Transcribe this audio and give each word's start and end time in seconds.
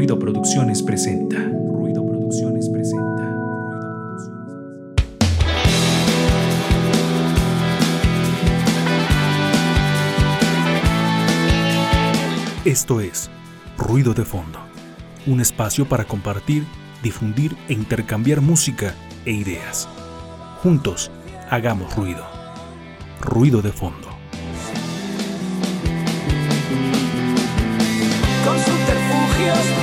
Ruido 0.00 0.18
Producciones 0.18 0.82
presenta. 0.82 1.36
Ruido 1.36 2.06
Producciones 2.06 2.70
presenta. 2.70 3.22
Esto 12.64 13.02
es 13.02 13.30
Ruido 13.76 14.14
de 14.14 14.24
Fondo, 14.24 14.58
un 15.26 15.42
espacio 15.42 15.86
para 15.86 16.04
compartir, 16.04 16.64
difundir 17.02 17.54
e 17.68 17.74
intercambiar 17.74 18.40
música 18.40 18.94
e 19.26 19.32
ideas. 19.32 19.86
Juntos, 20.62 21.10
hagamos 21.50 21.94
ruido. 21.94 22.24
Ruido 23.20 23.60
de 23.60 23.70
Fondo. 23.70 24.08
con 28.44 28.58
subterfugios 28.58 29.79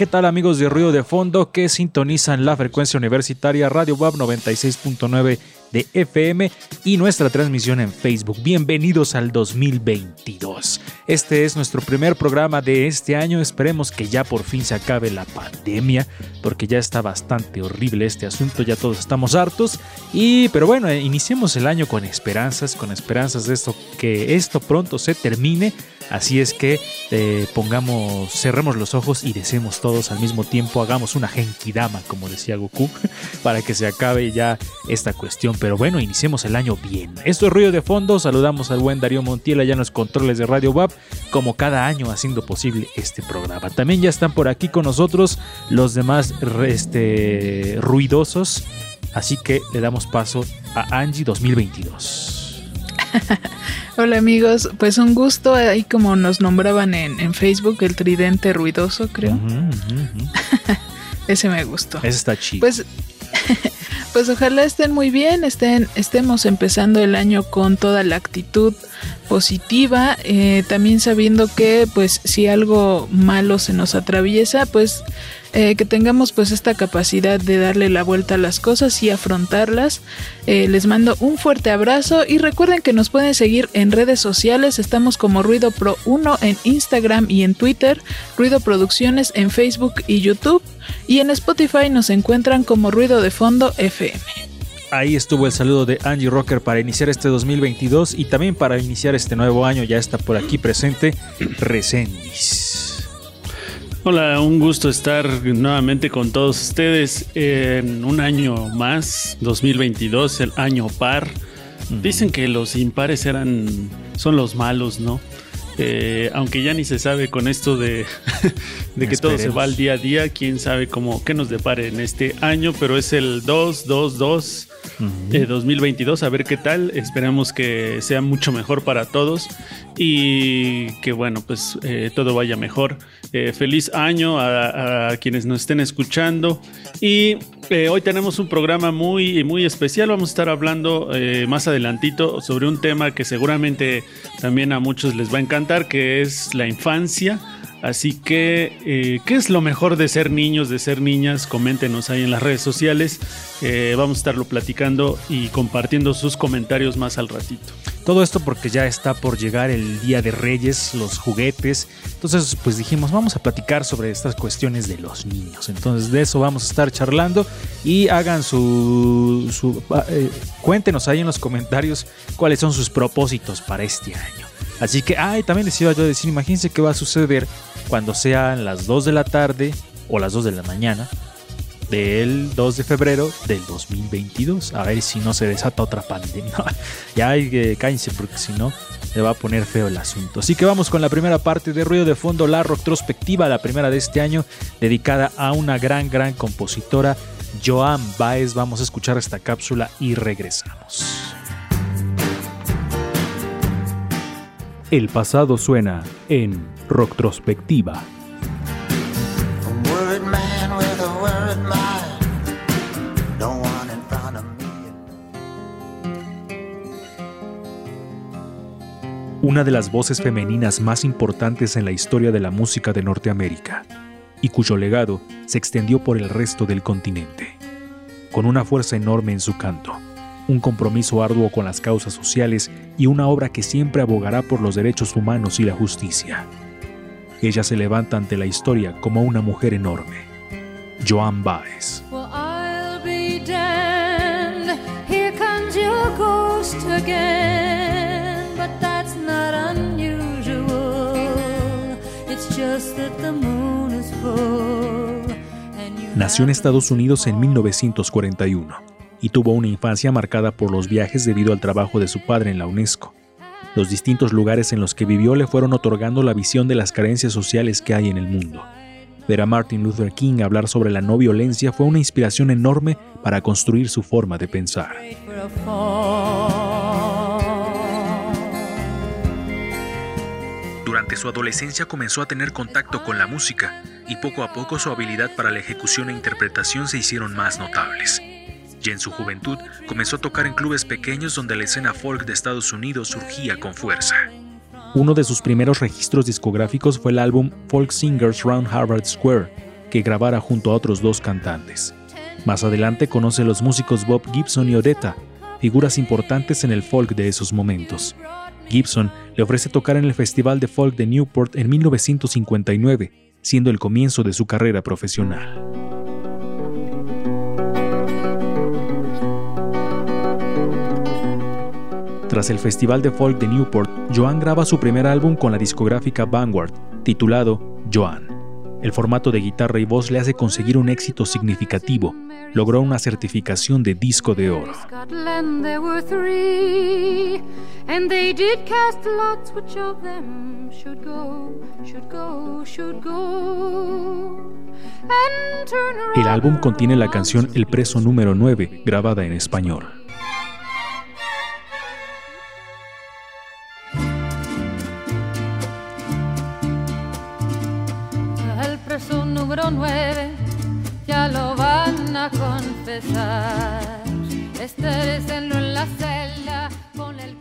¿Qué 0.00 0.06
tal 0.06 0.24
amigos 0.24 0.58
de 0.58 0.70
Ruido 0.70 0.92
de 0.92 1.04
Fondo 1.04 1.52
que 1.52 1.68
sintonizan 1.68 2.46
la 2.46 2.56
frecuencia 2.56 2.96
universitaria 2.96 3.68
Radio 3.68 3.96
Web 3.96 4.14
96.9 4.14 5.38
de 5.72 5.86
FM 5.92 6.50
y 6.86 6.96
nuestra 6.96 7.28
transmisión 7.28 7.80
en 7.80 7.92
Facebook? 7.92 8.38
Bienvenidos 8.42 9.14
al 9.14 9.30
2022. 9.30 10.80
Este 11.06 11.44
es 11.44 11.54
nuestro 11.54 11.82
primer 11.82 12.16
programa 12.16 12.62
de 12.62 12.86
este 12.86 13.14
año. 13.14 13.42
Esperemos 13.42 13.92
que 13.92 14.08
ya 14.08 14.24
por 14.24 14.42
fin 14.42 14.64
se 14.64 14.74
acabe 14.74 15.10
la 15.10 15.26
pandemia 15.26 16.06
porque 16.42 16.66
ya 16.66 16.78
está 16.78 17.02
bastante 17.02 17.60
horrible 17.60 18.06
este 18.06 18.24
asunto, 18.24 18.62
ya 18.62 18.76
todos 18.76 18.98
estamos 18.98 19.34
hartos. 19.34 19.80
Y 20.14 20.48
pero 20.48 20.66
bueno, 20.66 20.88
eh, 20.88 21.02
iniciemos 21.02 21.56
el 21.56 21.66
año 21.66 21.84
con 21.84 22.06
esperanzas, 22.06 22.74
con 22.74 22.90
esperanzas 22.90 23.44
de 23.44 23.52
esto 23.52 23.76
que 23.98 24.34
esto 24.34 24.60
pronto 24.60 24.98
se 24.98 25.14
termine. 25.14 25.74
Así 26.10 26.40
es 26.40 26.54
que 26.54 26.80
eh, 27.12 27.46
pongamos, 27.54 28.30
cerremos 28.32 28.76
los 28.76 28.94
ojos 28.94 29.22
y 29.22 29.32
deseemos 29.32 29.80
todos 29.80 30.10
al 30.10 30.18
mismo 30.18 30.42
tiempo, 30.42 30.82
hagamos 30.82 31.14
una 31.14 31.28
genkidama, 31.28 32.00
como 32.08 32.28
decía 32.28 32.56
Goku, 32.56 32.90
para 33.44 33.62
que 33.62 33.74
se 33.74 33.86
acabe 33.86 34.32
ya 34.32 34.58
esta 34.88 35.12
cuestión. 35.12 35.56
Pero 35.58 35.76
bueno, 35.76 36.00
iniciemos 36.00 36.44
el 36.44 36.56
año 36.56 36.76
bien. 36.76 37.14
Esto 37.24 37.46
es 37.46 37.52
Ruido 37.52 37.70
de 37.70 37.80
Fondo, 37.80 38.18
saludamos 38.18 38.72
al 38.72 38.80
buen 38.80 38.98
Darío 38.98 39.22
Montiel 39.22 39.60
allá 39.60 39.72
en 39.72 39.78
los 39.78 39.92
controles 39.92 40.36
de 40.38 40.46
Radio 40.46 40.72
WAP, 40.72 40.90
como 41.30 41.54
cada 41.54 41.86
año 41.86 42.10
haciendo 42.10 42.44
posible 42.44 42.88
este 42.96 43.22
programa. 43.22 43.70
También 43.70 44.02
ya 44.02 44.10
están 44.10 44.32
por 44.32 44.48
aquí 44.48 44.68
con 44.68 44.84
nosotros 44.84 45.38
los 45.68 45.94
demás 45.94 46.34
este, 46.66 47.78
ruidosos, 47.80 48.64
así 49.14 49.36
que 49.36 49.60
le 49.72 49.80
damos 49.80 50.08
paso 50.08 50.44
a 50.74 50.98
Angie 50.98 51.24
2022. 51.24 52.39
Hola 53.96 54.18
amigos, 54.18 54.70
pues 54.78 54.98
un 54.98 55.14
gusto, 55.14 55.54
ahí 55.54 55.82
como 55.82 56.16
nos 56.16 56.40
nombraban 56.40 56.94
en, 56.94 57.20
en 57.20 57.34
Facebook, 57.34 57.78
el 57.82 57.96
tridente 57.96 58.52
ruidoso, 58.52 59.08
creo. 59.08 59.38
Ese 61.28 61.48
me 61.48 61.64
gustó. 61.64 61.98
Ese 61.98 62.08
está 62.08 62.36
chido. 62.36 62.60
Pues, 62.60 62.84
pues 64.12 64.28
ojalá 64.28 64.64
estén 64.64 64.92
muy 64.92 65.10
bien, 65.10 65.44
estén, 65.44 65.88
estemos 65.94 66.46
empezando 66.46 67.00
el 67.00 67.14
año 67.14 67.42
con 67.44 67.76
toda 67.76 68.02
la 68.02 68.16
actitud 68.16 68.74
positiva, 69.28 70.16
eh, 70.24 70.64
también 70.68 70.98
sabiendo 70.98 71.46
que 71.46 71.86
pues 71.94 72.20
si 72.24 72.48
algo 72.48 73.08
malo 73.12 73.58
se 73.58 73.72
nos 73.72 73.94
atraviesa, 73.94 74.66
pues 74.66 75.04
eh, 75.52 75.74
que 75.74 75.84
tengamos 75.84 76.32
pues 76.32 76.52
esta 76.52 76.74
capacidad 76.74 77.40
de 77.40 77.58
darle 77.58 77.88
la 77.88 78.02
vuelta 78.02 78.36
a 78.36 78.38
las 78.38 78.60
cosas 78.60 79.02
y 79.02 79.10
afrontarlas. 79.10 80.00
Eh, 80.46 80.68
les 80.68 80.86
mando 80.86 81.16
un 81.20 81.38
fuerte 81.38 81.70
abrazo 81.70 82.24
y 82.26 82.38
recuerden 82.38 82.82
que 82.82 82.92
nos 82.92 83.10
pueden 83.10 83.34
seguir 83.34 83.68
en 83.72 83.92
redes 83.92 84.20
sociales, 84.20 84.78
estamos 84.78 85.16
como 85.16 85.42
Ruido 85.42 85.70
Pro 85.70 85.96
1 86.04 86.38
en 86.42 86.56
Instagram 86.64 87.26
y 87.28 87.42
en 87.42 87.54
Twitter, 87.54 88.00
Ruido 88.36 88.60
Producciones 88.60 89.32
en 89.34 89.50
Facebook 89.50 89.94
y 90.06 90.20
YouTube 90.20 90.62
y 91.06 91.18
en 91.18 91.30
Spotify 91.30 91.90
nos 91.90 92.10
encuentran 92.10 92.64
como 92.64 92.90
Ruido 92.90 93.20
de 93.20 93.30
Fondo 93.30 93.72
FM. 93.76 94.20
Ahí 94.90 95.14
estuvo 95.14 95.46
el 95.46 95.52
saludo 95.52 95.86
de 95.86 95.98
Angie 96.02 96.30
Rocker 96.30 96.60
para 96.60 96.80
iniciar 96.80 97.08
este 97.08 97.28
2022 97.28 98.14
y 98.18 98.24
también 98.24 98.56
para 98.56 98.78
iniciar 98.78 99.14
este 99.14 99.36
nuevo 99.36 99.64
año. 99.64 99.84
Ya 99.84 99.98
está 99.98 100.18
por 100.18 100.36
aquí 100.36 100.58
presente 100.58 101.14
Resendis. 101.58 102.89
Hola, 104.02 104.40
un 104.40 104.60
gusto 104.60 104.88
estar 104.88 105.28
nuevamente 105.44 106.08
con 106.08 106.32
todos 106.32 106.58
ustedes 106.68 107.26
en 107.34 108.02
un 108.02 108.20
año 108.20 108.68
más, 108.70 109.36
2022, 109.42 110.40
el 110.40 110.52
año 110.56 110.86
par. 110.88 111.28
Dicen 112.02 112.30
que 112.30 112.48
los 112.48 112.76
impares 112.76 113.26
eran 113.26 113.90
son 114.16 114.36
los 114.36 114.54
malos, 114.54 115.00
¿no? 115.00 115.20
Eh, 115.76 116.30
aunque 116.32 116.62
ya 116.62 116.72
ni 116.72 116.84
se 116.86 116.98
sabe 116.98 117.28
con 117.28 117.46
esto 117.46 117.76
de, 117.76 118.06
de 118.96 119.06
que 119.06 119.18
todo 119.18 119.36
se 119.36 119.50
va 119.50 119.64
al 119.64 119.76
día 119.76 119.92
a 119.92 119.96
día, 119.98 120.30
quién 120.30 120.58
sabe 120.58 120.88
cómo 120.88 121.22
qué 121.22 121.34
nos 121.34 121.50
depare 121.50 121.88
en 121.88 122.00
este 122.00 122.34
año, 122.40 122.72
pero 122.80 122.96
es 122.96 123.12
el 123.12 123.42
222 123.44 124.68
eh, 125.32 125.46
2022, 125.46 126.22
a 126.22 126.28
ver 126.28 126.44
qué 126.44 126.56
tal. 126.56 126.90
Esperamos 126.94 127.52
que 127.52 127.98
sea 128.02 128.20
mucho 128.20 128.52
mejor 128.52 128.82
para 128.82 129.04
todos 129.04 129.48
y 129.96 130.92
que 131.00 131.12
bueno, 131.12 131.42
pues 131.46 131.78
eh, 131.82 132.10
todo 132.14 132.34
vaya 132.34 132.56
mejor. 132.56 132.98
Eh, 133.32 133.52
feliz 133.52 133.92
año 133.94 134.40
a, 134.40 135.16
quienes 135.20 135.46
nos 135.46 135.60
estén 135.60 135.78
escuchando 135.78 136.60
y 137.00 137.36
eh, 137.68 137.88
hoy 137.88 138.00
tenemos 138.00 138.40
un 138.40 138.48
programa 138.48 138.90
muy, 138.90 139.44
muy 139.44 139.64
especial. 139.64 140.08
Vamos 140.08 140.30
a 140.30 140.32
estar 140.32 140.48
hablando 140.48 141.10
eh, 141.14 141.46
más 141.46 141.68
adelantito 141.68 142.40
sobre 142.40 142.66
un 142.66 142.80
tema 142.80 143.14
que 143.14 143.24
seguramente 143.24 144.02
también 144.40 144.72
a 144.72 144.80
muchos 144.80 145.14
les 145.14 145.32
va 145.32 145.38
a 145.38 145.42
encantar, 145.42 145.86
que 145.86 146.22
es 146.22 146.54
la 146.54 146.66
infancia. 146.66 147.38
Así 147.82 148.12
que, 148.12 148.76
eh, 148.84 149.20
¿qué 149.24 149.36
es 149.36 149.48
lo 149.48 149.62
mejor 149.62 149.96
de 149.96 150.08
ser 150.08 150.30
niños, 150.30 150.68
de 150.68 150.78
ser 150.78 151.00
niñas? 151.00 151.46
Coméntenos 151.46 152.10
ahí 152.10 152.22
en 152.22 152.30
las 152.30 152.42
redes 152.42 152.60
sociales. 152.60 153.20
Eh, 153.62 153.94
vamos 153.96 154.18
a 154.18 154.20
estarlo 154.20 154.44
platicando 154.44 155.18
y 155.30 155.48
compartiendo 155.48 156.12
sus 156.12 156.36
comentarios 156.36 156.98
más 156.98 157.16
al 157.16 157.28
ratito. 157.28 157.72
Todo 158.04 158.22
esto 158.22 158.40
porque 158.40 158.68
ya 158.68 158.86
está 158.86 159.14
por 159.14 159.38
llegar 159.38 159.70
el 159.70 160.00
Día 160.00 160.20
de 160.20 160.30
Reyes, 160.30 160.94
los 160.94 161.18
juguetes. 161.18 161.88
Entonces, 162.14 162.56
pues 162.62 162.76
dijimos, 162.76 163.12
vamos 163.12 163.36
a 163.36 163.42
platicar 163.42 163.84
sobre 163.84 164.10
estas 164.10 164.34
cuestiones 164.34 164.86
de 164.86 164.98
los 164.98 165.24
niños. 165.24 165.68
Entonces, 165.68 166.10
de 166.10 166.22
eso 166.22 166.40
vamos 166.40 166.64
a 166.64 166.66
estar 166.66 166.90
charlando 166.90 167.46
y 167.82 168.08
hagan 168.08 168.42
su... 168.42 169.50
eh, 170.08 170.30
cuéntenos 170.60 171.08
ahí 171.08 171.20
en 171.20 171.26
los 171.26 171.38
comentarios 171.38 172.06
cuáles 172.36 172.60
son 172.60 172.72
sus 172.72 172.90
propósitos 172.90 173.62
para 173.62 173.84
este 173.84 174.14
año. 174.14 174.49
Así 174.80 175.02
que, 175.02 175.16
ay, 175.16 175.42
también 175.42 175.66
les 175.66 175.80
iba 175.80 175.92
yo 175.92 176.02
a 176.02 176.06
decir, 176.06 176.30
imagínense 176.30 176.70
qué 176.70 176.82
va 176.82 176.90
a 176.90 176.94
suceder 176.94 177.46
cuando 177.88 178.14
sean 178.14 178.64
las 178.64 178.86
2 178.86 179.04
de 179.04 179.12
la 179.12 179.24
tarde 179.24 179.74
o 180.08 180.18
las 180.18 180.32
2 180.32 180.44
de 180.44 180.52
la 180.52 180.62
mañana 180.62 181.08
del 181.90 182.54
2 182.54 182.76
de 182.76 182.84
febrero 182.84 183.30
del 183.46 183.64
2022. 183.66 184.74
A 184.74 184.84
ver 184.84 185.02
si 185.02 185.18
no 185.18 185.34
se 185.34 185.46
desata 185.46 185.82
otra 185.82 186.02
pandemia. 186.02 186.52
ya 187.16 187.34
que 187.34 187.76
cállense 187.78 188.10
porque 188.12 188.38
si 188.38 188.52
no 188.52 188.72
se 189.12 189.20
va 189.20 189.30
a 189.30 189.34
poner 189.34 189.64
feo 189.64 189.88
el 189.88 189.96
asunto. 189.96 190.40
Así 190.40 190.54
que 190.54 190.64
vamos 190.64 190.88
con 190.88 191.00
la 191.00 191.08
primera 191.08 191.38
parte 191.38 191.72
de 191.72 191.84
Ruido 191.84 192.04
de 192.04 192.14
Fondo, 192.14 192.46
la 192.46 192.62
retrospectiva, 192.62 193.48
la 193.48 193.60
primera 193.60 193.90
de 193.90 193.98
este 193.98 194.20
año, 194.20 194.44
dedicada 194.80 195.32
a 195.36 195.52
una 195.52 195.78
gran, 195.78 196.08
gran 196.08 196.32
compositora, 196.32 197.16
Joan 197.64 198.00
Baez. 198.18 198.54
Vamos 198.54 198.80
a 198.80 198.84
escuchar 198.84 199.18
esta 199.18 199.40
cápsula 199.40 199.90
y 199.98 200.14
regresamos. 200.14 201.34
El 204.90 205.08
pasado 205.08 205.56
suena 205.56 206.02
en 206.28 206.66
Retrospectiva. 206.88 207.92
A 207.92 208.02
worried 209.88 210.22
man 210.22 210.76
with 210.76 211.00
a 211.00 211.06
worried 211.22 211.62
mind. 211.62 213.38
No 213.38 213.50
one 213.50 213.92
in 213.92 214.02
front 214.08 214.36
of 214.36 214.42
me. 214.42 214.66
una 219.42 219.62
de 219.62 219.70
las 219.70 219.92
voces 219.92 220.20
femeninas 220.20 220.80
más 220.80 221.04
importantes 221.04 221.76
en 221.76 221.84
la 221.84 221.92
historia 221.92 222.32
de 222.32 222.40
la 222.40 222.50
música 222.50 222.92
de 222.92 223.04
Norteamérica, 223.04 223.84
y 224.42 224.48
cuyo 224.48 224.76
legado 224.76 225.20
se 225.46 225.58
extendió 225.58 226.02
por 226.02 226.18
el 226.18 226.28
resto 226.28 226.66
del 226.66 226.82
continente. 226.82 227.56
Con 228.32 228.44
una 228.44 228.64
fuerza 228.64 228.96
enorme 228.96 229.30
en 229.30 229.40
su 229.40 229.56
canto, 229.56 229.92
un 230.50 230.60
compromiso 230.60 231.22
arduo 231.22 231.50
con 231.50 231.64
las 231.64 231.80
causas 231.80 232.12
sociales 232.12 232.70
y 232.98 233.06
una 233.06 233.26
obra 233.28 233.48
que 233.48 233.62
siempre 233.62 234.02
abogará 234.02 234.42
por 234.42 234.60
los 234.60 234.74
derechos 234.74 235.16
humanos 235.16 235.60
y 235.60 235.64
la 235.64 235.74
justicia. 235.74 236.46
Ella 237.42 237.62
se 237.62 237.76
levanta 237.76 238.16
ante 238.16 238.36
la 238.36 238.46
historia 238.46 238.94
como 239.00 239.22
una 239.22 239.40
mujer 239.40 239.72
enorme. 239.74 240.16
Joan 241.08 241.42
Baez. 241.42 242.02
Well, 242.10 242.28
I'll 242.32 243.02
be 243.02 243.40
damned. 243.44 244.78
Here 245.08 245.32
comes 245.32 245.74
your 245.74 246.10
ghost 246.18 246.76
again. 246.86 248.48
But 248.56 248.70
that's 248.80 249.16
not 249.16 249.54
unusual. 249.54 250.20
that 252.96 253.16
the 253.22 253.32
moon 253.32 253.92
is 253.92 254.10
full. 254.22 255.32
and 255.78 255.98
you 255.98 256.08
Nació 256.14 256.44
en 256.44 256.50
Estados 256.50 256.90
Unidos 256.90 257.26
en 257.26 257.34
gone. 257.34 257.46
1941 257.48 258.89
y 259.20 259.30
tuvo 259.30 259.52
una 259.52 259.68
infancia 259.68 260.12
marcada 260.12 260.50
por 260.50 260.70
los 260.70 260.88
viajes 260.88 261.24
debido 261.24 261.52
al 261.52 261.60
trabajo 261.60 262.00
de 262.00 262.08
su 262.08 262.20
padre 262.20 262.50
en 262.50 262.58
la 262.58 262.66
UNESCO. 262.66 263.14
Los 263.76 263.88
distintos 263.88 264.32
lugares 264.32 264.72
en 264.72 264.80
los 264.80 264.94
que 264.94 265.04
vivió 265.04 265.34
le 265.34 265.46
fueron 265.46 265.72
otorgando 265.72 266.22
la 266.22 266.34
visión 266.34 266.66
de 266.66 266.74
las 266.74 266.92
carencias 266.92 267.32
sociales 267.32 267.82
que 267.82 267.94
hay 267.94 268.08
en 268.08 268.16
el 268.16 268.26
mundo. 268.26 268.64
Ver 269.28 269.42
a 269.42 269.46
Martin 269.46 269.84
Luther 269.84 270.12
King 270.12 270.40
hablar 270.42 270.66
sobre 270.66 270.90
la 270.90 271.00
no 271.00 271.16
violencia 271.16 271.72
fue 271.72 271.86
una 271.86 271.98
inspiración 271.98 272.50
enorme 272.50 272.98
para 273.22 273.40
construir 273.42 273.88
su 273.88 274.02
forma 274.02 274.38
de 274.38 274.48
pensar. 274.48 274.96
Durante 280.84 281.14
su 281.14 281.28
adolescencia 281.28 281.86
comenzó 281.86 282.22
a 282.22 282.26
tener 282.26 282.52
contacto 282.52 283.04
con 283.04 283.18
la 283.18 283.28
música 283.28 283.84
y 284.08 284.16
poco 284.16 284.42
a 284.42 284.52
poco 284.52 284.80
su 284.80 284.90
habilidad 284.90 285.30
para 285.36 285.52
la 285.52 285.60
ejecución 285.60 286.10
e 286.10 286.12
interpretación 286.12 286.88
se 286.88 286.98
hicieron 286.98 287.36
más 287.36 287.60
notables. 287.60 288.20
Ya 288.80 288.92
en 288.92 288.98
su 288.98 289.10
juventud 289.10 289.58
comenzó 289.86 290.16
a 290.16 290.20
tocar 290.20 290.46
en 290.46 290.54
clubes 290.54 290.84
pequeños 290.84 291.34
donde 291.34 291.56
la 291.56 291.64
escena 291.64 291.92
folk 291.92 292.24
de 292.24 292.32
Estados 292.32 292.72
Unidos 292.72 293.08
surgía 293.08 293.58
con 293.60 293.74
fuerza. 293.74 294.14
Uno 294.94 295.14
de 295.14 295.22
sus 295.22 295.40
primeros 295.40 295.80
registros 295.80 296.26
discográficos 296.26 296.98
fue 296.98 297.12
el 297.12 297.18
álbum 297.18 297.50
Folk 297.68 297.92
Singers 297.92 298.42
Round 298.42 298.66
Harvard 298.66 299.04
Square, 299.04 299.52
que 299.90 300.02
grabara 300.02 300.40
junto 300.40 300.70
a 300.70 300.74
otros 300.74 301.00
dos 301.00 301.20
cantantes. 301.20 301.94
Más 302.44 302.64
adelante 302.64 303.06
conoce 303.06 303.42
a 303.42 303.44
los 303.44 303.60
músicos 303.62 304.06
Bob 304.06 304.22
Gibson 304.32 304.68
y 304.68 304.74
Odetta, 304.74 305.14
figuras 305.60 305.98
importantes 305.98 306.64
en 306.64 306.72
el 306.72 306.82
folk 306.82 307.14
de 307.14 307.28
esos 307.28 307.52
momentos. 307.52 308.16
Gibson 308.68 309.12
le 309.36 309.42
ofrece 309.42 309.68
tocar 309.68 309.96
en 309.96 310.04
el 310.04 310.14
Festival 310.14 310.58
de 310.58 310.68
Folk 310.68 310.96
de 310.96 311.06
Newport 311.06 311.56
en 311.56 311.68
1959, 311.68 313.34
siendo 313.42 313.70
el 313.70 313.78
comienzo 313.78 314.22
de 314.22 314.32
su 314.32 314.46
carrera 314.46 314.82
profesional. 314.82 315.99
Tras 322.30 322.48
el 322.48 322.60
Festival 322.60 323.02
de 323.02 323.10
Folk 323.10 323.40
de 323.40 323.48
Newport, 323.48 323.90
Joan 324.14 324.38
graba 324.38 324.64
su 324.64 324.78
primer 324.78 325.04
álbum 325.04 325.34
con 325.34 325.50
la 325.50 325.58
discográfica 325.58 326.26
Vanguard, 326.26 326.70
titulado 327.02 327.60
Joan. 327.92 328.28
El 328.82 328.92
formato 328.92 329.32
de 329.32 329.40
guitarra 329.40 329.80
y 329.80 329.84
voz 329.84 330.12
le 330.12 330.20
hace 330.20 330.32
conseguir 330.32 330.78
un 330.78 330.88
éxito 330.88 331.26
significativo. 331.26 332.14
Logró 332.54 332.82
una 332.82 333.00
certificación 333.00 333.82
de 333.82 333.96
disco 333.96 334.36
de 334.36 334.50
oro. 334.50 334.72
Scotland 334.74 335.64
there 335.64 335.80
were 335.80 336.00
three, 336.00 337.42
and 337.88 338.08
they 338.08 338.32
did 338.32 338.60
cast 338.64 339.04
lots 339.04 339.52
which 339.52 339.76
of 339.76 340.00
them 340.00 340.70
should 340.70 341.04
go, 341.04 341.50
should 341.84 342.08
go, 342.08 342.64
should 342.64 343.02
go. 343.02 344.38
And 345.02 345.68
turn 345.68 345.96
El 346.14 346.28
álbum 346.28 346.60
contiene 346.60 346.94
la 346.94 347.10
canción 347.10 347.48
El 347.54 347.66
Preso 347.66 348.00
número 348.00 348.36
9, 348.36 348.82
grabada 348.86 349.24
en 349.24 349.32
español. 349.32 349.99
La 363.08 364.02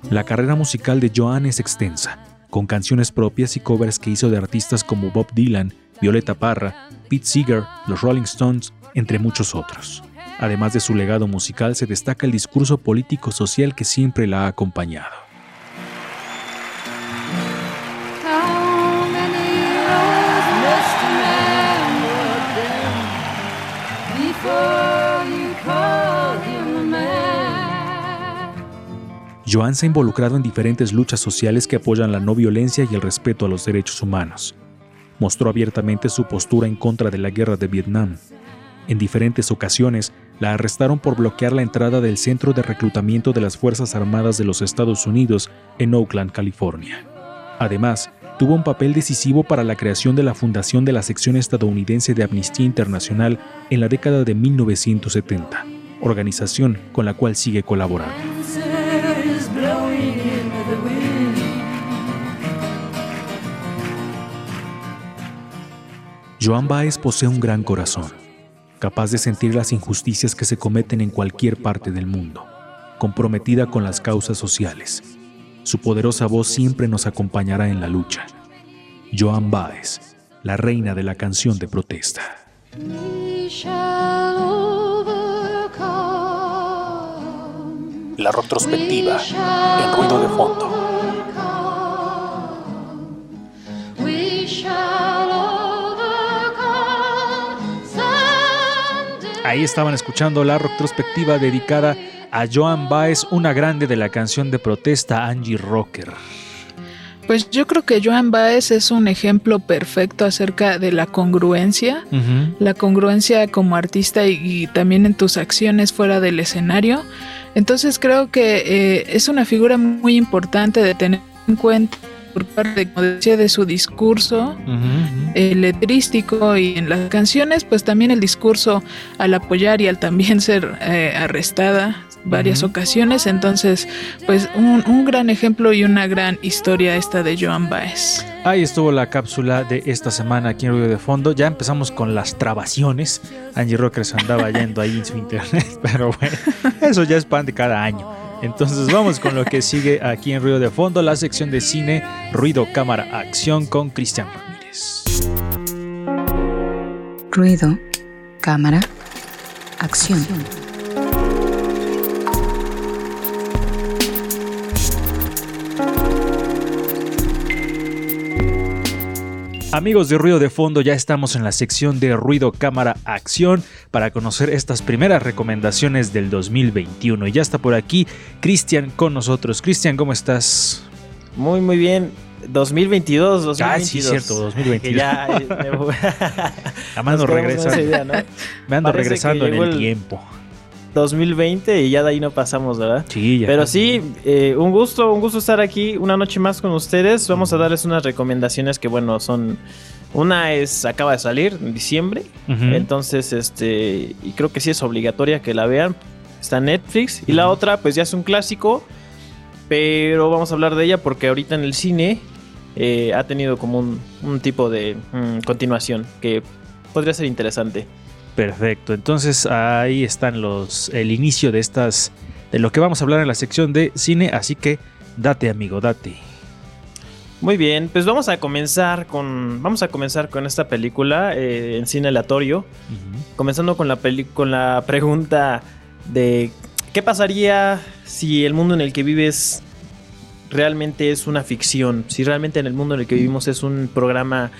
La 0.09 0.23
carrera 0.23 0.55
musical 0.55 0.99
de 0.99 1.11
Joan 1.15 1.45
es 1.45 1.59
extensa, 1.59 2.19
con 2.49 2.65
canciones 2.65 3.11
propias 3.11 3.55
y 3.57 3.59
covers 3.59 3.99
que 3.99 4.09
hizo 4.09 4.29
de 4.29 4.37
artistas 4.37 4.83
como 4.83 5.11
Bob 5.11 5.27
Dylan, 5.33 5.73
Violeta 6.01 6.33
Parra, 6.33 6.89
Pete 7.09 7.25
Seeger, 7.25 7.63
los 7.87 8.01
Rolling 8.01 8.23
Stones, 8.23 8.73
entre 8.93 9.19
muchos 9.19 9.55
otros. 9.55 10.03
Además 10.39 10.73
de 10.73 10.79
su 10.79 10.95
legado 10.95 11.27
musical, 11.27 11.75
se 11.75 11.85
destaca 11.85 12.25
el 12.25 12.31
discurso 12.31 12.77
político-social 12.77 13.75
que 13.75 13.83
siempre 13.83 14.25
la 14.25 14.45
ha 14.45 14.47
acompañado. 14.47 15.28
Joan 29.51 29.73
se 29.73 29.85
ha 29.85 29.87
involucrado 29.87 30.35
en 30.35 30.43
diferentes 30.43 30.93
luchas 30.93 31.19
sociales 31.19 31.65
que 31.65 31.77
apoyan 31.77 32.11
la 32.11 32.19
no 32.19 32.35
violencia 32.35 32.85
y 32.89 32.93
el 32.93 33.01
respeto 33.01 33.45
a 33.45 33.49
los 33.49 33.65
derechos 33.65 33.99
humanos. 34.03 34.53
Mostró 35.17 35.49
abiertamente 35.49 36.07
su 36.09 36.25
postura 36.25 36.67
en 36.67 36.75
contra 36.75 37.09
de 37.09 37.17
la 37.17 37.31
guerra 37.31 37.57
de 37.57 37.65
Vietnam. 37.65 38.17
En 38.87 38.99
diferentes 38.99 39.49
ocasiones, 39.49 40.13
la 40.39 40.53
arrestaron 40.53 40.99
por 40.99 41.15
bloquear 41.15 41.53
la 41.53 41.63
entrada 41.63 41.99
del 41.99 42.17
Centro 42.17 42.53
de 42.53 42.61
Reclutamiento 42.61 43.33
de 43.33 43.41
las 43.41 43.57
Fuerzas 43.57 43.95
Armadas 43.95 44.37
de 44.37 44.45
los 44.45 44.61
Estados 44.61 45.07
Unidos 45.07 45.49
en 45.79 45.95
Oakland, 45.95 46.31
California. 46.31 47.03
Además, 47.57 48.11
tuvo 48.37 48.53
un 48.53 48.63
papel 48.63 48.93
decisivo 48.93 49.43
para 49.43 49.63
la 49.63 49.75
creación 49.75 50.15
de 50.15 50.23
la 50.23 50.35
fundación 50.35 50.85
de 50.85 50.93
la 50.93 51.01
sección 51.01 51.35
estadounidense 51.35 52.13
de 52.13 52.23
Amnistía 52.23 52.67
Internacional 52.67 53.39
en 53.71 53.79
la 53.79 53.87
década 53.87 54.23
de 54.23 54.35
1970, 54.35 55.65
organización 56.01 56.77
con 56.91 57.05
la 57.05 57.15
cual 57.15 57.35
sigue 57.35 57.63
colaborando. 57.63 58.15
Joan 66.41 66.69
Baez 66.69 66.97
posee 66.97 67.27
un 67.27 67.41
gran 67.41 67.63
corazón, 67.63 68.05
capaz 68.79 69.11
de 69.11 69.17
sentir 69.17 69.53
las 69.55 69.73
injusticias 69.73 70.35
que 70.35 70.45
se 70.45 70.55
cometen 70.55 71.01
en 71.01 71.09
cualquier 71.09 71.61
parte 71.61 71.91
del 71.91 72.07
mundo, 72.07 72.45
comprometida 72.97 73.65
con 73.65 73.83
las 73.83 73.99
causas 73.99 74.37
sociales. 74.37 75.03
Su 75.63 75.79
poderosa 75.79 76.27
voz 76.27 76.47
siempre 76.47 76.87
nos 76.87 77.07
acompañará 77.07 77.67
en 77.67 77.81
la 77.81 77.89
lucha. 77.89 78.25
Joan 79.17 79.51
Baez, 79.51 80.15
la 80.43 80.55
reina 80.55 80.95
de 80.95 81.03
la 81.03 81.15
canción 81.15 81.59
de 81.59 81.67
protesta. 81.67 82.21
La 88.17 88.31
retrospectiva 88.31 89.19
en 89.21 89.97
ruido 89.97 90.21
de 90.21 90.29
fondo. 90.29 90.68
Ahí 99.49 99.63
estaban 99.63 99.95
escuchando 99.95 100.43
la 100.43 100.59
retrospectiva 100.59 101.39
dedicada 101.39 101.97
a 102.29 102.45
Joan 102.45 102.87
Baez, 102.87 103.25
una 103.31 103.51
grande 103.51 103.87
de 103.87 103.95
la 103.95 104.09
canción 104.09 104.51
de 104.51 104.59
protesta 104.59 105.25
Angie 105.25 105.57
Rocker. 105.57 106.13
Pues 107.25 107.49
yo 107.49 107.65
creo 107.65 107.81
que 107.81 107.99
Joan 107.99 108.29
Baez 108.29 108.69
es 108.69 108.91
un 108.91 109.07
ejemplo 109.07 109.57
perfecto 109.57 110.25
acerca 110.25 110.77
de 110.77 110.91
la 110.91 111.07
congruencia, 111.07 112.05
la 112.59 112.75
congruencia 112.75 113.47
como 113.47 113.75
artista 113.75 114.27
y, 114.27 114.39
y 114.43 114.67
también 114.67 115.07
en 115.07 115.15
tus 115.15 115.35
acciones 115.35 115.93
fuera 115.93 116.19
del 116.19 116.39
escenario. 116.39 117.01
Entonces 117.55 117.97
creo 117.97 118.29
que 118.29 118.57
eh, 118.57 119.05
es 119.15 119.29
una 119.29 119.45
figura 119.45 119.79
muy 119.79 120.15
importante 120.15 120.83
de 120.83 120.93
tener 120.93 121.21
en 121.47 121.55
cuenta 121.55 121.97
por 122.33 122.45
parte, 122.45 122.89
como 122.89 123.05
decía, 123.05 123.37
de 123.37 123.49
su 123.49 123.65
discurso 123.65 124.57
eh, 125.35 125.55
letrístico 125.55 126.57
y 126.57 126.77
en 126.77 126.89
las 126.89 127.09
canciones, 127.09 127.63
pues 127.63 127.83
también 127.83 128.11
el 128.11 128.19
discurso 128.19 128.83
al 129.17 129.33
apoyar 129.33 129.81
y 129.81 129.87
al 129.87 129.99
también 129.99 130.41
ser 130.49 130.77
eh, 130.81 131.13
arrestada 131.15 132.03
varias 132.25 132.63
ocasiones. 132.63 133.27
Entonces, 133.27 133.87
pues 134.25 134.49
un, 134.55 134.83
un 134.87 135.05
gran 135.05 135.29
ejemplo 135.29 135.73
y 135.73 135.83
una 135.83 136.07
gran 136.07 136.37
historia 136.41 136.95
esta 136.95 137.23
de 137.23 137.37
Joan 137.39 137.69
Baez. 137.69 138.25
Ahí 138.43 138.63
estuvo 138.63 138.91
la 138.91 139.09
cápsula 139.09 139.63
de 139.63 139.83
esta 139.85 140.11
semana 140.11 140.49
aquí 140.49 140.65
en 140.65 140.73
Ruido 140.73 140.87
de 140.87 140.97
Fondo. 140.97 141.33
Ya 141.33 141.47
empezamos 141.47 141.91
con 141.91 142.15
las 142.15 142.37
trabaciones. 142.37 143.21
Angie 143.55 143.77
Rockers 143.77 144.13
andaba 144.13 144.49
yendo 144.49 144.81
ahí 144.81 144.97
en 144.97 145.05
su 145.05 145.17
internet, 145.17 145.79
pero 145.81 146.11
bueno, 146.19 146.37
eso 146.81 147.03
ya 147.03 147.17
es 147.17 147.25
pan 147.25 147.45
de 147.45 147.53
cada 147.53 147.83
año. 147.83 148.28
Entonces 148.41 148.91
vamos 148.91 149.19
con 149.19 149.35
lo 149.35 149.43
que 149.43 149.61
sigue 149.61 149.99
aquí 150.03 150.31
en 150.31 150.41
Ruido 150.41 150.59
de 150.59 150.69
Fondo, 150.69 151.01
la 151.01 151.15
sección 151.15 151.51
de 151.51 151.59
cine, 151.59 152.03
ruido, 152.31 152.67
cámara, 152.73 153.19
acción 153.19 153.65
con 153.65 153.89
Cristian 153.89 154.27
Ramírez. 154.33 155.03
Ruido, 157.31 157.77
cámara, 158.41 158.79
acción. 159.79 160.25
Amigos 169.71 170.09
de 170.09 170.17
Ruido 170.17 170.39
de 170.39 170.49
Fondo, 170.49 170.81
ya 170.81 170.93
estamos 170.93 171.35
en 171.35 171.43
la 171.43 171.51
sección 171.51 171.99
de 171.99 172.15
Ruido, 172.15 172.51
Cámara, 172.51 172.95
Acción 173.05 173.63
para 173.91 174.09
conocer 174.09 174.49
estas 174.49 174.81
primeras 174.81 175.21
recomendaciones 175.21 176.11
del 176.11 176.31
2021. 176.31 177.27
Y 177.27 177.31
ya 177.31 177.43
está 177.43 177.59
por 177.59 177.75
aquí 177.75 178.07
Cristian 178.39 178.89
con 178.95 179.13
nosotros. 179.13 179.61
Cristian, 179.61 179.95
¿cómo 179.95 180.11
estás? 180.11 180.83
Muy, 181.35 181.61
muy 181.61 181.77
bien. 181.77 182.11
2022, 182.47 183.43
2022. 183.43 183.61
Ah, 183.61 183.79
sí, 183.85 184.01
cierto, 184.01 184.39
2022. 184.45 184.81
Que 184.81 184.93
ya, 184.97 185.27
me- 187.03 187.11
ando 187.11 187.27
nos 187.27 187.27
quedamos 187.27 187.27
en 187.27 187.27
regresando. 187.27 187.69
esa 187.69 187.81
idea, 187.81 188.03
¿no? 188.05 188.13
Me 188.67 188.75
ando 188.77 188.91
Parece 188.91 189.03
regresando 189.09 189.45
en 189.45 189.53
el- 189.53 189.77
tiempo. 189.77 190.23
2020 190.93 191.83
y 191.83 191.89
ya 191.89 192.03
de 192.03 192.09
ahí 192.09 192.19
no 192.19 192.31
pasamos, 192.31 192.77
¿verdad? 192.77 193.05
Sí, 193.07 193.39
ya. 193.39 193.47
Pero 193.47 193.67
sí, 193.67 194.01
eh, 194.25 194.55
un 194.57 194.71
gusto, 194.71 195.13
un 195.13 195.21
gusto 195.21 195.39
estar 195.39 195.61
aquí 195.61 195.97
una 195.97 196.17
noche 196.17 196.39
más 196.39 196.61
con 196.61 196.71
ustedes. 196.71 197.27
Vamos 197.27 197.53
a 197.53 197.57
darles 197.57 197.85
unas 197.85 198.03
recomendaciones 198.03 198.79
que, 198.79 198.87
bueno, 198.87 199.19
son... 199.19 199.57
Una 200.11 200.53
es, 200.53 200.85
acaba 200.85 201.11
de 201.11 201.19
salir 201.19 201.55
en 201.61 201.71
diciembre, 201.71 202.23
entonces, 202.47 203.31
este, 203.31 204.15
y 204.23 204.31
creo 204.35 204.51
que 204.51 204.59
sí 204.59 204.71
es 204.71 204.81
obligatoria 204.81 205.43
que 205.43 205.53
la 205.53 205.67
vean. 205.67 205.95
Está 206.41 206.57
en 206.57 206.65
Netflix. 206.65 207.21
Y 207.27 207.33
la 207.33 207.47
otra, 207.47 207.77
pues 207.77 207.93
ya 207.93 208.01
es 208.01 208.13
un 208.15 208.23
clásico, 208.23 208.83
pero 209.67 210.31
vamos 210.31 210.49
a 210.49 210.55
hablar 210.55 210.73
de 210.73 210.85
ella 210.85 210.97
porque 210.97 211.27
ahorita 211.27 211.53
en 211.53 211.63
el 211.63 211.75
cine 211.75 212.19
eh, 212.75 213.13
ha 213.13 213.25
tenido 213.25 213.57
como 213.57 213.77
un, 213.77 213.99
un 214.23 214.39
tipo 214.39 214.71
de 214.71 214.97
mm, 215.11 215.41
continuación 215.45 216.07
que 216.21 216.41
podría 216.93 217.13
ser 217.13 217.27
interesante. 217.27 217.85
Perfecto. 218.39 218.93
Entonces 218.93 219.45
ahí 219.45 220.03
están 220.03 220.41
los 220.41 220.89
el 220.89 221.11
inicio 221.11 221.51
de 221.51 221.59
estas 221.59 222.11
de 222.51 222.59
lo 222.59 222.71
que 222.71 222.79
vamos 222.79 223.01
a 223.01 223.03
hablar 223.03 223.19
en 223.19 223.27
la 223.27 223.35
sección 223.35 223.73
de 223.73 223.91
cine, 223.95 224.31
así 224.33 224.55
que 224.55 224.79
date 225.17 225.49
amigo, 225.49 225.81
date. 225.81 226.15
Muy 227.41 227.57
bien, 227.57 227.89
pues 227.91 228.05
vamos 228.05 228.29
a 228.29 228.39
comenzar 228.39 229.07
con 229.07 229.61
vamos 229.61 229.83
a 229.83 229.89
comenzar 229.89 230.29
con 230.29 230.45
esta 230.45 230.67
película 230.67 231.35
eh, 231.35 231.77
en 231.77 231.85
cine 231.85 232.07
aleatorio, 232.07 232.65
comenzando 233.35 233.75
con 233.75 233.87
la 233.87 233.97
peli- 233.97 234.23
con 234.25 234.51
la 234.51 234.83
pregunta 234.87 235.61
de 236.05 236.51
qué 236.93 237.01
pasaría 237.01 237.81
si 238.05 238.45
el 238.45 238.53
mundo 238.53 238.73
en 238.73 238.81
el 238.81 238.93
que 238.93 239.03
vives 239.03 239.63
realmente 240.49 241.11
es 241.11 241.27
una 241.27 241.43
ficción, 241.43 242.05
si 242.07 242.23
realmente 242.23 242.59
en 242.59 242.67
el 242.67 242.73
mundo 242.73 242.95
en 242.95 243.01
el 243.01 243.07
que 243.07 243.15
vivimos 243.15 243.47
es 243.47 243.63
un 243.63 243.89
programa 243.93 244.51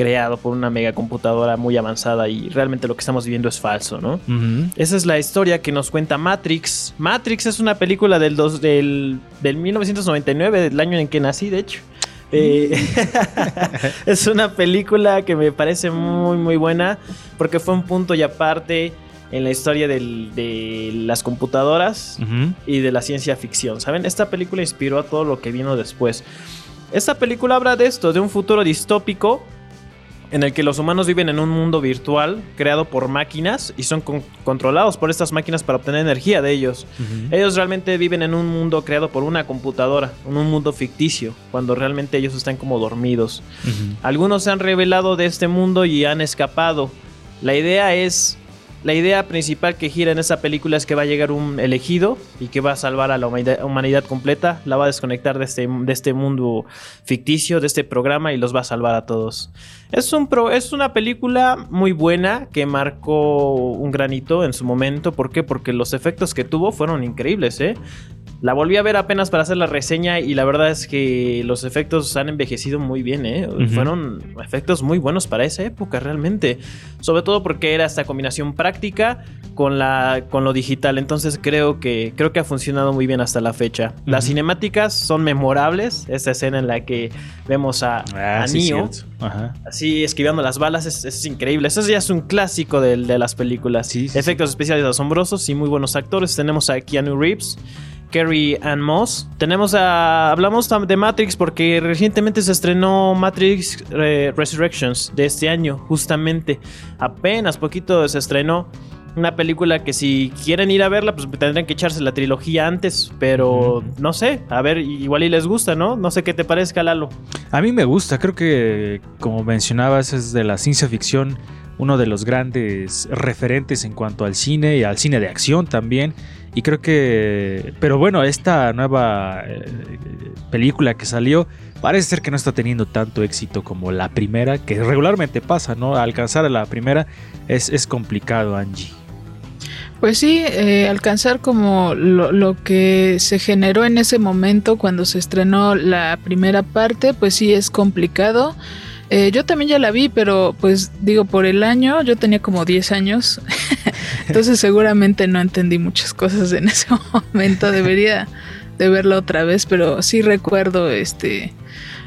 creado 0.00 0.38
por 0.38 0.52
una 0.56 0.70
megacomputadora 0.70 1.58
muy 1.58 1.76
avanzada 1.76 2.26
y 2.26 2.48
realmente 2.48 2.88
lo 2.88 2.94
que 2.96 3.00
estamos 3.00 3.26
viviendo 3.26 3.50
es 3.50 3.60
falso, 3.60 4.00
¿no? 4.00 4.18
Esa 4.76 4.96
es 4.96 5.04
la 5.04 5.18
historia 5.18 5.60
que 5.60 5.72
nos 5.72 5.90
cuenta 5.90 6.16
Matrix. 6.16 6.94
Matrix 6.96 7.44
es 7.44 7.60
una 7.60 7.74
película 7.74 8.18
del, 8.18 8.34
dos, 8.34 8.62
del, 8.62 9.18
del 9.42 9.56
1999, 9.56 10.70
del 10.70 10.80
año 10.80 10.96
en 10.98 11.06
que 11.06 11.20
nací, 11.20 11.50
de 11.50 11.58
hecho. 11.58 11.80
Eh, 12.32 12.70
es 14.06 14.26
una 14.26 14.52
película 14.54 15.22
que 15.22 15.36
me 15.36 15.52
parece 15.52 15.90
muy, 15.90 16.38
muy 16.38 16.56
buena 16.56 16.98
porque 17.36 17.60
fue 17.60 17.74
un 17.74 17.82
punto 17.82 18.14
y 18.14 18.22
aparte 18.22 18.94
en 19.32 19.44
la 19.44 19.50
historia 19.50 19.86
del- 19.86 20.34
de 20.34 20.92
las 20.94 21.22
computadoras 21.22 22.18
y 22.66 22.80
de 22.80 22.90
la 22.90 23.02
ciencia 23.02 23.36
ficción. 23.36 23.82
¿Saben? 23.82 24.06
Esta 24.06 24.30
película 24.30 24.62
inspiró 24.62 24.98
a 24.98 25.02
todo 25.02 25.24
lo 25.24 25.40
que 25.42 25.52
vino 25.52 25.76
después. 25.76 26.24
Esta 26.90 27.16
película 27.16 27.56
habla 27.56 27.76
de 27.76 27.84
esto, 27.84 28.14
de 28.14 28.20
un 28.20 28.30
futuro 28.30 28.64
distópico 28.64 29.42
en 30.32 30.42
el 30.44 30.52
que 30.52 30.62
los 30.62 30.78
humanos 30.78 31.06
viven 31.06 31.28
en 31.28 31.38
un 31.40 31.48
mundo 31.48 31.80
virtual 31.80 32.42
creado 32.56 32.84
por 32.84 33.08
máquinas 33.08 33.74
y 33.76 33.82
son 33.82 34.00
con- 34.00 34.22
controlados 34.44 34.96
por 34.96 35.10
estas 35.10 35.32
máquinas 35.32 35.62
para 35.64 35.76
obtener 35.78 36.00
energía 36.02 36.40
de 36.40 36.52
ellos. 36.52 36.86
Ellos 37.30 37.56
realmente 37.56 37.96
viven 37.98 38.22
en 38.22 38.34
un 38.34 38.46
mundo 38.46 38.84
creado 38.84 39.08
por 39.10 39.22
una 39.24 39.46
computadora, 39.46 40.12
en 40.28 40.36
un 40.36 40.50
mundo 40.50 40.72
ficticio, 40.72 41.34
cuando 41.50 41.74
realmente 41.74 42.16
ellos 42.18 42.34
están 42.36 42.56
como 42.56 42.78
dormidos. 42.78 43.42
Algunos 44.02 44.44
se 44.44 44.50
han 44.50 44.60
revelado 44.60 45.16
de 45.16 45.26
este 45.26 45.48
mundo 45.48 45.84
y 45.84 46.04
han 46.04 46.20
escapado. 46.20 46.90
La 47.42 47.54
idea 47.56 47.94
es. 47.94 48.36
La 48.82 48.94
idea 48.94 49.28
principal 49.28 49.76
que 49.76 49.90
gira 49.90 50.10
en 50.10 50.18
esa 50.18 50.40
película 50.40 50.78
es 50.78 50.86
que 50.86 50.94
va 50.94 51.02
a 51.02 51.04
llegar 51.04 51.32
un 51.32 51.60
elegido 51.60 52.16
y 52.40 52.46
que 52.46 52.62
va 52.62 52.72
a 52.72 52.76
salvar 52.76 53.10
a 53.10 53.18
la 53.18 53.26
humanidad, 53.26 54.04
completa, 54.04 54.62
la 54.64 54.78
va 54.78 54.84
a 54.84 54.86
desconectar 54.86 55.38
de 55.38 55.44
este, 55.44 55.68
de 55.68 55.92
este 55.92 56.14
mundo 56.14 56.64
ficticio, 57.04 57.60
de 57.60 57.66
este 57.66 57.84
programa 57.84 58.32
y 58.32 58.38
los 58.38 58.56
va 58.56 58.60
a 58.60 58.64
salvar 58.64 58.94
a 58.94 59.04
todos. 59.04 59.50
Es, 59.92 60.14
un 60.14 60.28
pro- 60.28 60.50
es 60.50 60.72
una 60.72 60.94
película 60.94 61.66
muy 61.68 61.92
buena 61.92 62.48
que 62.52 62.64
marcó 62.64 63.54
un 63.54 63.90
granito 63.90 64.44
en 64.44 64.54
su 64.54 64.64
momento. 64.64 65.12
¿Por 65.12 65.30
qué? 65.30 65.42
Porque 65.42 65.74
los 65.74 65.92
efectos 65.92 66.32
que 66.32 66.44
tuvo 66.44 66.72
fueron 66.72 67.04
increíbles, 67.04 67.60
¿eh? 67.60 67.74
La 68.42 68.54
volví 68.54 68.78
a 68.78 68.82
ver 68.82 68.96
apenas 68.96 69.28
para 69.28 69.42
hacer 69.42 69.58
la 69.58 69.66
reseña 69.66 70.18
y 70.18 70.32
la 70.34 70.44
verdad 70.46 70.70
es 70.70 70.86
que 70.88 71.42
los 71.44 71.62
efectos 71.64 72.16
han 72.16 72.30
envejecido 72.30 72.78
muy 72.78 73.02
bien, 73.02 73.26
¿eh? 73.26 73.46
Fueron 73.74 74.22
efectos 74.42 74.82
muy 74.82 74.96
buenos 74.96 75.26
para 75.26 75.44
esa 75.44 75.62
época 75.62 76.00
realmente. 76.00 76.58
Sobre 77.00 77.22
todo 77.22 77.42
porque 77.42 77.74
era 77.74 77.84
esta 77.84 78.04
combinación 78.04 78.54
práctica 78.54 79.24
con, 79.54 79.78
la, 79.78 80.24
con 80.30 80.44
lo 80.44 80.54
digital. 80.54 80.96
Entonces 80.96 81.38
creo 81.42 81.80
que, 81.80 82.14
creo 82.16 82.32
que 82.32 82.40
ha 82.40 82.44
funcionado 82.44 82.94
muy 82.94 83.06
bien 83.06 83.20
hasta 83.20 83.42
la 83.42 83.52
fecha. 83.52 83.92
Las 84.06 84.24
cinemáticas 84.24 84.94
son 84.94 85.22
memorables. 85.22 86.06
Esta 86.08 86.30
escena 86.30 86.60
en 86.60 86.66
la 86.66 86.80
que 86.86 87.10
vemos 87.46 87.82
a, 87.82 88.04
Ah, 88.14 88.44
a 88.44 88.48
sí, 88.48 88.70
Neo. 88.70 88.88
Ajá. 89.20 89.52
así 89.66 90.02
esquivando 90.02 90.40
las 90.40 90.58
balas 90.58 90.86
es, 90.86 91.04
es 91.04 91.26
increíble. 91.26 91.68
Eso 91.68 91.86
ya 91.86 91.98
es 91.98 92.08
un 92.08 92.22
clásico 92.22 92.80
del- 92.80 93.06
de, 93.06 93.18
las 93.18 93.34
películas. 93.34 93.86
Sí, 93.88 94.08
sí, 94.08 94.18
Efectos 94.18 94.48
especiales 94.48 94.86
asombrosos 94.86 95.46
y 95.50 95.54
muy 95.54 95.68
buenos 95.68 95.94
actores. 95.94 96.34
Tenemos 96.34 96.70
a 96.70 96.80
Keanu 96.80 97.20
Reeves. 97.20 97.58
Carrie 98.10 98.58
Ann 98.62 98.80
Moss. 98.80 99.28
Tenemos 99.38 99.74
a. 99.74 100.30
Hablamos 100.30 100.68
de 100.86 100.96
Matrix 100.96 101.36
porque 101.36 101.80
recientemente 101.80 102.42
se 102.42 102.52
estrenó 102.52 103.14
Matrix 103.14 103.84
eh, 103.90 104.32
Resurrections 104.36 105.12
de 105.14 105.26
este 105.26 105.48
año, 105.48 105.78
justamente. 105.78 106.60
Apenas 106.98 107.58
poquito 107.58 108.06
se 108.08 108.18
estrenó. 108.18 108.68
Una 109.16 109.34
película 109.34 109.82
que 109.82 109.92
si 109.92 110.32
quieren 110.44 110.70
ir 110.70 110.84
a 110.84 110.88
verla, 110.88 111.16
pues 111.16 111.28
tendrán 111.36 111.66
que 111.66 111.72
echarse 111.72 112.00
la 112.00 112.12
trilogía 112.12 112.68
antes. 112.68 113.12
Pero 113.18 113.82
no 113.98 114.12
sé, 114.12 114.40
a 114.48 114.62
ver, 114.62 114.78
igual 114.78 115.24
y 115.24 115.28
les 115.28 115.46
gusta, 115.46 115.74
¿no? 115.74 115.96
No 115.96 116.12
sé 116.12 116.22
qué 116.22 116.32
te 116.32 116.44
parezca, 116.44 116.82
Lalo. 116.82 117.08
A 117.50 117.60
mí 117.60 117.72
me 117.72 117.84
gusta, 117.84 118.18
creo 118.18 118.34
que 118.34 119.00
como 119.18 119.42
mencionabas 119.42 120.12
es 120.12 120.32
de 120.32 120.44
la 120.44 120.58
ciencia 120.58 120.86
ficción 120.88 121.36
uno 121.80 121.96
de 121.96 122.06
los 122.06 122.26
grandes 122.26 123.08
referentes 123.10 123.84
en 123.84 123.92
cuanto 123.92 124.26
al 124.26 124.34
cine 124.34 124.76
y 124.76 124.84
al 124.84 124.98
cine 124.98 125.18
de 125.18 125.28
acción 125.28 125.66
también. 125.66 126.12
Y 126.54 126.62
creo 126.62 126.80
que, 126.80 127.74
pero 127.78 127.98
bueno, 127.98 128.24
esta 128.24 128.72
nueva 128.72 129.42
eh, 129.46 129.64
película 130.50 130.94
que 130.94 131.06
salió 131.06 131.46
parece 131.80 132.08
ser 132.08 132.22
que 132.22 132.30
no 132.30 132.36
está 132.36 132.52
teniendo 132.52 132.86
tanto 132.86 133.22
éxito 133.22 133.62
como 133.62 133.92
la 133.92 134.08
primera, 134.08 134.58
que 134.58 134.82
regularmente 134.82 135.40
pasa, 135.40 135.74
¿no? 135.74 135.96
Alcanzar 135.96 136.44
a 136.44 136.48
la 136.48 136.66
primera 136.66 137.06
es, 137.48 137.68
es 137.68 137.86
complicado, 137.86 138.56
Angie. 138.56 138.90
Pues 140.00 140.16
sí, 140.16 140.42
eh, 140.46 140.88
alcanzar 140.88 141.40
como 141.40 141.94
lo, 141.94 142.56
que 142.64 143.16
se 143.20 143.38
generó 143.38 143.84
en 143.84 143.98
ese 143.98 144.18
momento 144.18 144.76
cuando 144.78 145.04
se 145.04 145.18
estrenó 145.18 145.74
la 145.74 146.18
primera 146.24 146.62
parte, 146.62 147.12
pues 147.12 147.34
sí 147.34 147.52
es 147.52 147.68
complicado. 147.68 148.56
Eh, 149.10 149.30
yo 149.30 149.44
también 149.44 149.68
ya 149.68 149.78
la 149.78 149.90
vi, 149.90 150.08
pero 150.08 150.56
pues 150.58 150.90
digo, 151.02 151.26
por 151.26 151.44
el 151.44 151.62
año, 151.62 152.00
yo 152.02 152.16
tenía 152.16 152.38
como 152.40 152.64
10 152.64 152.92
años, 152.92 153.42
entonces 154.26 154.60
seguramente 154.60 155.26
no 155.26 155.40
entendí 155.40 155.78
muchas 155.78 156.14
cosas 156.14 156.52
en 156.52 156.68
ese 156.68 156.86
momento, 157.12 157.70
debería 157.70 158.28
de 158.78 158.88
verla 158.88 159.18
otra 159.18 159.44
vez, 159.44 159.66
pero 159.66 160.02
sí 160.02 160.22
recuerdo 160.22 160.90
este... 160.90 161.52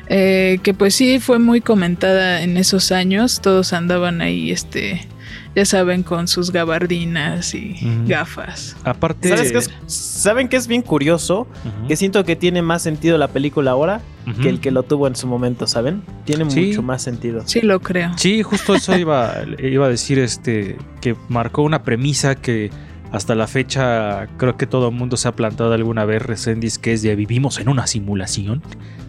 eh, 0.08 0.60
que 0.64 0.74
pues 0.74 0.96
sí 0.96 1.20
fue 1.20 1.40
muy 1.40 1.62
comentada 1.62 2.42
en 2.42 2.58
esos 2.58 2.92
años, 2.92 3.42
todos 3.42 3.74
andaban 3.74 4.22
ahí, 4.22 4.52
este, 4.52 5.08
ya 5.56 5.66
saben, 5.66 6.04
con 6.04 6.28
sus 6.28 6.52
gabardinas 6.52 7.54
y 7.54 7.76
gafas. 8.08 8.76
Aparte... 8.84 9.30
¿Sabes 9.30 9.52
qué 9.52 9.58
es- 9.60 9.72
¿Saben 9.86 10.48
qué 10.50 10.58
es 10.58 10.68
bien 10.68 10.82
curioso? 10.82 11.48
Que 11.88 11.96
siento 11.96 12.24
que 12.24 12.36
tiene 12.36 12.62
más 12.62 12.82
sentido 12.82 13.18
la 13.18 13.28
película 13.28 13.72
ahora 13.72 14.02
que 14.42 14.48
el 14.50 14.60
que 14.62 14.72
lo 14.72 14.84
tuvo 14.84 15.08
en 15.08 15.16
su 15.16 15.28
momento, 15.28 15.68
¿saben? 15.68 16.02
Tiene 16.26 16.50
Sí. 16.50 16.68
mucho 16.68 16.82
más 16.82 17.02
sentido. 17.02 17.44
Sí, 17.46 17.62
lo 17.62 17.82
creo. 17.82 18.12
Sí, 18.18 18.42
justo 18.42 18.74
eso 18.76 18.96
iba, 18.98 19.34
iba 19.62 19.86
a 19.86 19.90
decir 19.90 20.18
este 20.20 20.78
que 21.02 21.16
marcó 21.30 21.62
una 21.62 21.84
premisa 21.84 22.36
que 22.36 22.72
hasta 23.12 23.36
la 23.36 23.46
fecha 23.48 24.28
creo 24.38 24.58
que 24.58 24.66
todo 24.66 24.88
el 24.90 24.96
mundo 24.96 25.18
se 25.18 25.28
ha 25.28 25.34
plantado 25.36 25.74
alguna 25.74 26.04
vez 26.06 26.22
Resendis 26.24 26.80
que 26.80 26.94
es 26.94 27.02
de 27.04 27.16
vivimos 27.16 27.60
en 27.60 27.70
una 27.70 27.86
simulación. 27.86 28.64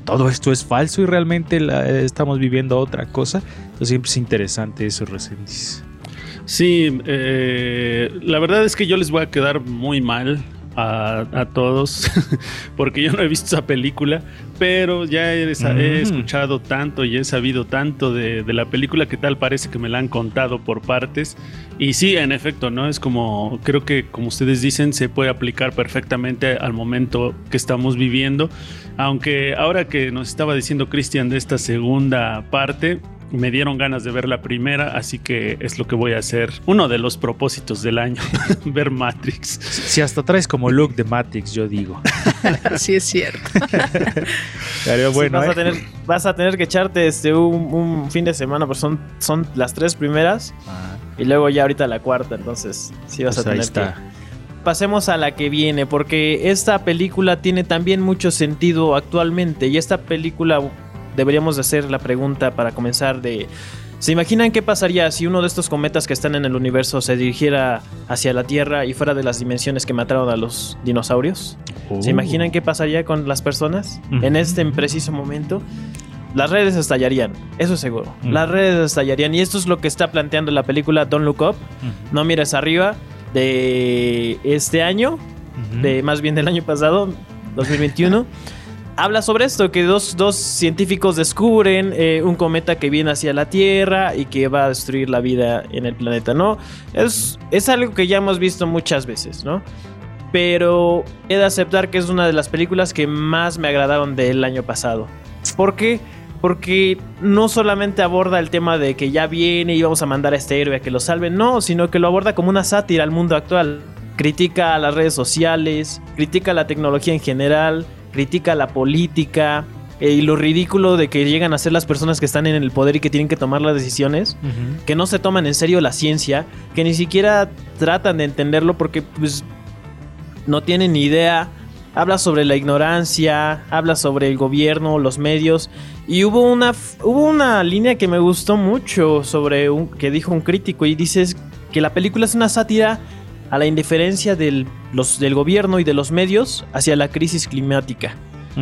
Todo 0.05 0.29
esto 0.29 0.53
es 0.53 0.65
falso 0.65 1.01
y 1.01 1.07
realmente 1.07 1.59
la- 1.61 1.89
estamos 1.89 2.39
viviendo 2.39 2.79
otra 2.79 3.07
cosa. 3.07 3.41
Entonces 3.65 3.89
siempre 3.89 4.11
es 4.11 4.17
interesante 4.19 4.85
eso, 4.87 5.05
Resendis. 5.07 5.83
Sí, 6.47 6.99
eh, 7.07 8.11
la 8.23 8.39
verdad 8.39 8.65
es 8.65 8.77
que 8.77 8.87
yo 8.87 8.97
les 8.97 9.11
voy 9.11 9.23
a 9.23 9.31
quedar 9.31 9.61
muy 9.61 10.01
mal 10.01 10.43
a, 10.77 11.25
a 11.33 11.47
todos 11.47 12.11
porque 12.77 13.01
yo 13.03 13.13
no 13.13 13.23
he 13.23 13.29
visto 13.29 13.47
esa 13.47 13.65
película, 13.65 14.23
pero 14.59 15.05
ya 15.05 15.33
he, 15.33 15.45
he 15.45 15.47
Mm. 15.47 16.03
escuchado 16.03 16.61
tanto 16.61 17.05
y 17.05 17.17
he 17.17 17.25
sabido 17.25 17.65
tanto 17.65 18.13
de, 18.13 18.43
de 18.43 18.53
la 18.53 18.67
película 18.67 19.07
que 19.07 19.17
tal 19.17 19.39
parece 19.39 19.71
que 19.71 19.79
me 19.79 19.89
la 19.89 19.99
han 19.99 20.09
contado 20.09 20.59
por 20.65 20.81
partes. 20.83 21.37
Y 21.79 21.93
sí, 21.95 22.17
en 22.17 22.31
efecto, 22.33 22.71
¿no? 22.71 22.89
Es 22.89 23.01
como, 23.01 23.59
creo 23.65 23.85
que 23.85 24.07
como 24.11 24.29
ustedes 24.29 24.63
dicen, 24.63 24.93
se 24.93 25.09
puede 25.09 25.31
aplicar 25.31 25.73
perfectamente 25.75 26.57
al 26.57 26.73
momento 26.73 27.35
que 27.51 27.57
estamos 27.57 27.97
viviendo. 27.97 28.51
Aunque 28.97 29.55
ahora 29.57 29.87
que 29.89 30.11
nos 30.13 30.29
estaba 30.29 30.55
diciendo 30.55 30.89
Cristian 30.89 31.29
de 31.31 31.37
esta 31.37 31.57
segunda 31.59 32.45
parte, 32.51 33.01
me 33.35 33.51
dieron 33.51 33.79
ganas 33.79 34.05
de 34.05 34.11
ver 34.11 34.29
la 34.29 34.41
primera, 34.41 34.97
así 34.97 35.19
que 35.19 35.57
es 35.61 35.79
lo 35.79 35.87
que 35.87 35.95
voy 35.95 36.13
a 36.13 36.19
hacer. 36.19 36.53
Uno 36.67 36.89
de 36.89 36.99
los 36.99 37.17
propósitos 37.17 37.83
del 37.83 37.99
año, 37.99 38.23
ver 38.65 38.91
Matrix. 38.91 39.49
Si 39.61 40.01
hasta 40.01 40.23
traes 40.23 40.49
como 40.49 40.71
look 40.71 40.95
de 40.95 41.05
Matrix, 41.05 41.53
yo 41.53 41.69
digo. 41.69 42.01
Sí 42.77 42.95
es 42.97 43.05
cierto. 43.05 43.41
Pero 44.85 45.09
Sí, 45.11 45.15
bueno, 45.15 45.39
vas, 45.39 45.49
a 45.49 45.53
¿eh? 45.53 45.55
tener, 45.55 45.75
vas 46.07 46.27
a 46.27 46.35
tener 46.35 46.57
que 46.57 46.65
echarte 46.65 47.07
este, 47.07 47.33
un, 47.35 47.73
un 47.73 48.11
fin 48.11 48.25
de 48.25 48.35
semana, 48.35 48.67
pues 48.67 48.79
son, 48.79 48.99
son 49.19 49.47
las 49.55 49.73
tres 49.75 49.95
primeras 49.95 50.55
Ah, 50.67 50.97
y 51.19 51.25
luego 51.25 51.49
ya 51.49 51.63
ahorita 51.63 51.87
la 51.87 52.01
cuarta, 52.01 52.35
entonces 52.35 52.93
sí 53.07 53.25
vas 53.25 53.37
pues 53.37 53.47
a 53.47 53.51
ahí 53.51 53.55
tener 53.61 53.65
está. 53.65 53.95
que... 53.95 54.15
Pasemos 54.65 55.09
a 55.09 55.17
la 55.17 55.35
que 55.35 55.51
viene, 55.51 55.85
porque 55.87 56.51
esta 56.51 56.85
película 56.85 57.41
tiene 57.43 57.65
también 57.65 58.01
mucho 58.01 58.31
sentido 58.31 58.97
actualmente 58.97 59.67
y 59.67 59.77
esta 59.77 59.99
película 59.99 60.61
deberíamos 61.17 61.57
de 61.57 61.61
hacer 61.61 61.91
la 61.91 61.99
pregunta 61.99 62.53
para 62.53 62.73
comenzar 62.73 63.21
de... 63.21 63.47
¿Se 64.01 64.13
imaginan 64.13 64.51
qué 64.51 64.61
pasaría 64.61 65.11
si 65.11 65.27
uno 65.27 65.41
de 65.41 65.47
estos 65.47 65.71
cometas 65.71 66.07
que 66.07 66.13
están 66.13 66.35
en 66.35 66.45
el 66.45 66.55
universo 66.57 67.01
se 67.01 67.17
dirigiera 67.17 67.81
hacia 68.09 68.35
la 68.35 68.45
Tierra 68.45 68.85
y 68.85 68.93
fuera 68.93 69.15
de 69.15 69.23
las 69.23 69.39
dimensiones 69.39 69.87
que 69.87 69.95
mataron 69.95 70.29
a 70.29 70.37
los 70.37 70.77
dinosaurios? 70.85 71.57
¿Se 72.01 72.09
Uh. 72.09 72.11
imaginan 72.11 72.51
qué 72.51 72.61
pasaría 72.61 73.05
con 73.05 73.27
las 73.29 73.41
personas 73.41 74.01
en 74.11 74.37
este 74.37 74.65
preciso 74.67 75.11
momento? 75.13 75.63
Las 76.35 76.51
redes 76.51 76.75
estallarían, 76.77 77.33
eso 77.59 77.75
es 77.75 77.81
seguro. 77.81 78.13
Las 78.25 78.49
redes 78.51 78.85
estallarían 78.87 79.33
y 79.35 79.41
esto 79.41 79.57
es 79.57 79.67
lo 79.69 79.79
que 79.79 79.87
está 79.89 80.11
planteando 80.11 80.51
la 80.51 80.65
película 80.65 81.05
Don't 81.07 81.25
Look 81.25 81.41
Up. 81.41 81.55
No 82.13 82.25
mires 82.25 82.53
arriba 82.53 82.97
de 83.33 84.39
este 84.45 84.83
año, 84.83 85.19
de 85.81 86.03
más 86.03 86.21
bien 86.21 86.35
del 86.35 86.49
año 86.49 86.63
pasado, 86.63 87.09
2021. 87.57 88.27
Habla 88.97 89.23
sobre 89.23 89.45
esto, 89.45 89.73
que 89.73 89.83
dos, 89.83 90.17
dos 90.17 90.37
científicos 90.37 91.17
descubren 91.17 91.93
eh, 91.97 92.23
un 92.23 92.37
cometa 92.37 92.79
que 92.79 92.91
viene 92.91 93.11
hacia 93.11 93.33
la 93.33 93.51
Tierra 93.51 94.15
y 94.15 94.27
que 94.27 94.47
va 94.47 94.67
a 94.67 94.69
destruir 94.69 95.11
la 95.11 95.19
vida 95.19 95.65
en 95.73 95.85
el 95.85 95.97
planeta, 95.97 96.33
¿no? 96.33 96.59
Es, 96.93 97.41
es 97.51 97.69
algo 97.69 97.93
que 97.93 98.07
ya 98.07 98.19
hemos 98.19 98.39
visto 98.39 98.69
muchas 98.69 99.05
veces, 99.05 99.45
¿no? 99.45 99.63
Pero 100.31 101.05
he 101.29 101.37
de 101.37 101.45
aceptar 101.45 101.91
que 101.91 101.99
es 101.99 102.09
una 102.09 102.25
de 102.25 102.35
las 102.35 102.49
películas 102.49 102.95
que 102.95 103.09
más 103.09 103.59
me 103.59 103.67
agradaron 103.67 104.15
del 104.15 104.45
año 104.45 104.63
pasado. 104.63 105.09
¿Por 105.57 105.75
qué? 105.75 105.99
Porque 106.41 106.97
no 107.21 107.49
solamente 107.49 108.01
aborda 108.01 108.39
el 108.39 108.49
tema 108.49 108.79
de 108.79 108.95
que 108.95 109.11
ya 109.11 109.27
viene 109.27 109.75
y 109.75 109.83
vamos 109.83 110.03
a 110.03 110.07
mandar 110.07 110.35
a 110.35 110.37
este 110.37 110.61
héroe 110.61 110.77
a 110.77 110.81
que 110.81 110.93
lo 110.93 111.01
salve, 111.01 111.31
no, 111.31 111.61
sino 111.61 111.91
que 111.91 111.99
lo 111.99 112.07
aborda 112.07 112.37
como 112.37 112.49
una 112.49 112.63
sátira 112.63 113.03
al 113.03 113.11
mundo 113.11 113.35
actual. 113.35 113.83
Critica 114.15 114.77
a 114.77 114.79
las 114.79 114.95
redes 114.95 115.15
sociales, 115.15 116.01
critica 116.15 116.55
la 116.55 116.69
tecnología 116.69 117.13
en 117.13 117.21
general, 117.21 117.87
critica 118.15 118.55
la 118.55 118.69
política 118.69 119.67
eh, 120.01 120.13
y 120.13 120.23
lo 120.23 120.37
ridículo 120.37 120.97
de 120.97 121.09
que 121.09 121.25
llegan 121.25 121.53
a 121.53 121.59
ser 121.59 121.73
las 121.73 121.85
personas 121.85 122.21
que 122.21 122.27
están 122.27 122.47
en 122.47 122.55
el 122.55 122.71
poder 122.71 122.97
y 122.97 123.01
que 123.01 123.11
tienen 123.11 123.29
que 123.29 123.37
tomar 123.37 123.61
las 123.61 123.75
decisiones 123.75 124.37
que 124.87 124.95
no 124.95 125.07
se 125.07 125.19
toman 125.19 125.47
en 125.47 125.55
serio 125.55 125.81
la 125.81 125.93
ciencia, 125.93 126.47
que 126.75 126.85
ni 126.85 126.95
siquiera 126.95 127.51
tratan 127.79 128.19
de 128.19 128.25
entenderlo 128.25 128.79
porque 128.79 129.03
pues 129.03 129.45
no 130.47 130.63
tienen 130.63 130.93
ni 130.93 131.03
idea. 131.03 131.49
Habla 131.97 132.19
sobre 132.19 132.45
la 132.45 132.57
ignorancia, 132.57 133.63
habla 133.71 133.95
sobre 133.95 134.27
el 134.29 134.37
gobierno, 134.37 134.99
los 134.99 135.19
medios 135.19 135.71
y 136.09 136.25
hubo 136.25 136.41
una 136.41 136.73
hubo 137.03 137.25
una 137.25 137.63
línea 137.63 137.97
que 137.97 138.09
me 138.09 138.19
gustó 138.19 138.57
mucho 138.57 139.25
sobre 139.25 139.71
un 139.71 139.89
que 139.89 140.11
dijo 140.11 140.33
un 140.33 140.41
crítico 140.41 140.87
y 140.87 140.95
dices 140.95 141.37
que 141.73 141.81
la 141.81 141.95
película 141.95 142.25
es 142.25 142.35
una 142.35 142.49
sátira 142.49 142.99
a 143.51 143.59
la 143.59 143.67
indiferencia 143.67 144.37
del, 144.37 144.67
los, 144.93 145.19
del 145.19 145.35
gobierno 145.35 145.79
y 145.79 145.85
de 145.85 145.95
los 145.95 146.11
medios 146.13 146.65
hacia 146.73 146.97
la 146.97 147.09
crisis 147.09 147.47
climática 147.49 148.15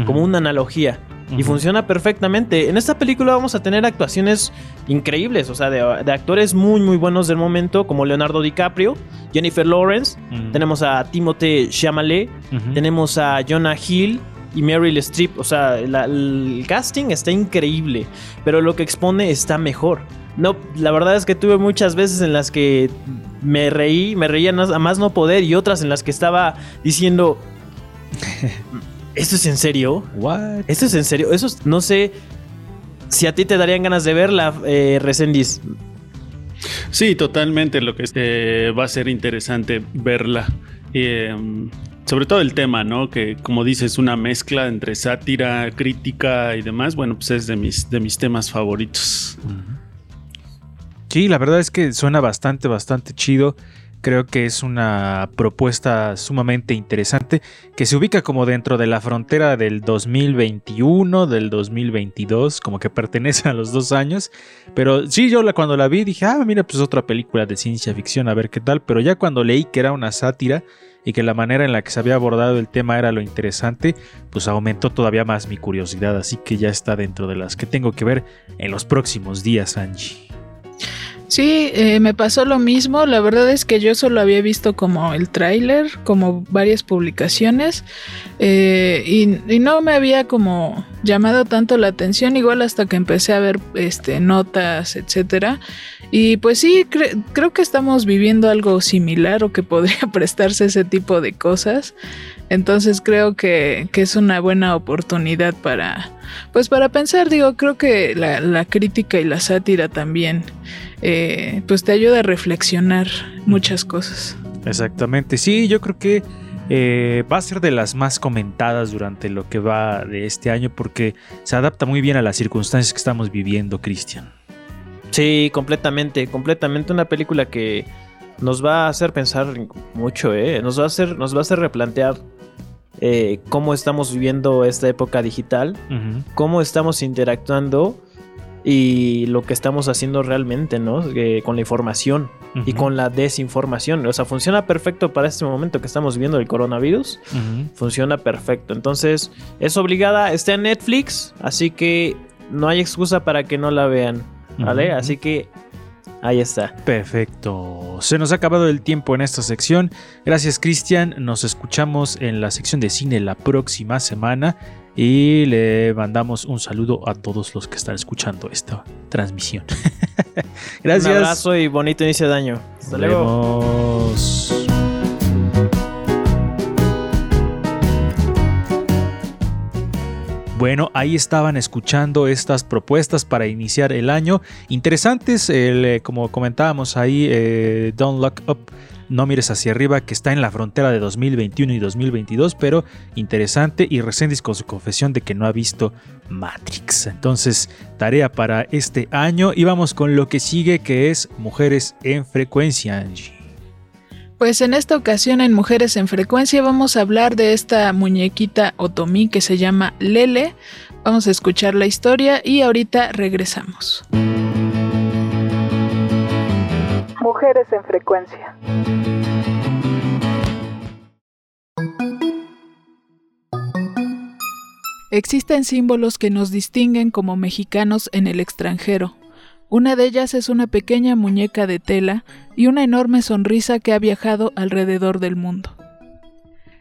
como 0.07 0.23
una 0.23 0.39
analogía. 0.39 0.99
Y 1.39 1.45
funciona 1.45 1.87
perfectamente. 1.87 2.69
En 2.69 2.77
esta 2.77 2.99
película 2.99 3.33
vamos 3.35 3.55
a 3.55 3.63
tener 3.63 3.87
actuaciones 3.87 4.53
increíbles, 4.87 5.49
o 5.49 5.55
sea, 5.55 5.71
de, 5.71 5.79
de 6.05 6.13
actores 6.13 6.53
muy, 6.53 6.81
muy 6.83 6.97
buenos 6.99 7.27
del 7.27 7.39
momento, 7.39 7.87
como 7.87 8.05
Leonardo 8.05 8.43
DiCaprio, 8.43 8.97
Jennifer 9.33 9.67
Lawrence, 9.67 10.19
tenemos 10.53 10.83
a 10.83 11.05
Timothée 11.05 11.69
Chalamet, 11.71 12.29
tenemos 12.75 13.17
a 13.17 13.41
Jonah 13.49 13.77
Hill 13.77 14.21
y 14.55 14.61
Meryl 14.63 14.99
Streep. 14.99 15.39
O 15.39 15.45
sea, 15.45 15.77
la- 15.87 16.05
el 16.05 16.65
casting 16.69 17.07
está 17.11 17.31
increíble, 17.31 18.07
pero 18.45 18.61
lo 18.61 18.77
que 18.77 18.83
expone 18.83 19.31
está 19.31 19.57
mejor. 19.57 20.01
No, 20.37 20.55
la 20.77 20.91
verdad 20.91 21.17
es 21.17 21.25
que 21.25 21.35
tuve 21.35 21.57
muchas 21.57 21.95
veces 21.95 22.21
en 22.21 22.33
las 22.35 22.51
que 22.51 22.91
me 23.43 23.71
reí, 23.71 24.17
me 24.17 24.29
reía 24.29 24.51
a 24.51 24.79
más 24.79 24.99
no 24.99 25.11
poder 25.15 25.43
y 25.45 25.55
otras 25.55 25.83
en 25.83 25.89
las 25.89 26.03
que 26.03 26.11
estaba 26.11 26.55
diciendo, 26.85 27.39
¿esto 29.15 29.37
es 29.37 29.47
en 29.47 29.57
serio? 29.57 30.05
What? 30.17 30.63
¿Esto 30.69 30.87
es 30.87 30.95
en 30.95 31.05
serio? 31.05 31.33
Eso 31.33 31.47
es- 31.47 31.67
no 31.67 31.81
sé 31.81 32.13
si 33.09 33.27
a 33.27 33.35
ti 33.35 33.45
te 33.45 33.57
darían 33.57 33.83
ganas 33.83 34.05
de 34.05 34.15
verla, 34.15 34.55
eh, 34.65 34.99
Resendiz. 35.03 35.61
Sí, 36.91 37.15
totalmente. 37.15 37.81
Lo 37.81 37.95
que 37.97 38.05
eh, 38.15 38.73
va 38.77 38.85
a 38.85 38.89
ser 38.89 39.09
interesante 39.09 39.83
verla. 39.93 40.47
Eh, 40.95 41.35
sobre 42.05 42.27
todo 42.27 42.41
el 42.41 42.55
tema, 42.55 42.85
¿no? 42.85 43.11
Que 43.11 43.37
como 43.43 43.65
dices, 43.65 43.99
una 43.99 44.17
mezcla 44.17 44.67
entre 44.69 44.95
sátira, 44.95 45.71
crítica 45.75 46.57
y 46.57 46.63
demás. 46.63 46.95
Bueno, 46.97 47.15
pues 47.17 47.31
es 47.33 47.47
de 47.47 47.57
mis, 47.57 47.91
de 47.91 48.01
mis 48.01 48.17
temas 48.19 48.51
favoritos. 48.51 49.39
Sí, 51.13 51.29
la 51.29 51.37
verdad 51.37 51.61
es 51.61 51.71
que 51.71 51.93
suena 51.93 52.21
bastante, 52.21 52.69
bastante 52.69 53.13
chido. 53.13 53.55
Creo 54.01 54.25
que 54.25 54.47
es 54.47 54.63
una 54.63 55.29
propuesta 55.37 56.17
sumamente 56.17 56.73
interesante 56.73 57.43
que 57.77 57.85
se 57.85 57.97
ubica 57.97 58.23
como 58.23 58.47
dentro 58.47 58.79
de 58.79 58.87
la 58.87 58.99
frontera 58.99 59.59
del 59.59 59.83
2021, 59.83 61.27
del 61.27 61.51
2022, 61.51 62.63
como 62.63 62.79
que 62.79 62.89
pertenece 62.89 63.47
a 63.51 63.53
los 63.53 63.73
dos 63.73 63.93
años. 63.93 64.31
Pero 64.75 65.07
sí, 65.07 65.29
yo 65.29 65.43
la, 65.43 65.53
cuando 65.53 65.77
la 65.77 65.87
vi 65.87 66.05
dije, 66.05 66.25
ah, 66.25 66.43
mira, 66.47 66.63
pues 66.63 66.83
otra 66.83 67.07
película 67.07 67.45
de 67.45 67.59
ciencia 67.59 67.93
ficción, 67.93 68.27
a 68.27 68.33
ver 68.33 68.49
qué 68.49 68.61
tal. 68.61 68.81
Pero 68.81 69.01
ya 69.01 69.17
cuando 69.17 69.45
leí 69.45 69.65
que 69.65 69.81
era 69.81 69.93
una 69.93 70.13
sátira 70.13 70.65
y 71.05 71.13
que 71.13 71.23
la 71.23 71.35
manera 71.35 71.67
en 71.67 71.73
la 71.73 71.83
que 71.83 71.91
se 71.91 72.01
había 72.01 72.15
abordado 72.15 72.59
el 72.59 72.69
tema 72.69 72.99
era 72.99 73.13
lo 73.13 73.21
interesante, 73.21 73.95
pues 74.31 74.49
aumentó 74.49 74.89
todavía 74.89 75.27
más 75.27 75.47
mi 75.47 75.59
curiosidad. 75.59 76.17
Así 76.17 76.39
que 76.39 76.57
ya 76.57 76.71
está 76.71 76.97
dentro 76.97 77.27
de 77.27 77.37
las 77.37 77.55
que 77.55 77.67
tengo 77.67 77.93
que 77.93 78.07
ver 78.07 78.25
en 78.57 78.71
los 78.71 78.87
próximos 78.87 79.43
días, 79.43 79.77
Angie. 79.77 80.22
Sí, 81.33 81.71
eh, 81.73 81.99
me 81.99 82.13
pasó 82.13 82.45
lo 82.45 82.59
mismo. 82.59 83.07
La 83.07 83.19
verdad 83.21 83.49
es 83.51 83.65
que 83.65 83.81
yo 83.81 83.95
solo 83.95 84.21
había 84.21 84.43
visto 84.43 84.77
como 84.77 85.15
el 85.15 85.31
tráiler, 85.31 85.91
como 86.05 86.45
varias 86.51 86.83
publicaciones, 86.83 87.85
eh, 88.39 89.03
y, 89.07 89.59
no 89.59 89.81
me 89.81 89.95
había 89.95 90.25
como 90.29 90.85
llamado 91.03 91.47
tanto 91.47 91.79
la 91.79 91.87
atención, 91.87 92.37
igual 92.37 92.61
hasta 92.61 92.85
que 92.85 92.97
empecé 92.97 93.33
a 93.33 93.41
ver 93.41 93.61
este, 93.73 94.21
notas, 94.21 94.95
etcétera. 94.95 95.59
Y 96.11 96.37
pues 96.37 96.59
sí, 96.59 96.85
cre- 96.91 97.25
creo 97.33 97.51
que 97.55 97.63
estamos 97.63 98.05
viviendo 98.05 98.51
algo 98.51 98.83
similar 98.83 99.43
o 99.43 99.53
que 99.53 99.63
podría 99.63 100.01
prestarse 100.13 100.67
ese 100.67 100.85
tipo 100.85 101.23
de 101.23 101.33
cosas. 101.33 101.95
Entonces 102.53 103.01
creo 103.01 103.35
que, 103.35 103.89
que 103.93 104.03
es 104.03 104.15
una 104.15 104.39
buena 104.39 104.77
oportunidad 104.77 105.55
para, 105.55 106.11
pues 106.53 106.69
para 106.69 106.91
pensar, 106.91 107.31
digo, 107.31 107.57
creo 107.57 107.79
que 107.79 108.15
la, 108.15 108.41
la 108.41 108.67
crítica 108.67 109.19
y 109.19 109.25
la 109.25 109.41
sátira 109.41 109.89
también, 109.89 110.45
eh, 111.01 111.63
pues 111.67 111.83
te 111.83 111.93
ayuda 111.93 112.19
a 112.19 112.23
reflexionar 112.23 113.07
muchas 113.47 113.87
cosas. 113.87 114.37
Exactamente, 114.67 115.39
sí, 115.39 115.67
yo 115.67 115.81
creo 115.81 115.99
que 115.99 116.23
eh, 116.69 117.25
va 117.33 117.39
a 117.39 117.41
ser 117.41 117.63
de 117.63 117.71
las 117.71 117.95
más 117.95 118.21
comentadas 118.21 118.93
durante 118.93 119.31
lo 119.31 119.49
que 119.49 119.59
va 119.59 120.05
de 120.05 120.27
este 120.27 120.51
año 120.51 120.69
porque 120.69 121.15
se 121.45 121.57
adapta 121.57 121.87
muy 121.87 122.03
bien 122.03 122.19
a 122.19 122.23
las 122.23 122.37
circunstancias 122.37 122.93
que 122.93 122.99
estamos 122.99 123.33
viviendo, 123.33 123.81
Cristian. 123.81 124.31
Sí, 125.09 125.49
completamente, 125.55 126.27
completamente 126.27 126.93
una 126.93 127.07
película 127.07 127.47
que 127.47 127.87
nos 128.43 128.63
va 128.63 128.87
a 128.87 128.89
hacer 128.89 129.15
pensar 129.15 129.47
mucho, 129.95 130.35
¿eh? 130.35 130.61
Nos 130.61 130.79
va 130.79 130.83
a 130.83 130.87
hacer, 130.89 131.17
nos 131.17 131.35
va 131.35 131.39
a 131.39 131.41
hacer 131.43 131.59
replantear 131.59 132.17
eh, 133.01 133.41
cómo 133.49 133.75
estamos 133.75 134.13
viviendo 134.13 134.65
esta 134.65 134.89
época 134.89 135.23
digital, 135.23 135.77
cómo 136.35 136.61
estamos 136.61 137.03
interactuando 137.03 137.97
y 138.65 139.27
lo 139.27 139.43
que 139.43 139.55
estamos 139.55 139.89
haciendo 139.89 140.23
realmente, 140.23 140.79
¿no? 140.79 141.03
Eh, 141.15 141.43
con 141.45 141.57
la 141.57 141.63
información 141.63 142.31
y 142.67 142.75
con 142.75 142.97
la 142.97 143.09
desinformación. 143.09 144.07
O 144.07 144.13
sea, 144.13 144.25
funciona 144.25 144.67
perfecto 144.67 145.13
para 145.13 145.29
este 145.29 145.45
momento 145.45 145.81
que 145.81 145.87
estamos 145.87 146.17
viviendo 146.17 146.39
el 146.39 146.47
coronavirus. 146.47 147.19
Funciona 147.75 148.19
perfecto. 148.19 148.75
Entonces, 148.75 149.33
es 149.59 149.77
obligada, 149.77 150.33
está 150.33 150.55
en 150.55 150.63
Netflix, 150.63 151.35
así 151.41 151.71
que 151.71 152.17
no 152.51 152.69
hay 152.69 152.81
excusa 152.81 153.25
para 153.25 153.45
que 153.45 153.59
no 153.59 153.71
la 153.71 153.87
vean. 153.87 154.23
¿Vale? 154.59 154.93
Así 154.93 155.17
que 155.17 155.49
ahí 156.23 156.41
está. 156.41 156.75
Perfecto. 156.85 157.99
Se 158.01 158.19
nos 158.19 158.33
ha 158.33 158.37
acabado 158.37 158.69
el 158.69 158.81
tiempo 158.81 159.15
en 159.15 159.21
esta 159.21 159.43
sección. 159.43 159.91
Gracias, 160.25 160.59
Cristian. 160.59 161.15
Nos 161.19 161.45
escuchamos 161.45 162.17
en 162.21 162.41
la 162.41 162.51
sección 162.51 162.81
de 162.81 162.89
cine 162.89 163.21
la 163.21 163.35
próxima 163.35 164.01
semana. 164.01 164.57
Y 164.95 165.47
le 165.47 165.95
mandamos 165.95 166.45
un 166.45 166.61
saludo 166.61 167.09
a 167.09 167.15
todos 167.15 167.55
los 167.55 167.67
que 167.67 167.77
están 167.77 167.95
escuchando 167.95 168.51
esta 168.51 168.85
transmisión. 169.09 169.65
Gracias. 170.83 171.11
Un 171.11 171.17
abrazo 171.17 171.57
y 171.57 171.67
bonito 171.69 172.05
inicio 172.05 172.29
de 172.29 172.35
año. 172.35 172.61
Hasta 172.79 172.99
Nos 172.99 173.01
luego. 173.01 173.59
vemos. 173.61 174.62
Bueno, 180.63 180.93
ahí 180.95 181.17
estaban 181.17 181.57
escuchando 181.57 182.29
estas 182.29 182.63
propuestas 182.63 183.25
para 183.25 183.49
iniciar 183.49 183.93
el 183.93 184.09
año. 184.09 184.43
Interesantes, 184.69 185.51
eh, 185.51 185.99
como 186.05 186.31
comentábamos 186.31 186.97
ahí, 186.97 187.27
eh, 187.29 187.93
Don't 187.97 188.23
Look 188.23 188.45
Up, 188.47 188.71
No 189.09 189.27
Mires 189.27 189.51
Hacia 189.51 189.73
Arriba, 189.73 190.03
que 190.03 190.15
está 190.15 190.33
en 190.33 190.41
la 190.41 190.53
frontera 190.53 190.93
de 190.93 191.01
2021 191.01 191.73
y 191.73 191.81
2022, 191.81 192.55
pero 192.55 192.85
interesante. 193.17 193.89
Y 193.91 194.03
Resendiz 194.03 194.41
con 194.41 194.55
su 194.55 194.65
confesión 194.65 195.13
de 195.13 195.23
que 195.23 195.35
no 195.35 195.47
ha 195.47 195.53
visto 195.53 195.93
Matrix. 196.29 197.09
Entonces, 197.09 197.69
tarea 197.99 198.31
para 198.31 198.63
este 198.71 199.09
año. 199.11 199.51
Y 199.57 199.65
vamos 199.65 199.95
con 199.95 200.15
lo 200.15 200.29
que 200.29 200.39
sigue, 200.39 200.79
que 200.79 201.11
es 201.11 201.29
Mujeres 201.39 201.97
en 202.05 202.25
Frecuencia, 202.25 203.01
Angie. 203.01 203.42
Pues 204.43 204.61
en 204.61 204.75
esta 204.75 204.97
ocasión 204.97 205.41
en 205.41 205.53
Mujeres 205.53 205.97
en 205.97 206.09
Frecuencia 206.09 206.63
vamos 206.63 206.97
a 206.97 207.03
hablar 207.03 207.37
de 207.37 207.53
esta 207.53 207.93
muñequita 207.93 208.75
otomí 208.77 209.29
que 209.29 209.41
se 209.41 209.57
llama 209.57 209.95
Lele. 210.01 210.57
Vamos 211.05 211.29
a 211.29 211.31
escuchar 211.31 211.77
la 211.77 211.87
historia 211.87 212.41
y 212.43 212.63
ahorita 212.63 213.13
regresamos. 213.13 214.05
Mujeres 217.21 217.69
en 217.71 217.85
Frecuencia. 217.85 218.57
Existen 225.13 225.63
símbolos 225.63 226.19
que 226.19 226.31
nos 226.31 226.51
distinguen 226.51 227.13
como 227.13 227.37
mexicanos 227.37 228.11
en 228.13 228.27
el 228.27 228.41
extranjero. 228.41 229.15
Una 229.73 229.97
de 229.97 230.05
ellas 230.05 230.35
es 230.35 230.51
una 230.51 230.67
pequeña 230.67 231.17
muñeca 231.17 231.67
de 231.67 231.79
tela 231.79 232.27
y 232.55 232.67
una 232.67 232.85
enorme 232.85 233.23
sonrisa 233.23 233.79
que 233.79 233.95
ha 233.95 233.99
viajado 233.99 234.53
alrededor 234.55 235.19
del 235.19 235.35
mundo. 235.35 235.75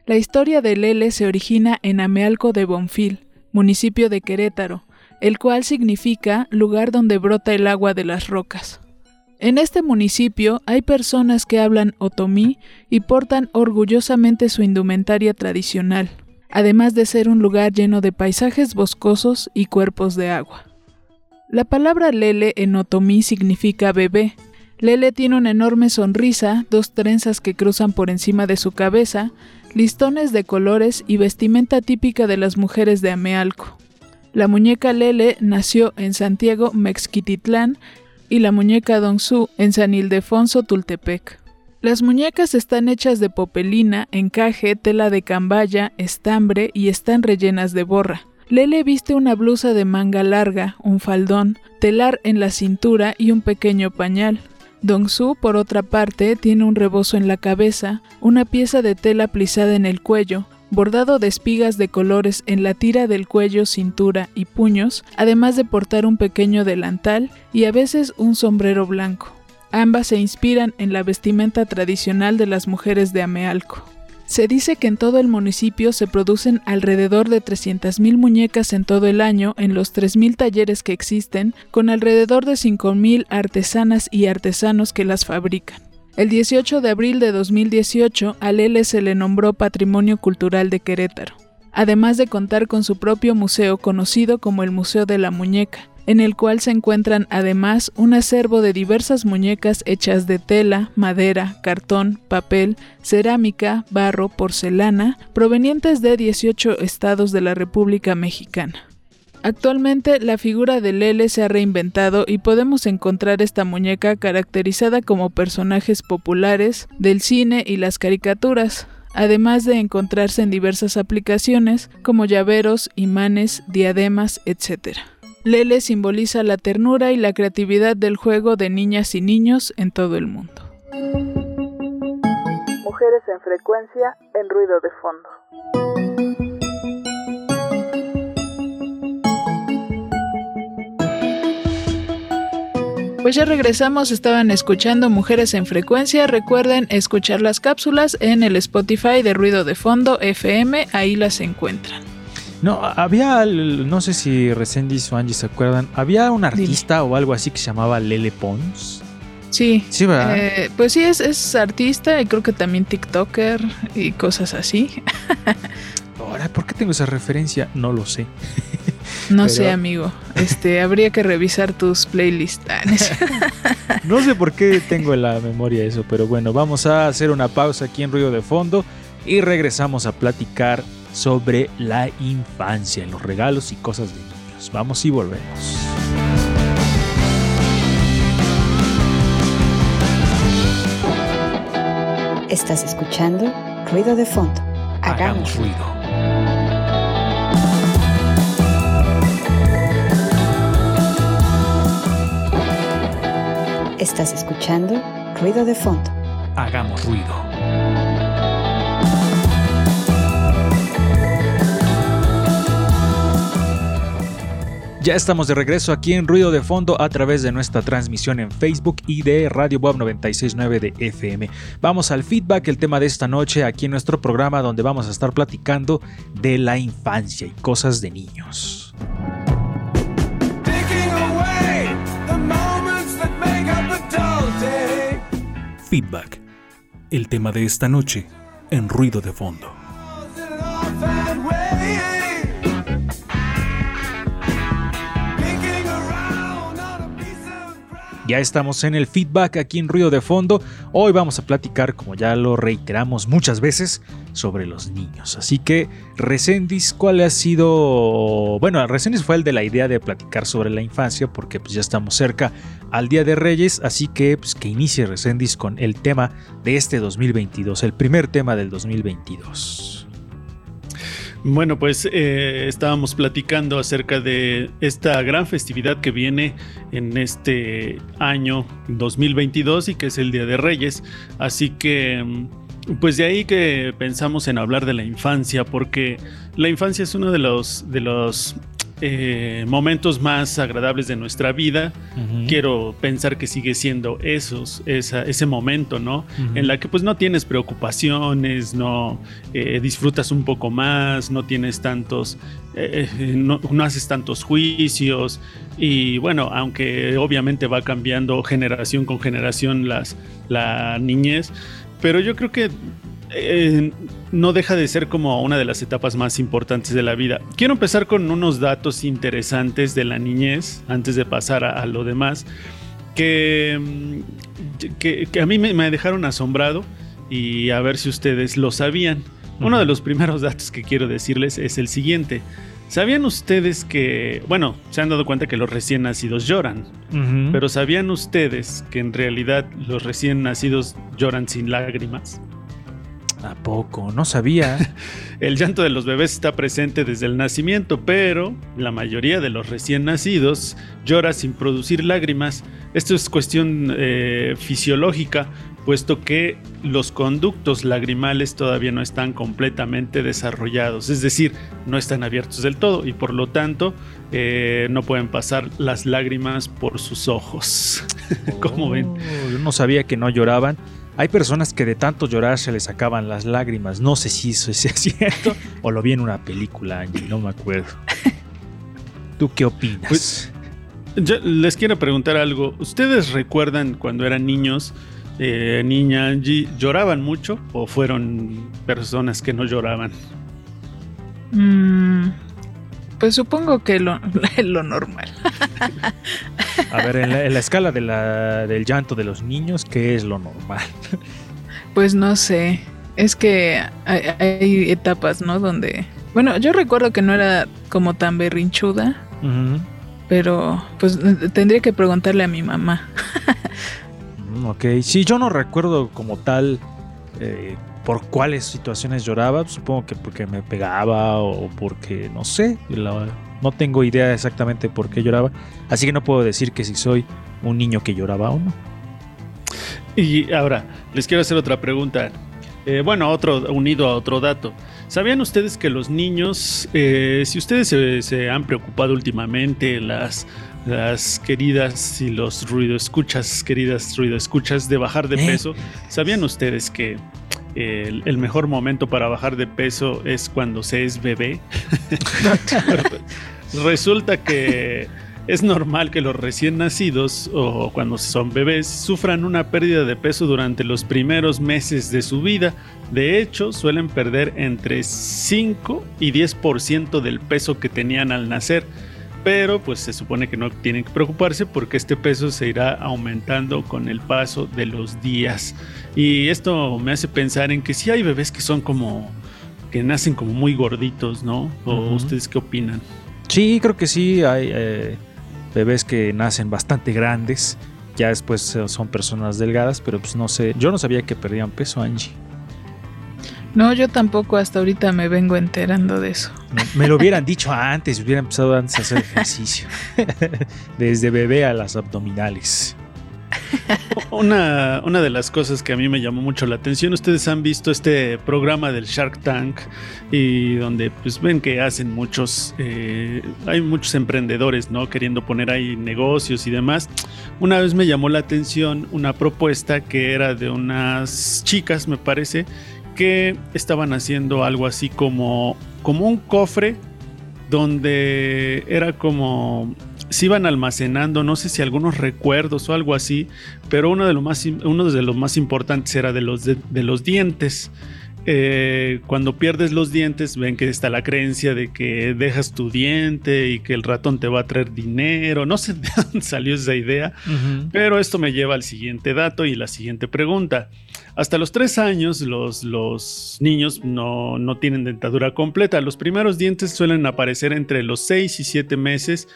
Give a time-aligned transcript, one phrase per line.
[0.05, 3.19] La historia de Lele se origina en Amealco de Bonfil,
[3.53, 4.83] municipio de Querétaro,
[5.21, 8.81] el cual significa lugar donde brota el agua de las rocas.
[9.39, 12.57] En este municipio hay personas que hablan otomí
[12.89, 16.09] y portan orgullosamente su indumentaria tradicional,
[16.49, 20.65] además de ser un lugar lleno de paisajes boscosos y cuerpos de agua.
[21.51, 24.35] La palabra Lele en otomí significa bebé.
[24.79, 29.31] Lele tiene una enorme sonrisa, dos trenzas que cruzan por encima de su cabeza,
[29.75, 33.77] listones de colores y vestimenta típica de las mujeres de Amealco.
[34.31, 37.77] La muñeca Lele nació en Santiago, Mexquititlán,
[38.29, 41.37] y la muñeca Su en San Ildefonso, Tultepec.
[41.81, 47.83] Las muñecas están hechas de popelina, encaje, tela de cambaya, estambre y están rellenas de
[47.83, 48.21] borra.
[48.51, 53.39] Lele viste una blusa de manga larga, un faldón, telar en la cintura y un
[53.39, 54.41] pequeño pañal.
[55.07, 59.73] Su, por otra parte, tiene un rebozo en la cabeza, una pieza de tela plisada
[59.73, 64.43] en el cuello, bordado de espigas de colores en la tira del cuello, cintura y
[64.43, 69.33] puños, además de portar un pequeño delantal y a veces un sombrero blanco.
[69.71, 73.85] Ambas se inspiran en la vestimenta tradicional de las mujeres de Amealco.
[74.31, 79.07] Se dice que en todo el municipio se producen alrededor de 300.000 muñecas en todo
[79.07, 84.93] el año en los 3.000 talleres que existen, con alrededor de 5.000 artesanas y artesanos
[84.93, 85.81] que las fabrican.
[86.15, 91.35] El 18 de abril de 2018, a Lele se le nombró Patrimonio Cultural de Querétaro,
[91.73, 96.19] además de contar con su propio museo conocido como el Museo de la Muñeca, en
[96.19, 102.19] el cual se encuentran además un acervo de diversas muñecas hechas de tela, madera, cartón,
[102.27, 108.87] papel, cerámica, barro, porcelana, provenientes de 18 estados de la República Mexicana.
[109.41, 115.29] Actualmente la figura de Lele se ha reinventado y podemos encontrar esta muñeca caracterizada como
[115.29, 122.89] personajes populares del cine y las caricaturas, además de encontrarse en diversas aplicaciones como llaveros,
[122.95, 124.97] imanes, diademas, etc.
[125.43, 130.15] Lele simboliza la ternura y la creatividad del juego de niñas y niños en todo
[130.15, 130.53] el mundo.
[132.83, 135.29] Mujeres en frecuencia en ruido de fondo.
[143.23, 146.27] Pues ya regresamos, estaban escuchando Mujeres en Frecuencia.
[146.27, 152.10] Recuerden escuchar las cápsulas en el Spotify de Ruido de Fondo FM, ahí las encuentran.
[152.61, 157.33] No, había, no sé si Resendiz o Angie se acuerdan, había un artista o algo
[157.33, 159.01] así que se llamaba Lele Pons.
[159.49, 160.37] Sí, Sí, ¿verdad?
[160.37, 163.61] eh, pues sí, es, es artista y creo que también TikToker
[163.95, 164.89] y cosas así.
[166.19, 167.67] Ahora, ¿por qué tengo esa referencia?
[167.73, 168.25] No lo sé.
[169.29, 170.11] No Pero- sé, amigo.
[170.35, 172.63] Este, habría que revisar tus playlists.
[172.69, 172.81] Ah,
[174.03, 177.47] No sé por qué tengo en la memoria eso, pero bueno, vamos a hacer una
[177.49, 178.85] pausa aquí en Ruido de Fondo
[179.25, 184.71] y regresamos a platicar sobre la infancia, los regalos y cosas de niños.
[184.73, 185.77] Vamos y volvemos.
[192.49, 193.51] Estás escuchando
[193.91, 194.61] Ruido de Fondo.
[195.01, 195.91] Hagamos ruido.
[203.99, 205.01] Estás escuchando
[205.39, 206.11] Ruido de Fondo.
[206.55, 207.50] Hagamos ruido.
[215.01, 218.51] Ya estamos de regreso aquí en Ruido de Fondo a través de nuestra transmisión en
[218.51, 221.49] Facebook y de Radio Bob 969 de FM.
[221.81, 225.09] Vamos al feedback, el tema de esta noche aquí en nuestro programa donde vamos a
[225.09, 226.01] estar platicando
[226.39, 228.93] de la infancia y cosas de niños.
[235.89, 236.39] Feedback,
[237.09, 238.27] el tema de esta noche
[238.69, 239.81] en Ruido de Fondo.
[248.31, 250.61] Ya estamos en el feedback aquí en Ruido de Fondo.
[250.93, 255.35] Hoy vamos a platicar, como ya lo reiteramos muchas veces, sobre los niños.
[255.35, 258.57] Así que, Recendis, ¿cuál ha sido...?
[258.61, 261.81] Bueno, Recendis fue el de la idea de platicar sobre la infancia, porque pues ya
[261.81, 262.53] estamos cerca
[262.89, 266.31] al Día de Reyes, así que pues, que inicie Recendis con el tema
[266.63, 270.00] de este 2022, el primer tema del 2022.
[271.43, 276.53] Bueno, pues eh, estábamos platicando acerca de esta gran festividad que viene
[276.91, 281.03] en este año 2022 y que es el Día de Reyes.
[281.39, 286.17] Así que, mm, pues de ahí que pensamos en hablar de la infancia, porque
[286.57, 288.55] la infancia es uno de los, de los
[289.01, 291.91] eh, momentos más agradables de nuestra vida.
[292.47, 296.23] Quiero pensar que sigue siendo esos, esa- ese momento, ¿no?
[296.55, 299.19] En la que pues no tienes preocupaciones, no
[299.53, 302.37] eh, disfrutas un poco más, no tienes tantos,
[302.75, 305.39] eh, no, no haces tantos juicios
[305.77, 310.15] y bueno, aunque obviamente va cambiando generación con generación las,
[310.47, 311.51] la niñez,
[312.01, 312.69] pero yo creo que
[313.33, 313.91] eh,
[314.31, 317.39] no deja de ser como una de las etapas más importantes de la vida.
[317.55, 322.03] Quiero empezar con unos datos interesantes de la niñez antes de pasar a, a lo
[322.03, 322.45] demás
[323.15, 326.83] que, mm, que, que a mí me, me dejaron asombrado
[327.29, 329.23] y a ver si ustedes lo sabían.
[329.59, 332.41] Uno de los primeros datos que quiero decirles es el siguiente.
[332.87, 336.83] ¿Sabían ustedes que, bueno, se han dado cuenta que los recién nacidos lloran,
[337.53, 342.41] pero ¿sabían ustedes que en realidad los recién nacidos lloran sin lágrimas?
[343.43, 344.11] ¿A poco?
[344.11, 344.93] No sabía.
[345.39, 349.69] El llanto de los bebés está presente desde el nacimiento, pero la mayoría de los
[349.69, 352.63] recién nacidos llora sin producir lágrimas.
[352.93, 355.47] Esto es cuestión eh, fisiológica,
[355.83, 361.53] puesto que los conductos lagrimales todavía no están completamente desarrollados, es decir,
[361.87, 363.95] no están abiertos del todo y por lo tanto
[364.31, 368.03] eh, no pueden pasar las lágrimas por sus ojos.
[368.59, 369.07] ¿Cómo ven?
[369.07, 370.77] Oh, Yo no sabía que no lloraban.
[371.17, 373.99] Hay personas que de tanto llorar se les sacaban las lágrimas.
[373.99, 377.49] No sé si eso es cierto o lo vi en una película, Angie, no me
[377.49, 377.87] acuerdo.
[379.37, 380.07] ¿Tú qué opinas?
[380.07, 380.51] Pues-
[381.15, 382.73] Yo les quiero preguntar algo.
[382.79, 384.93] ¿Ustedes recuerdan cuando eran niños,
[385.39, 390.11] eh, niña Angie, lloraban mucho o fueron personas que no lloraban?
[391.51, 392.29] Mm,
[393.21, 394.19] pues supongo que lo,
[394.63, 395.29] lo normal.
[396.91, 400.15] A ver, en la, en la escala de la- del llanto de los niños, ¿qué
[400.15, 400.81] es lo normal?
[401.93, 402.81] Pues no sé.
[403.15, 405.59] Es que hay, hay etapas, ¿no?
[405.59, 406.05] Donde.
[406.33, 409.15] Bueno, yo recuerdo que no era como tan berrinchuda,
[410.29, 411.19] pero pues
[411.53, 413.07] tendría que preguntarle a mi mamá.
[414.53, 416.79] Mm, Ok, sí, yo no recuerdo como tal
[417.39, 419.67] eh, por cuáles situaciones lloraba.
[419.67, 422.77] Supongo que porque me pegaba o porque no sé.
[422.89, 423.27] la-
[423.61, 425.51] no tengo idea exactamente por qué lloraba.
[425.89, 427.25] Así que no puedo decir que si soy
[427.61, 428.73] un niño que lloraba o no.
[430.15, 432.31] Y ahora, les quiero hacer otra pregunta.
[432.85, 434.73] Eh, bueno, otro, unido a otro dato.
[435.07, 440.47] ¿Sabían ustedes que los niños, eh, si ustedes se, se han preocupado últimamente, las,
[440.85, 445.45] las queridas y los ruido escuchas, queridas ruido escuchas, de bajar de ¿Eh?
[445.45, 445.75] peso,
[446.09, 447.17] ¿sabían ustedes que
[447.75, 451.59] el, el mejor momento para bajar de peso es cuando se es bebé?
[453.83, 455.07] Resulta que
[455.47, 460.45] es normal que los recién nacidos o cuando son bebés sufran una pérdida de peso
[460.45, 462.73] durante los primeros meses de su vida.
[463.11, 468.85] De hecho, suelen perder entre 5 y 10% del peso que tenían al nacer.
[469.43, 473.83] Pero pues se supone que no tienen que preocuparse porque este peso se irá aumentando
[473.83, 475.75] con el paso de los días.
[476.15, 479.31] Y esto me hace pensar en que sí hay bebés que son como
[479.91, 481.69] que nacen como muy gorditos, ¿no?
[481.85, 483.01] ¿O ustedes qué opinan?
[483.47, 484.43] Sí, creo que sí.
[484.43, 485.17] Hay eh,
[485.75, 487.77] bebés que nacen bastante grandes.
[488.15, 490.73] Ya después eh, son personas delgadas, pero pues no sé.
[490.77, 492.31] Yo no sabía que perdían peso, Angie.
[493.73, 496.51] No, yo tampoco hasta ahorita me vengo enterando de eso.
[496.95, 499.87] Me, lo hubieran dicho antes, hubiera empezado antes a hacer ejercicio.
[500.97, 502.95] Desde bebé a las abdominales.
[504.29, 507.63] Una, una de las cosas que a mí me llamó mucho la atención, ustedes han
[507.63, 509.77] visto este programa del Shark Tank
[510.31, 515.09] y donde pues ven que hacen muchos, eh, hay muchos emprendedores, ¿no?
[515.09, 517.09] Queriendo poner ahí negocios y demás.
[517.59, 522.65] Una vez me llamó la atención una propuesta que era de unas chicas, me parece,
[523.21, 526.95] que estaban haciendo algo así como, como un cofre
[527.69, 529.95] donde era como
[530.31, 533.47] se iban almacenando, no sé si algunos recuerdos o algo así,
[533.89, 537.03] pero uno de, los más, uno de los más importantes era de los, de, de
[537.03, 537.91] los dientes.
[538.45, 543.69] Eh, cuando pierdes los dientes, ven que está la creencia de que dejas tu diente
[543.69, 545.65] y que el ratón te va a traer dinero.
[545.65, 547.33] No sé de dónde salió esa idea,
[547.91, 550.89] pero esto me lleva al siguiente dato y la siguiente pregunta.
[551.35, 556.01] Hasta los tres años los, los niños no, no tienen dentadura completa.
[556.01, 559.47] Los primeros dientes suelen aparecer entre los 6 y 7 meses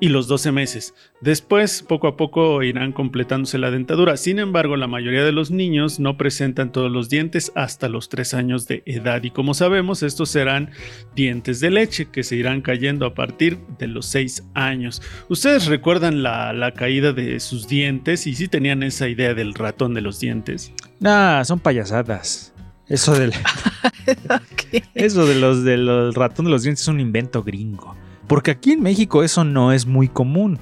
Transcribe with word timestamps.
y 0.00 0.08
los 0.08 0.26
12 0.26 0.50
meses. 0.50 0.94
Después, 1.20 1.82
poco 1.82 2.08
a 2.08 2.16
poco 2.16 2.62
irán 2.62 2.92
completándose 2.92 3.58
la 3.58 3.70
dentadura. 3.70 4.16
Sin 4.16 4.38
embargo, 4.38 4.76
la 4.76 4.86
mayoría 4.86 5.22
de 5.22 5.32
los 5.32 5.50
niños 5.50 6.00
no 6.00 6.16
presentan 6.16 6.72
todos 6.72 6.90
los 6.90 7.08
dientes 7.08 7.52
hasta 7.54 7.88
los 7.88 8.08
3 8.08 8.34
años 8.34 8.66
de 8.66 8.82
edad. 8.86 9.22
Y 9.22 9.30
como 9.30 9.54
sabemos, 9.54 10.02
estos 10.02 10.30
serán 10.30 10.70
dientes 11.14 11.60
de 11.60 11.70
leche 11.70 12.08
que 12.10 12.22
se 12.22 12.36
irán 12.36 12.62
cayendo 12.62 13.04
a 13.06 13.14
partir 13.14 13.58
de 13.78 13.86
los 13.86 14.06
6 14.06 14.44
años. 14.54 15.02
¿Ustedes 15.28 15.66
recuerdan 15.66 16.22
la, 16.22 16.52
la 16.52 16.72
caída 16.72 17.12
de 17.12 17.38
sus 17.38 17.68
dientes 17.68 18.26
y 18.26 18.34
si 18.34 18.48
tenían 18.48 18.82
esa 18.82 19.08
idea 19.08 19.34
del 19.34 19.54
ratón 19.54 19.94
de 19.94 20.00
los 20.00 20.18
dientes? 20.18 20.72
Nah, 20.98 21.44
son 21.44 21.60
payasadas. 21.60 22.54
Eso 22.88 23.16
del, 23.16 23.32
eso 24.94 25.24
de 25.24 25.34
los 25.36 25.62
del 25.62 26.12
ratón 26.12 26.46
de 26.46 26.50
los 26.50 26.64
dientes 26.64 26.82
es 26.82 26.88
un 26.88 26.98
invento 26.98 27.44
gringo. 27.44 27.96
Porque 28.30 28.52
aquí 28.52 28.70
en 28.70 28.80
México 28.80 29.24
eso 29.24 29.42
no 29.42 29.72
es 29.72 29.86
muy 29.86 30.06
común. 30.08 30.58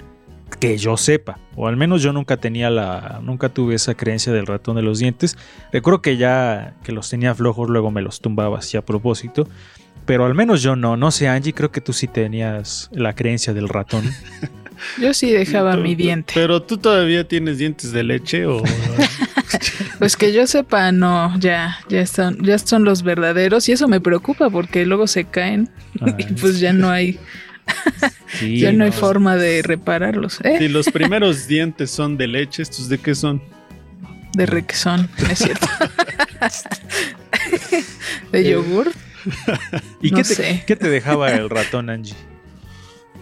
Que 0.58 0.78
yo 0.78 0.96
sepa. 0.96 1.38
O 1.54 1.68
al 1.68 1.76
menos 1.76 2.02
yo 2.02 2.14
nunca 2.14 2.38
tenía 2.38 2.70
la. 2.70 3.20
Nunca 3.22 3.50
tuve 3.50 3.74
esa 3.74 3.94
creencia 3.94 4.32
del 4.32 4.46
ratón 4.46 4.76
de 4.76 4.82
los 4.82 4.98
dientes. 4.98 5.36
Recuerdo 5.70 6.00
que 6.00 6.16
ya 6.16 6.74
que 6.82 6.92
los 6.92 7.10
tenía 7.10 7.34
flojos, 7.34 7.68
luego 7.68 7.90
me 7.90 8.00
los 8.00 8.22
tumbaba 8.22 8.58
así 8.58 8.78
a 8.78 8.82
propósito. 8.84 9.46
Pero 10.06 10.24
al 10.24 10.34
menos 10.34 10.62
yo 10.62 10.74
no. 10.76 10.96
No 10.96 11.10
sé, 11.10 11.28
Angie, 11.28 11.52
creo 11.52 11.70
que 11.70 11.82
tú 11.82 11.92
sí 11.92 12.06
tenías 12.08 12.88
la 12.92 13.14
creencia 13.14 13.52
del 13.52 13.68
ratón. 13.68 14.04
Yo 15.00 15.12
sí 15.12 15.30
dejaba 15.32 15.74
Tú- 15.74 15.82
mi 15.82 15.96
diente. 15.96 16.32
¿Pero 16.36 16.62
tú 16.62 16.78
todavía 16.78 17.26
tienes 17.26 17.58
dientes 17.58 17.90
de 17.92 18.04
leche 18.04 18.46
o...? 18.46 18.62
Pues 19.98 20.16
que 20.16 20.32
yo 20.32 20.46
sepa, 20.46 20.92
no, 20.92 21.36
ya, 21.40 21.78
ya 21.88 22.00
están, 22.00 22.38
ya 22.44 22.56
son 22.58 22.84
los 22.84 23.02
verdaderos 23.02 23.68
y 23.68 23.72
eso 23.72 23.88
me 23.88 24.00
preocupa 24.00 24.48
porque 24.50 24.86
luego 24.86 25.08
se 25.08 25.24
caen 25.24 25.70
y 25.94 26.04
Ay, 26.04 26.36
pues 26.40 26.60
ya 26.60 26.72
no 26.72 26.88
hay, 26.90 27.18
sí, 28.38 28.58
ya 28.60 28.72
no 28.72 28.84
hay 28.84 28.92
forma 28.92 29.36
de 29.36 29.62
repararlos, 29.62 30.40
¿eh? 30.44 30.56
si 30.58 30.68
los 30.68 30.86
primeros 30.90 31.46
dientes 31.46 31.90
son 31.90 32.16
de 32.16 32.26
leche, 32.26 32.62
¿estos 32.62 32.88
de 32.88 32.98
qué 32.98 33.14
son? 33.14 33.42
De 34.34 34.46
requesón, 34.46 35.08
¿no 35.22 35.28
es 35.28 35.38
cierto? 35.38 35.66
de 38.32 38.50
yogur, 38.50 38.90
¿Y 40.02 40.10
no 40.10 40.18
qué, 40.18 40.22
te, 40.24 40.34
sé. 40.34 40.64
qué 40.66 40.76
te 40.76 40.88
dejaba 40.88 41.30
el 41.32 41.50
ratón, 41.50 41.90
Angie? 41.90 42.14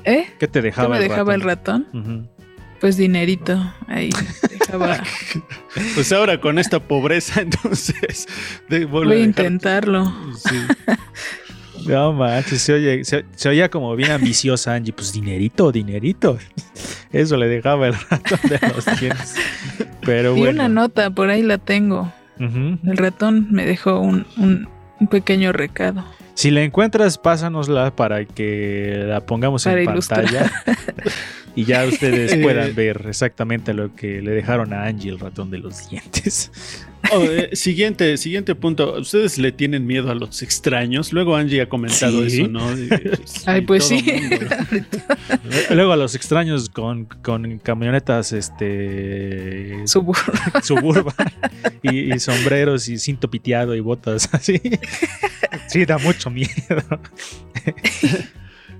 ¿eh? 0.04 0.26
¿Qué 0.38 0.46
te 0.48 0.61
¿Qué 0.61 0.62
dejaba, 0.62 0.90
me 0.90 0.96
el, 1.02 1.09
dejaba 1.09 1.37
ratón? 1.37 1.87
el 1.92 2.02
ratón? 2.02 2.30
Pues 2.80 2.96
dinerito, 2.96 3.72
ahí 3.88 4.11
dejaba. 4.50 5.02
Pues 5.94 6.11
ahora 6.12 6.40
con 6.40 6.59
esta 6.59 6.80
pobreza, 6.80 7.40
entonces... 7.42 8.26
de- 8.70 8.87
Voy 8.87 9.06
a 9.06 9.11
dejar- 9.11 9.24
intentarlo. 9.26 10.14
Sí. 10.38 10.56
No 11.87 12.12
manches, 12.12 12.61
se, 12.62 12.72
oye- 12.75 13.05
se- 13.05 13.25
se 13.35 13.49
oía 13.49 13.68
como 13.70 13.94
bien 13.96 14.11
ambiciosa 14.11 14.75
Angie. 14.75 14.92
Pues 14.92 15.12
dinerito, 15.12 15.70
dinerito. 15.72 16.38
Eso 17.12 17.37
le 17.37 17.46
dejaba 17.49 17.88
el 17.88 17.94
ratón 17.94 18.38
de 18.49 18.59
los 18.75 18.85
dientes. 19.01 19.35
Pero 20.03 20.37
Y 20.37 20.42
una 20.42 20.68
nota, 20.68 21.11
por 21.11 21.31
ahí 21.31 21.42
la 21.42 21.59
tengo. 21.59 22.12
El 22.38 22.96
ratón 22.96 23.49
me 23.51 23.64
dejó 23.64 23.99
un, 24.01 24.27
un, 24.37 24.68
un 25.01 25.07
pequeño 25.09 25.53
recado. 25.53 26.05
Si 26.35 26.51
la 26.51 26.62
encuentras, 26.62 27.16
pásanosla 27.16 27.96
para 27.96 28.25
que 28.27 29.05
la 29.07 29.25
pongamos 29.25 29.64
Para 29.64 29.81
en 29.81 29.90
ilustrar. 29.90 30.25
pantalla. 30.25 30.53
y 31.55 31.64
ya 31.64 31.87
ustedes 31.87 32.37
puedan 32.42 32.75
ver 32.75 33.07
exactamente 33.09 33.72
lo 33.72 33.94
que 33.94 34.20
le 34.20 34.33
dejaron 34.33 34.75
a 34.75 34.85
Angie 34.85 35.11
el 35.11 35.18
ratón 35.18 35.51
de 35.51 35.59
los 35.59 35.88
dientes. 35.88 36.51
Oh, 37.12 37.22
eh, 37.22 37.50
siguiente, 37.52 38.16
siguiente 38.16 38.54
punto. 38.56 38.94
¿Ustedes 38.98 39.38
le 39.38 39.52
tienen 39.52 39.87
miedo 39.87 40.11
a 40.11 40.14
los 40.14 40.42
extraños? 40.42 41.12
Luego 41.12 41.37
Angie 41.37 41.61
ha 41.61 41.68
comentado 41.68 42.28
Sí. 42.28 42.40
eso, 42.40 42.48
¿no? 42.48 42.76
Y- 42.76 42.88
Ay, 43.46 43.61
pues 43.61 43.87
sí. 43.87 44.04
Luego 45.70 45.92
a 45.92 45.96
los 45.96 46.14
extraños 46.16 46.68
con, 46.68 47.04
con 47.04 47.59
camionetas 47.59 48.32
este 48.32 49.82
Suburro. 49.87 50.32
suburban 50.64 51.14
y, 51.82 52.12
y 52.12 52.18
sombreros 52.18 52.88
y 52.88 52.98
cinto 52.98 53.30
piteado 53.30 53.74
y 53.76 53.80
botas 53.80 54.28
así. 54.32 54.61
Sí, 55.68 55.85
da 55.85 55.98
mucho 55.98 56.28
miedo. 56.30 56.50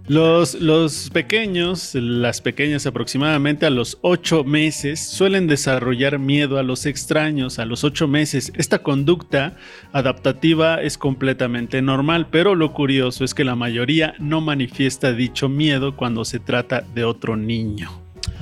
Los, 0.09 1.11
pequeños, 1.12 1.95
las 1.95 2.40
pequeñas 2.40 2.87
aproximadamente 2.87 3.66
a 3.66 3.71
los 3.71 3.99
8 4.03 4.45
meses, 4.45 5.01
suelen 5.01 5.49
desarrollar 5.49 6.21
miedo 6.21 6.59
a 6.59 6.62
los 6.62 6.87
extraños 6.87 7.59
a 7.59 7.64
los 7.64 7.83
8 7.83 8.07
meses. 8.07 8.53
Esta 8.55 8.79
conducta 8.81 9.57
adaptativa 9.92 10.81
es 10.81 10.97
completamente 10.97 11.83
normal, 11.83 12.29
pero 12.31 12.55
lo 12.55 12.73
curioso 12.73 13.25
es 13.25 13.35
que 13.35 13.45
la 13.45 13.57
mayoría 13.57 14.14
no 14.21 14.40
manifiesta 14.40 15.12
dicho 15.12 15.49
miedo 15.49 15.97
cuando 15.97 16.25
se 16.25 16.38
trata 16.38 16.83
de 16.95 17.05
otro 17.05 17.37
niño. 17.37 17.90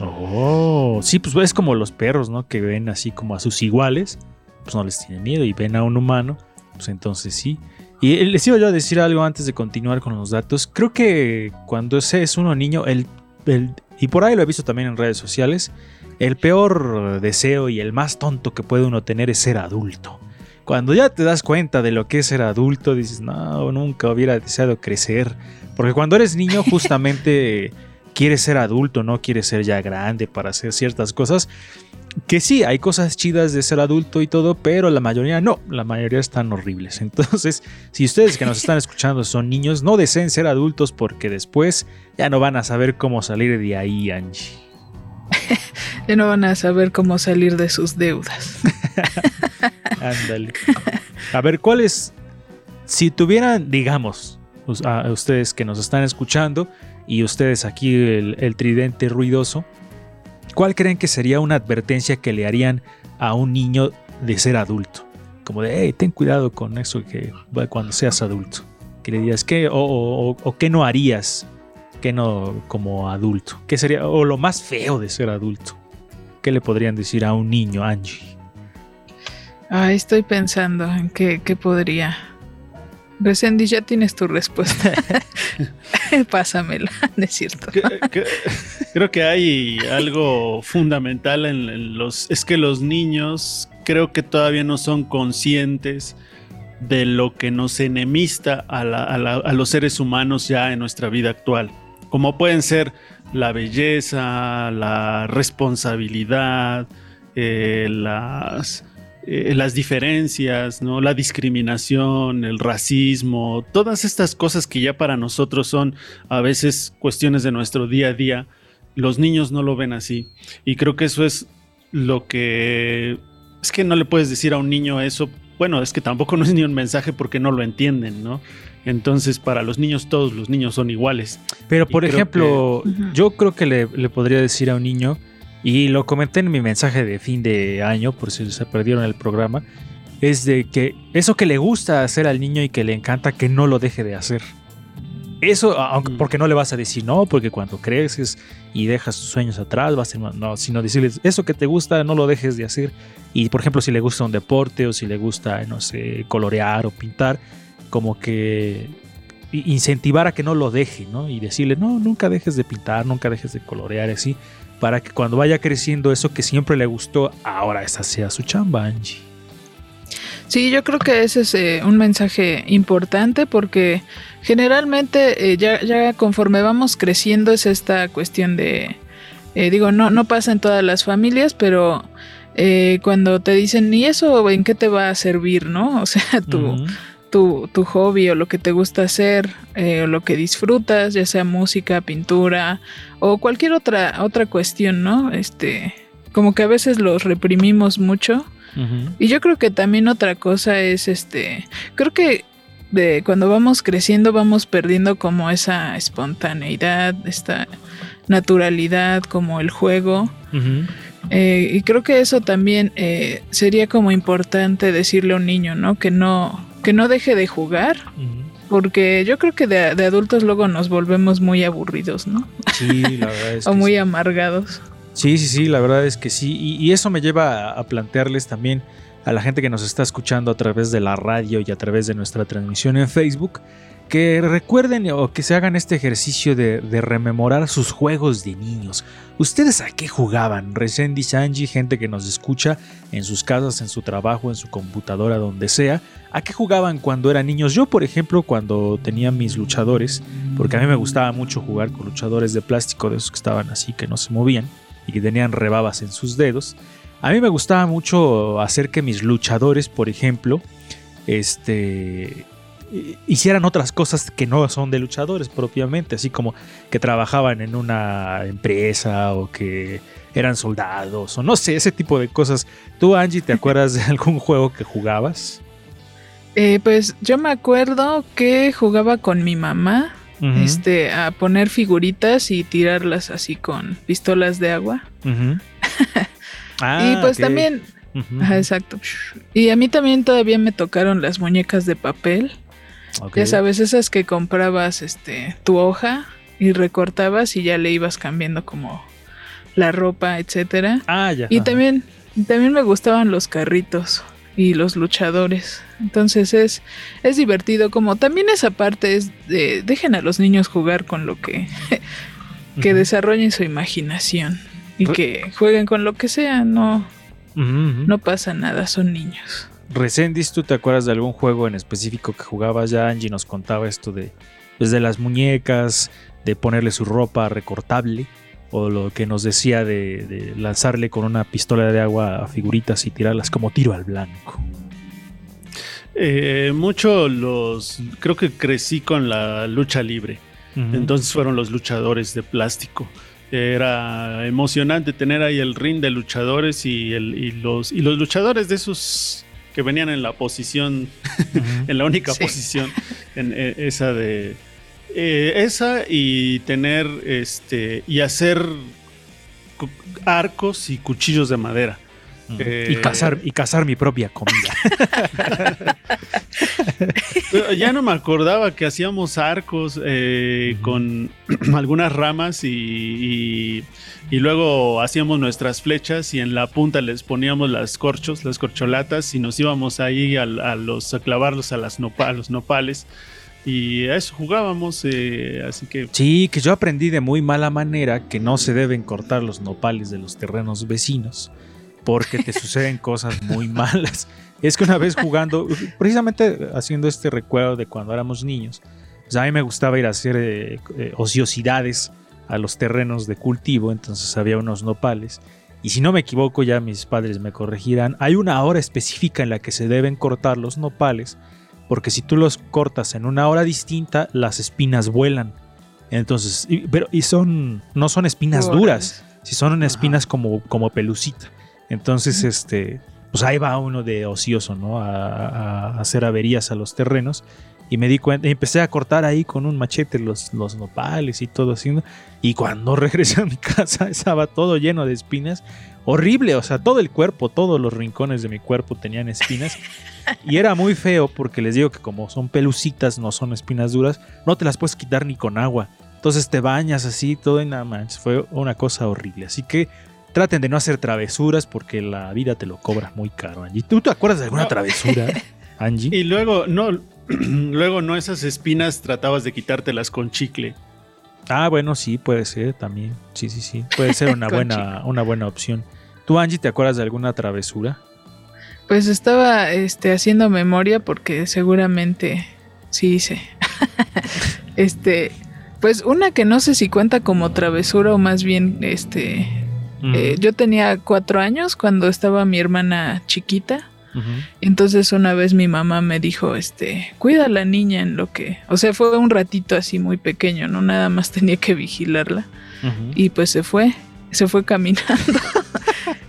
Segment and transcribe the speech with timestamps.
[0.00, 2.46] Oh, sí, pues es como los perros, ¿no?
[2.46, 4.18] Que ven así como a sus iguales,
[4.64, 6.36] pues no les tienen miedo y ven a un humano,
[6.74, 7.58] pues entonces sí.
[8.04, 10.66] Y les iba yo a decir algo antes de continuar con los datos.
[10.66, 13.06] Creo que cuando ese es uno niño, el,
[13.46, 15.70] el- y por ahí lo he visto también en redes sociales,
[16.18, 20.20] el peor deseo y el más tonto que puede uno tener es ser adulto.
[20.66, 24.38] Cuando ya te das cuenta de lo que es ser adulto, dices, no, nunca hubiera
[24.38, 25.34] deseado crecer.
[25.74, 27.72] Porque cuando eres niño, justamente
[28.14, 31.48] quieres ser adulto, no quieres ser ya grande para hacer ciertas cosas.
[32.26, 35.84] Que sí, hay cosas chidas de ser adulto y todo, pero la mayoría no, la
[35.84, 37.00] mayoría están horribles.
[37.02, 41.86] Entonces, si ustedes que nos están escuchando son niños, no deseen ser adultos porque después
[42.16, 44.64] ya no van a saber cómo salir de ahí, Angie.
[46.06, 48.60] Ya no van a saber cómo salir de sus deudas.
[50.02, 50.52] Ándale.
[51.32, 52.12] A ver, ¿cuál es?
[52.84, 54.38] Si tuvieran, digamos,
[54.84, 56.68] a ustedes que nos están escuchando
[57.06, 59.64] y ustedes aquí el, el tridente ruidoso,
[60.54, 62.82] ¿cuál creen que sería una advertencia que le harían
[63.18, 63.90] a un niño
[64.22, 65.06] de ser adulto?
[65.44, 67.32] Como de, hey, ten cuidado con eso que
[67.68, 68.60] cuando seas adulto.
[69.02, 69.68] Que le digas, ¿qué?
[69.70, 71.46] O, qué no harías,
[72.00, 73.60] que no como adulto.
[73.66, 74.08] ¿Qué sería?
[74.08, 75.76] O lo más feo de ser adulto.
[76.40, 78.36] ¿Qué le podrían decir a un niño, Angie?
[79.68, 82.16] Ay, estoy pensando en qué podría.
[83.20, 84.92] Resendi, ya tienes tu respuesta.
[86.30, 87.70] Pásamela, ¿no es cierto?
[87.70, 88.24] Que- que-
[88.92, 92.30] creo que hay algo fundamental en, en los...
[92.30, 96.16] Es que los niños creo que todavía no son conscientes
[96.80, 100.78] de lo que nos enemista a, la- a la- a los seres humanos ya en
[100.80, 101.70] nuestra vida actual.
[102.10, 102.92] Como pueden ser
[103.32, 106.86] la belleza, la responsabilidad,
[107.36, 108.84] eh, las,
[109.26, 111.00] eh, las diferencias, ¿no?
[111.00, 115.94] la discriminación, el racismo, todas estas cosas que ya para nosotros son
[116.28, 118.46] a veces cuestiones de nuestro día a día,
[118.94, 120.28] los niños no lo ven así.
[120.64, 121.46] Y creo que eso es
[121.92, 123.18] lo que...
[123.62, 126.44] Es que no le puedes decir a un niño eso bueno, es que tampoco no
[126.44, 128.40] es ni un mensaje porque no lo entienden, ¿no?
[128.84, 131.40] Entonces, para los niños, todos los niños son iguales.
[131.68, 135.16] Pero por ejemplo, que- yo creo que le, le podría decir a un niño,
[135.64, 139.14] y lo comenté en mi mensaje de fin de año, por si se perdieron el
[139.14, 139.64] programa,
[140.20, 143.48] es de que eso que le gusta hacer al niño y que le encanta, que
[143.48, 144.42] no lo deje de hacer.
[145.40, 146.16] Eso, aunque, Mm.
[146.16, 148.38] porque no le vas a decir no, porque cuando creces
[148.72, 152.14] y dejas tus sueños atrás, vas a no, sino decirles eso que te gusta, no
[152.14, 152.92] lo dejes de hacer.
[153.34, 156.86] Y por ejemplo, si le gusta un deporte o si le gusta, no sé, colorear
[156.86, 157.38] o pintar,
[157.90, 158.88] como que
[159.52, 161.28] incentivar a que no lo deje, ¿no?
[161.28, 164.36] Y decirle, no, nunca dejes de pintar, nunca dejes de colorear, así,
[164.84, 168.84] para que cuando vaya creciendo eso que siempre le gustó, ahora esa sea su chamba,
[168.84, 169.16] Angie.
[170.46, 174.02] Sí, yo creo que ese es eh, un mensaje importante porque
[174.42, 178.96] generalmente eh, ya, ya conforme vamos creciendo es esta cuestión de,
[179.54, 182.04] eh, digo, no, no pasa en todas las familias, pero
[182.54, 186.02] eh, cuando te dicen, ¿y eso en qué te va a servir, no?
[186.02, 186.84] O sea, tu.
[187.34, 191.26] Tu, tu hobby o lo que te gusta hacer eh, o lo que disfrutas, ya
[191.26, 192.80] sea música, pintura
[193.18, 195.32] o cualquier otra, otra cuestión, ¿no?
[195.32, 195.92] Este,
[196.30, 198.46] como que a veces los reprimimos mucho.
[199.18, 201.64] Y yo creo que también otra cosa es este,
[201.96, 202.44] creo que
[202.92, 207.66] de cuando vamos creciendo vamos perdiendo como esa espontaneidad, esta
[208.28, 210.30] naturalidad, como el juego.
[211.30, 215.96] Eh, y creo que eso también eh, sería como importante decirle a un niño, ¿no?
[215.96, 217.96] Que no, que no deje de jugar,
[218.68, 222.46] porque yo creo que de, de adultos luego nos volvemos muy aburridos, ¿no?
[222.72, 223.96] Sí, la verdad es o que muy sí.
[223.98, 224.80] amargados.
[225.14, 226.56] Sí, sí, sí, la verdad es que sí.
[226.58, 228.82] Y, eso me lleva a, plantearles también
[229.24, 232.08] a la gente que nos está escuchando a través de la radio y a través
[232.08, 233.60] de nuestra transmisión en Facebook,
[234.08, 239.04] que recuerden o que se hagan este ejercicio de, de rememorar sus juegos de niños.
[239.38, 240.74] ¿Ustedes a qué jugaban?
[240.74, 242.76] Recién dice Angie, gente que nos escucha
[243.12, 246.02] en sus casas, en su trabajo, en su computadora, donde sea.
[246.32, 247.72] ¿A qué jugaban cuando eran niños?
[247.72, 250.24] Yo, por ejemplo, cuando tenía mis luchadores,
[250.56, 253.70] porque a mí me gustaba mucho jugar con luchadores de plástico, de esos que estaban
[253.70, 254.68] así, que no se movían
[255.06, 256.76] y que tenían rebabas en sus dedos.
[257.22, 260.60] A mí me gustaba mucho hacer que mis luchadores, por ejemplo,
[261.26, 262.44] este
[262.92, 266.54] hi- hicieran otras cosas que no son de luchadores propiamente, así como
[266.90, 270.00] que trabajaban en una empresa o que
[270.34, 272.66] eran soldados o no sé, ese tipo de cosas.
[272.98, 275.60] ¿Tú, Angie, te acuerdas de algún juego que jugabas?
[276.56, 280.14] Eh, pues yo me acuerdo que jugaba con mi mamá
[280.62, 285.04] Este, a poner figuritas y tirarlas así con pistolas de agua.
[286.80, 287.82] Ah, y pues también,
[288.40, 288.98] ajá, exacto.
[289.54, 292.50] Y a mí también todavía me tocaron las muñecas de papel.
[293.36, 296.26] Ya sabes, esas que comprabas este, tu hoja
[296.58, 299.04] y recortabas y ya le ibas cambiando como
[299.76, 301.00] la ropa, etcétera.
[301.06, 301.46] Ah, ya.
[301.48, 301.64] Y ajá.
[301.64, 302.02] también,
[302.48, 304.24] también me gustaban los carritos
[304.56, 305.82] y los luchadores.
[306.00, 306.82] Entonces es,
[307.22, 307.90] es divertido.
[307.90, 311.68] Como también esa parte es de dejen a los niños jugar con lo que,
[312.80, 314.60] que desarrollen su imaginación
[314.98, 316.64] y Re- que jueguen con lo que sea.
[316.64, 317.06] No,
[317.54, 319.68] no pasa nada, son niños.
[319.90, 322.90] Recendis, ¿tú te acuerdas de algún juego en específico que jugabas?
[322.90, 324.32] Ya Angie nos contaba esto de,
[324.78, 326.10] pues, de las muñecas,
[326.44, 328.26] de ponerle su ropa recortable,
[328.76, 333.06] o lo que nos decía de, de lanzarle con una pistola de agua a figuritas
[333.06, 334.60] y tirarlas como tiro al blanco.
[336.16, 338.00] Eh, mucho los.
[338.20, 340.38] Creo que crecí con la lucha libre.
[340.76, 343.08] Entonces fueron los luchadores de plástico.
[343.52, 348.66] Era emocionante tener ahí el ring de luchadores y, el, y, los, y los luchadores
[348.68, 351.06] de esos que venían en la posición,
[351.86, 352.42] en la única Sí.
[352.42, 352.90] posición,
[353.36, 354.56] en, eh, esa de.
[355.14, 358.02] Eh, esa y tener este.
[358.06, 358.64] y hacer
[360.24, 361.98] arcos y cuchillos de madera.
[362.58, 364.74] Eh, y, cazar, y cazar mi propia comida.
[367.76, 371.30] Ya no me acordaba que hacíamos arcos eh, con
[371.74, 373.84] algunas ramas y, y-
[374.30, 379.34] y luego hacíamos nuestras flechas y en la punta les poníamos las corchos, las corcholatas
[379.34, 383.06] y nos íbamos ahí a, los, a clavarlos a, las nopa- a los nopales
[383.64, 388.28] y a eso jugábamos, eh, así que Sí, que yo aprendí de muy mala manera
[388.28, 391.50] que no se deben cortar los nopales de los terrenos vecinos
[392.04, 394.28] porque te suceden cosas muy malas.
[394.62, 395.66] Es que una vez jugando,
[395.98, 398.82] precisamente haciendo este recuerdo de cuando éramos niños,
[399.24, 402.12] pues a mí me gustaba ir a hacer eh, eh, ociosidades
[402.46, 405.40] a los terrenos de cultivo, entonces había unos nopales.
[405.82, 409.50] Y si no me equivoco, ya mis padres me corregirán, hay una hora específica en
[409.50, 411.36] la que se deben cortar los nopales,
[411.88, 415.52] porque si tú los cortas en una hora distinta, las espinas vuelan.
[416.10, 418.80] Entonces, y- pero y son no son espinas Órale.
[418.80, 421.46] duras, si son espinas como como pelucita.
[421.88, 423.00] Entonces, este
[423.32, 425.00] pues ahí va uno de ocioso, ¿no?
[425.00, 427.42] A, hacer averías a los terrenos.
[427.90, 431.42] Y me di cuenta, y empecé a cortar ahí con un machete los, los nopales
[431.42, 431.94] y todo así.
[432.42, 435.64] Y cuando regresé a mi casa estaba todo lleno de espinas.
[436.06, 439.78] Horrible, o sea, todo el cuerpo, todos los rincones de mi cuerpo tenían espinas.
[440.44, 444.20] Y era muy feo porque les digo que como son pelucitas, no son espinas duras,
[444.46, 445.88] no te las puedes quitar ni con agua.
[446.16, 448.18] Entonces te bañas así, todo y nada más.
[448.18, 449.46] Fue una cosa horrible.
[449.46, 449.88] Así que
[450.32, 453.82] traten de no hacer travesuras porque la vida te lo cobra muy caro, Angie.
[453.82, 454.68] ¿Tú te acuerdas de alguna No.
[454.68, 455.26] travesura,
[455.78, 456.10] Angie?
[456.14, 456.90] Y luego, no,
[457.28, 460.74] luego no esas espinas tratabas de quitártelas con chicle.
[461.48, 463.12] Ah, bueno, sí, puede ser también.
[463.34, 463.84] Sí, sí, sí.
[463.96, 465.84] Puede ser una buena, una buena opción.
[466.24, 467.98] ¿Tú, Angie, te acuerdas de alguna travesura?
[468.88, 472.46] Pues estaba este, haciendo memoria porque seguramente
[472.90, 473.40] sí hice.
[474.76, 475.32] este,
[475.80, 479.48] pues una que no sé si cuenta como travesura o más bien, este,
[480.02, 483.90] eh, yo tenía cuatro años cuando estaba mi hermana chiquita.
[484.60, 488.58] Entonces una vez mi mamá me dijo, este, cuida a la niña en lo que,
[488.68, 492.46] o sea, fue un ratito así muy pequeño, no nada más tenía que vigilarla
[493.16, 493.92] y pues se fue,
[494.30, 495.10] se fue caminando.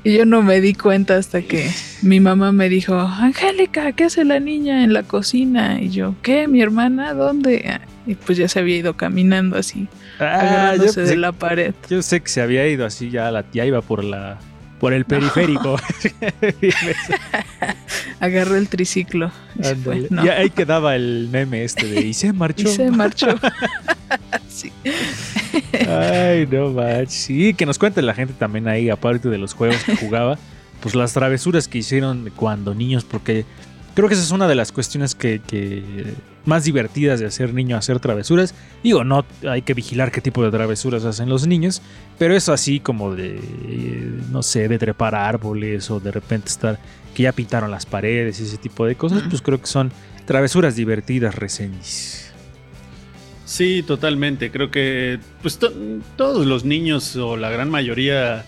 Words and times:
y 0.06 0.14
yo 0.14 0.26
no 0.26 0.43
me 0.43 0.62
di 0.62 0.76
cuenta 0.76 1.18
hasta 1.18 1.41
que 1.41 1.68
mi 2.03 2.20
mamá 2.20 2.51
me 2.51 2.70
dijo, 2.70 2.95
Angélica, 2.95 3.91
¿qué 3.93 4.03
hace 4.03 4.24
la 4.24 4.39
niña 4.39 4.84
en 4.84 4.93
la 4.93 5.01
cocina? 5.01 5.82
Y 5.82 5.89
yo, 5.89 6.14
¿qué? 6.22 6.47
¿Mi 6.47 6.62
hermana? 6.62 7.16
¿Dónde? 7.16 7.80
Y 8.06 8.14
pues 8.14 8.38
ya 8.38 8.47
se 8.47 8.60
había 8.60 8.78
ido 8.78 8.95
caminando 8.95 9.58
así, 9.58 9.88
Ah, 10.20 10.39
agarrándose 10.41 11.01
de 11.01 11.18
la 11.18 11.32
pared. 11.32 11.74
yo 11.89 12.03
sé 12.03 12.22
que 12.22 12.30
se 12.30 12.41
había 12.41 12.68
ido 12.68 12.86
así, 12.86 13.10
ya 13.10 13.32
la 13.32 13.41
tía 13.41 13.66
iba 13.66 13.82
por 13.82 14.03
la 14.03 14.38
por 14.80 14.93
el 14.93 15.06
periférico. 15.06 15.78
Agarró 18.20 18.58
el 18.58 18.68
triciclo. 18.68 19.32
Y, 19.58 19.64
se 19.64 19.76
fue. 19.76 19.95
Ándale. 19.95 20.08
No. 20.12 20.26
Y 20.26 20.30
ahí 20.30 20.49
quedaba 20.51 20.95
el 20.95 21.30
meme 21.32 21.64
este 21.64 21.88
de 21.88 22.01
y 22.01 22.14
se 22.14 22.32
marchó. 22.32 22.70
Y 22.70 22.72
se 22.72 22.91
marchó. 22.91 23.28
Sí. 24.56 24.72
Ay, 25.89 26.47
no 26.49 26.70
manches. 26.70 27.14
Sí, 27.14 27.53
que 27.53 27.66
nos 27.66 27.78
cuente 27.78 28.01
la 28.01 28.14
gente 28.14 28.34
también 28.34 28.70
ahí, 28.70 28.89
aparte 28.89 29.28
de 29.28 29.38
los 29.38 29.53
juegos 29.53 29.84
que 29.84 29.97
jugaba, 29.97 30.39
pues 30.80 30.95
las 30.95 31.12
travesuras 31.12 31.68
que 31.68 31.80
hicieron 31.80 32.32
cuando 32.38 32.74
niños, 32.74 33.03
porque 33.03 33.43
creo 33.95 34.08
que 34.08 34.14
esa 34.14 34.24
es 34.24 34.32
una 34.32 34.47
de 34.47 34.56
las 34.56 34.72
cuestiones 34.72 35.14
que, 35.14 35.41
que 35.45 35.84
más 36.45 36.64
divertidas 36.64 37.20
de 37.20 37.26
hacer 37.26 37.53
niño, 37.53 37.76
hacer 37.76 37.99
travesuras. 37.99 38.56
Digo, 38.82 39.03
no 39.03 39.26
hay 39.45 39.62
que 39.62 39.74
vigilar 39.74 40.10
qué 40.10 40.22
tipo 40.22 40.41
de 40.41 40.51
travesuras 40.51 41.03
hacen 41.03 41.28
los 41.28 41.45
niños, 41.45 41.82
pero 42.18 42.34
eso 42.34 42.53
así 42.53 42.80
como 42.80 43.14
de, 43.14 43.36
eh, 43.36 44.22
no 44.32 44.41
sé, 44.41 44.70
de 44.70 44.80
trepar 44.80 45.16
árboles 45.16 45.91
o 45.91 45.99
de 45.99 46.12
repente 46.12 46.47
estar, 46.47 46.80
que 47.14 47.24
ya 47.24 47.34
pintaron 47.34 47.72
las 47.72 47.86
paredes 47.86 48.39
y 48.39 48.43
ese 48.43 48.58
tipo 48.58 48.86
de 48.86 48.95
cosas, 48.95 49.24
pues 49.30 49.41
creo 49.41 49.60
que 49.60 49.68
son 49.68 49.91
travesuras 50.26 50.78
divertidas, 50.78 51.36
reseñis. 51.36 52.25
Sí, 53.46 53.84
totalmente. 53.84 54.52
Creo 54.52 54.72
que 54.72 55.20
pues 55.41 55.58
to- 55.60 55.72
todos 56.18 56.46
los 56.46 56.66
niños 56.66 57.16
o 57.16 57.38
la 57.38 57.50
gran 57.50 57.70
mayoría 57.70 58.43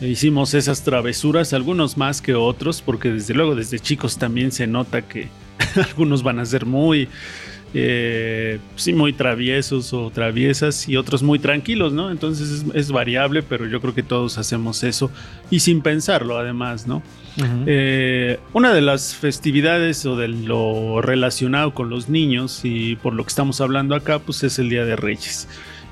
hicimos 0.00 0.54
esas 0.54 0.82
travesuras, 0.84 1.52
algunos 1.52 1.96
más 1.96 2.22
que 2.22 2.34
otros, 2.34 2.80
porque 2.82 3.10
desde 3.10 3.34
luego 3.34 3.54
desde 3.54 3.78
chicos 3.78 4.16
también 4.16 4.50
se 4.52 4.66
nota 4.66 5.02
que 5.02 5.28
algunos 5.76 6.22
van 6.22 6.38
a 6.38 6.46
ser 6.46 6.64
muy, 6.66 7.08
eh, 7.74 8.58
sí, 8.76 8.92
muy 8.92 9.12
traviesos 9.12 9.92
o 9.92 10.10
traviesas 10.10 10.88
y 10.88 10.96
otros 10.96 11.22
muy 11.22 11.38
tranquilos, 11.38 11.92
¿no? 11.92 12.10
Entonces 12.10 12.50
es, 12.50 12.64
es 12.74 12.90
variable, 12.90 13.42
pero 13.42 13.66
yo 13.66 13.80
creo 13.80 13.94
que 13.94 14.02
todos 14.02 14.38
hacemos 14.38 14.82
eso 14.84 15.10
y 15.50 15.60
sin 15.60 15.82
pensarlo 15.82 16.38
además, 16.38 16.86
¿no? 16.86 17.02
Eh, 17.66 18.40
una 18.52 18.74
de 18.74 18.80
las 18.80 19.14
festividades 19.14 20.04
o 20.06 20.16
de 20.16 20.28
lo 20.28 21.00
relacionado 21.00 21.72
con 21.72 21.88
los 21.88 22.08
niños 22.08 22.62
y 22.64 22.96
por 22.96 23.14
lo 23.14 23.22
que 23.24 23.28
estamos 23.28 23.60
hablando 23.60 23.94
acá, 23.94 24.18
pues 24.18 24.42
es 24.42 24.58
el 24.58 24.68
Día 24.68 24.84
de 24.84 24.96
Reyes. 24.96 25.48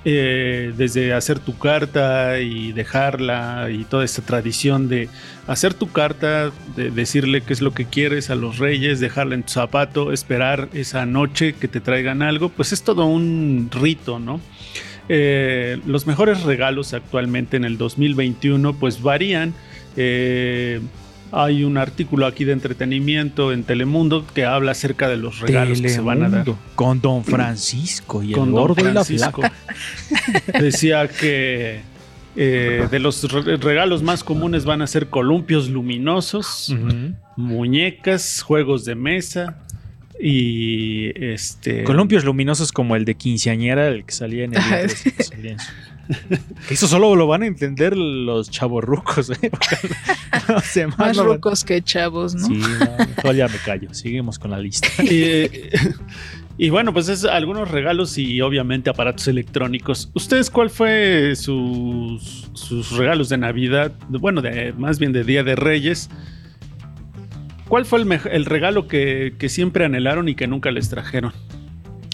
Eh, 0.09 0.72
desde 0.76 1.12
hacer 1.14 1.40
tu 1.40 1.59
carta 1.59 2.38
y 2.38 2.70
dejarla 2.70 3.70
y 3.72 3.82
toda 3.82 4.04
esta 4.04 4.22
tradición 4.22 4.88
de 4.88 5.09
hacer 5.48 5.74
tu 5.74 5.90
carta, 5.90 6.52
de 6.76 6.92
decirle 6.92 7.40
qué 7.40 7.52
es 7.52 7.61
lo 7.61 7.74
que 7.74 7.86
quieres 7.86 8.30
a 8.30 8.36
los 8.36 8.59
reyes, 8.59 9.00
dejarla 9.00 9.34
en 9.34 9.42
tu 9.42 9.50
zapato, 9.54 10.12
esperar 10.12 10.68
esa 10.74 11.07
noche 11.07 11.54
que 11.54 11.66
te 11.66 11.80
traigan 11.80 12.22
algo, 12.22 12.50
pues 12.50 12.72
es 12.72 12.84
todo 12.84 13.04
un 13.07 13.68
rito, 13.72 14.20
¿no? 14.20 14.40
Eh, 15.09 15.80
los 15.86 16.07
mejores 16.07 16.44
regalos 16.44 16.94
actualmente 16.94 17.57
en 17.57 17.64
el 17.64 17.76
2021 17.76 18.74
pues 18.74 19.02
varían. 19.02 19.54
Eh, 19.96 20.80
hay 21.32 21.64
un 21.64 21.76
artículo 21.76 22.26
aquí 22.26 22.44
de 22.44 22.52
entretenimiento 22.52 23.52
en 23.52 23.64
Telemundo 23.64 24.24
que 24.32 24.44
habla 24.44 24.72
acerca 24.72 25.09
de 25.09 25.16
los 25.16 25.40
regalos 25.40 25.80
que 25.80 25.88
se 25.88 26.00
van 26.00 26.22
a 26.22 26.28
dar. 26.28 26.46
Con 26.76 27.00
Don 27.00 27.24
Francisco 27.24 28.22
y 28.22 28.28
el 28.28 28.34
Con 28.34 28.52
gordo 28.52 28.80
y 28.80 28.84
la 28.84 29.04
Francisco. 29.04 29.40
flaca. 29.42 29.54
Decía 30.60 31.08
que 31.08 31.80
eh, 32.36 32.86
de 32.90 32.98
los 32.98 33.30
re- 33.32 33.56
regalos 33.56 34.02
más 34.02 34.22
comunes 34.24 34.64
van 34.64 34.82
a 34.82 34.86
ser 34.86 35.08
columpios 35.08 35.68
luminosos, 35.70 36.74
muñecas, 37.36 38.42
juegos 38.42 38.84
de 38.84 38.94
mesa 38.94 39.58
y 40.20 41.10
este 41.22 41.84
Columpios 41.84 42.24
luminosos 42.24 42.72
como 42.72 42.96
el 42.96 43.04
de 43.04 43.14
quinceañera, 43.16 43.88
el 43.88 44.04
que 44.04 44.12
salía 44.12 44.44
en 44.44 44.54
el 44.54 45.60
eso 46.70 46.86
solo 46.86 47.16
lo 47.16 47.26
van 47.26 47.42
a 47.42 47.46
entender 47.46 47.96
los 47.96 48.48
chavorrucos, 48.50 49.30
¿eh? 49.30 49.50
No 50.48 50.60
sé, 50.60 50.86
más 50.86 50.98
Más 50.98 51.16
no 51.16 51.24
van- 51.24 51.34
rucos 51.34 51.64
que 51.64 51.82
chavos, 51.82 52.34
¿no? 52.36 52.46
Sí, 52.46 52.54
no, 52.54 53.06
mejor 53.16 53.34
ya 53.34 53.48
me 53.48 53.56
callo. 53.58 53.92
Seguimos 53.92 54.38
con 54.38 54.52
la 54.52 54.58
lista. 54.58 54.86
Y, 55.02 55.50
y 56.59 56.70
bueno, 56.70 56.92
pues 56.92 57.09
es 57.09 57.24
algunos 57.24 57.70
regalos 57.70 58.16
y 58.16 58.40
obviamente 58.40 58.88
aparatos 58.88 59.28
electrónicos. 59.28 60.11
¿Ustedes 60.14 60.50
cuál 60.50 60.70
fue 60.70 61.34
sus, 61.36 62.48
sus 62.54 62.96
regalos 62.96 63.28
de 63.28 63.36
Navidad? 63.38 63.92
Bueno, 64.09 64.42
más 64.78 64.98
bien 64.98 65.12
de 65.12 65.24
Día 65.24 65.42
de 65.42 65.54
Reyes. 65.54 66.09
¿Cuál 67.68 67.84
fue 67.84 68.00
el, 68.00 68.20
el 68.30 68.44
regalo 68.44 68.88
que, 68.88 69.34
que 69.38 69.48
siempre 69.48 69.84
anhelaron 69.84 70.28
y 70.28 70.34
que 70.34 70.46
nunca 70.46 70.70
les 70.70 70.88
trajeron? 70.88 71.32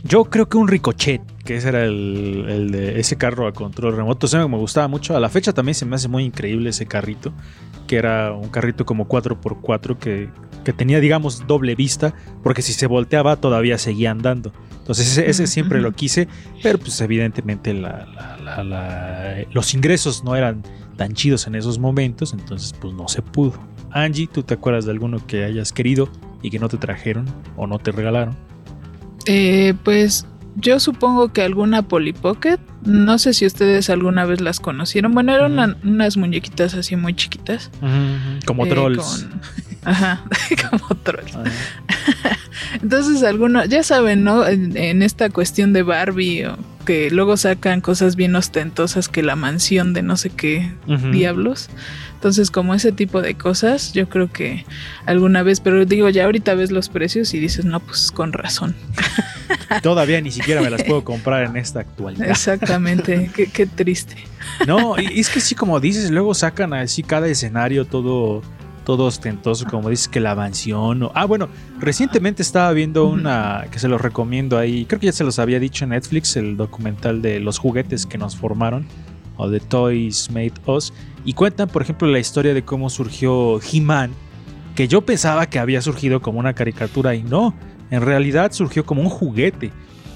Yo 0.04 0.24
creo 0.24 0.48
que 0.48 0.56
un 0.56 0.66
ricochet, 0.66 1.22
que 1.44 1.56
ese 1.56 1.68
era 1.68 1.84
el, 1.84 2.46
el 2.48 2.70
de 2.72 2.98
ese 2.98 3.16
carro 3.16 3.46
a 3.46 3.52
control 3.52 3.94
remoto, 3.94 4.26
ese 4.26 4.38
me 4.38 4.56
gustaba 4.56 4.88
mucho. 4.88 5.16
A 5.16 5.20
la 5.20 5.28
fecha 5.28 5.52
también 5.52 5.76
se 5.76 5.86
me 5.86 5.94
hace 5.94 6.08
muy 6.08 6.24
increíble 6.24 6.70
ese 6.70 6.86
carrito, 6.86 7.32
que 7.86 7.96
era 7.96 8.32
un 8.32 8.48
carrito 8.48 8.84
como 8.84 9.06
4x4 9.06 9.98
que, 9.98 10.28
que 10.62 10.72
tenía, 10.72 11.00
digamos, 11.00 11.46
doble 11.46 11.74
vista, 11.74 12.14
porque 12.42 12.62
si 12.62 12.72
se 12.72 12.86
volteaba 12.86 13.36
todavía 13.36 13.78
seguía 13.78 14.10
andando. 14.10 14.52
Entonces 14.78 15.12
ese, 15.12 15.30
ese 15.30 15.46
siempre 15.46 15.80
lo 15.80 15.92
quise, 15.92 16.26
pero 16.62 16.78
pues 16.78 17.00
evidentemente 17.00 17.72
la- 17.72 18.06
la- 18.06 18.36
la- 18.38 18.64
la- 18.64 19.36
los 19.52 19.74
ingresos 19.74 20.24
no 20.24 20.34
eran 20.34 20.62
tan 20.96 21.12
chidos 21.14 21.46
en 21.46 21.54
esos 21.54 21.78
momentos, 21.78 22.32
entonces 22.32 22.74
pues 22.80 22.92
no 22.94 23.06
se 23.08 23.22
pudo. 23.22 23.54
Angie, 23.92 24.26
¿tú 24.26 24.42
te 24.42 24.54
acuerdas 24.54 24.84
de 24.84 24.90
alguno 24.90 25.24
que 25.26 25.44
hayas 25.44 25.72
querido 25.72 26.08
y 26.42 26.50
que 26.50 26.58
no 26.58 26.68
te 26.68 26.78
trajeron 26.78 27.26
o 27.56 27.66
no 27.66 27.78
te 27.78 27.92
regalaron? 27.92 28.36
Eh, 29.26 29.74
pues 29.84 30.26
yo 30.56 30.80
supongo 30.80 31.32
que 31.32 31.42
alguna 31.42 31.82
Polly 31.82 32.12
Pocket. 32.12 32.58
No 32.84 33.18
sé 33.18 33.32
si 33.34 33.46
ustedes 33.46 33.88
alguna 33.90 34.24
vez 34.24 34.40
las 34.40 34.58
conocieron. 34.58 35.12
Bueno, 35.14 35.32
eran 35.32 35.52
una- 35.52 35.76
unas 35.84 36.16
muñequitas 36.16 36.74
así 36.74 36.96
muy 36.96 37.14
chiquitas. 37.14 37.70
Como 38.46 38.66
eh, 38.66 38.68
trolls. 38.68 38.98
con- 39.30 39.40
Ajá, 39.84 40.24
como 40.70 40.94
trolls. 40.96 41.34
Ah, 41.34 41.44
Entonces, 42.82 43.22
algunos, 43.22 43.68
ya 43.68 43.82
saben, 43.82 44.24
¿no? 44.24 44.46
En, 44.46 44.76
en 44.76 45.02
esta 45.02 45.28
cuestión 45.30 45.72
de 45.72 45.82
Barbie, 45.82 46.46
que 46.84 47.10
luego 47.10 47.36
sacan 47.36 47.80
cosas 47.80 48.16
bien 48.16 48.34
ostentosas 48.34 49.08
que 49.08 49.22
la 49.22 49.36
mansión 49.36 49.92
de 49.92 50.02
no 50.02 50.16
sé 50.16 50.30
qué 50.30 50.72
diablos. 51.12 51.68
Entonces, 52.14 52.50
como 52.50 52.74
ese 52.74 52.92
tipo 52.92 53.20
de 53.20 53.34
cosas, 53.34 53.92
yo 53.92 54.08
creo 54.08 54.30
que 54.30 54.64
alguna 55.06 55.42
vez, 55.42 55.60
pero 55.60 55.84
digo, 55.84 56.08
ya 56.08 56.24
ahorita 56.24 56.54
ves 56.54 56.70
los 56.70 56.88
precios 56.88 57.34
y 57.34 57.40
dices, 57.40 57.64
no, 57.64 57.80
pues 57.80 58.12
con 58.12 58.32
razón. 58.32 58.76
Todavía 59.82 60.20
ni 60.20 60.30
siquiera 60.30 60.60
me 60.60 60.70
las 60.70 60.84
puedo 60.84 61.02
comprar 61.02 61.44
en 61.44 61.56
esta 61.56 61.80
actualidad. 61.80 62.28
Exactamente, 62.28 63.30
qué, 63.34 63.46
qué 63.46 63.66
triste. 63.66 64.16
No, 64.66 65.00
y 65.00 65.18
es 65.18 65.30
que 65.30 65.40
sí, 65.40 65.54
como 65.54 65.80
dices, 65.80 66.10
luego 66.10 66.34
sacan 66.34 66.74
así 66.74 67.02
cada 67.02 67.26
escenario 67.26 67.86
todo 67.86 68.42
todo 68.84 69.04
ostentoso, 69.06 69.64
como 69.66 69.88
dices 69.90 70.08
que 70.08 70.20
la 70.20 70.34
mansión. 70.34 71.02
o- 71.04 71.12
ah, 71.14 71.24
bueno, 71.24 71.48
recientemente 71.78 72.42
estaba 72.42 72.72
viendo 72.72 73.06
una 73.06 73.66
que 73.70 73.78
se 73.78 73.88
los 73.88 74.00
recomiendo 74.00 74.58
ahí, 74.58 74.84
creo 74.86 75.00
que 75.00 75.06
ya 75.06 75.12
se 75.12 75.24
los 75.24 75.38
había 75.38 75.58
dicho 75.60 75.84
en 75.84 75.90
Netflix, 75.90 76.36
el 76.36 76.56
documental 76.56 77.22
de 77.22 77.40
los 77.40 77.58
juguetes 77.58 78.06
que 78.06 78.18
nos 78.18 78.36
formaron, 78.36 78.86
o 79.36 79.50
The 79.50 79.60
Toys 79.60 80.30
Made 80.30 80.52
Us, 80.66 80.92
y 81.24 81.32
cuentan, 81.34 81.68
por 81.68 81.82
ejemplo, 81.82 82.08
la 82.08 82.18
historia 82.18 82.52
de 82.54 82.64
cómo 82.64 82.90
surgió 82.90 83.60
He-Man, 83.60 84.10
que 84.74 84.88
yo 84.88 85.02
pensaba 85.02 85.46
que 85.46 85.58
había 85.58 85.80
surgido 85.82 86.20
como 86.22 86.38
una 86.38 86.54
caricatura 86.54 87.14
y 87.14 87.22
no, 87.22 87.54
en 87.90 88.00
realidad 88.02 88.52
surgió 88.52 88.84
como 88.86 89.02
un 89.02 89.08
juguete. 89.10 89.70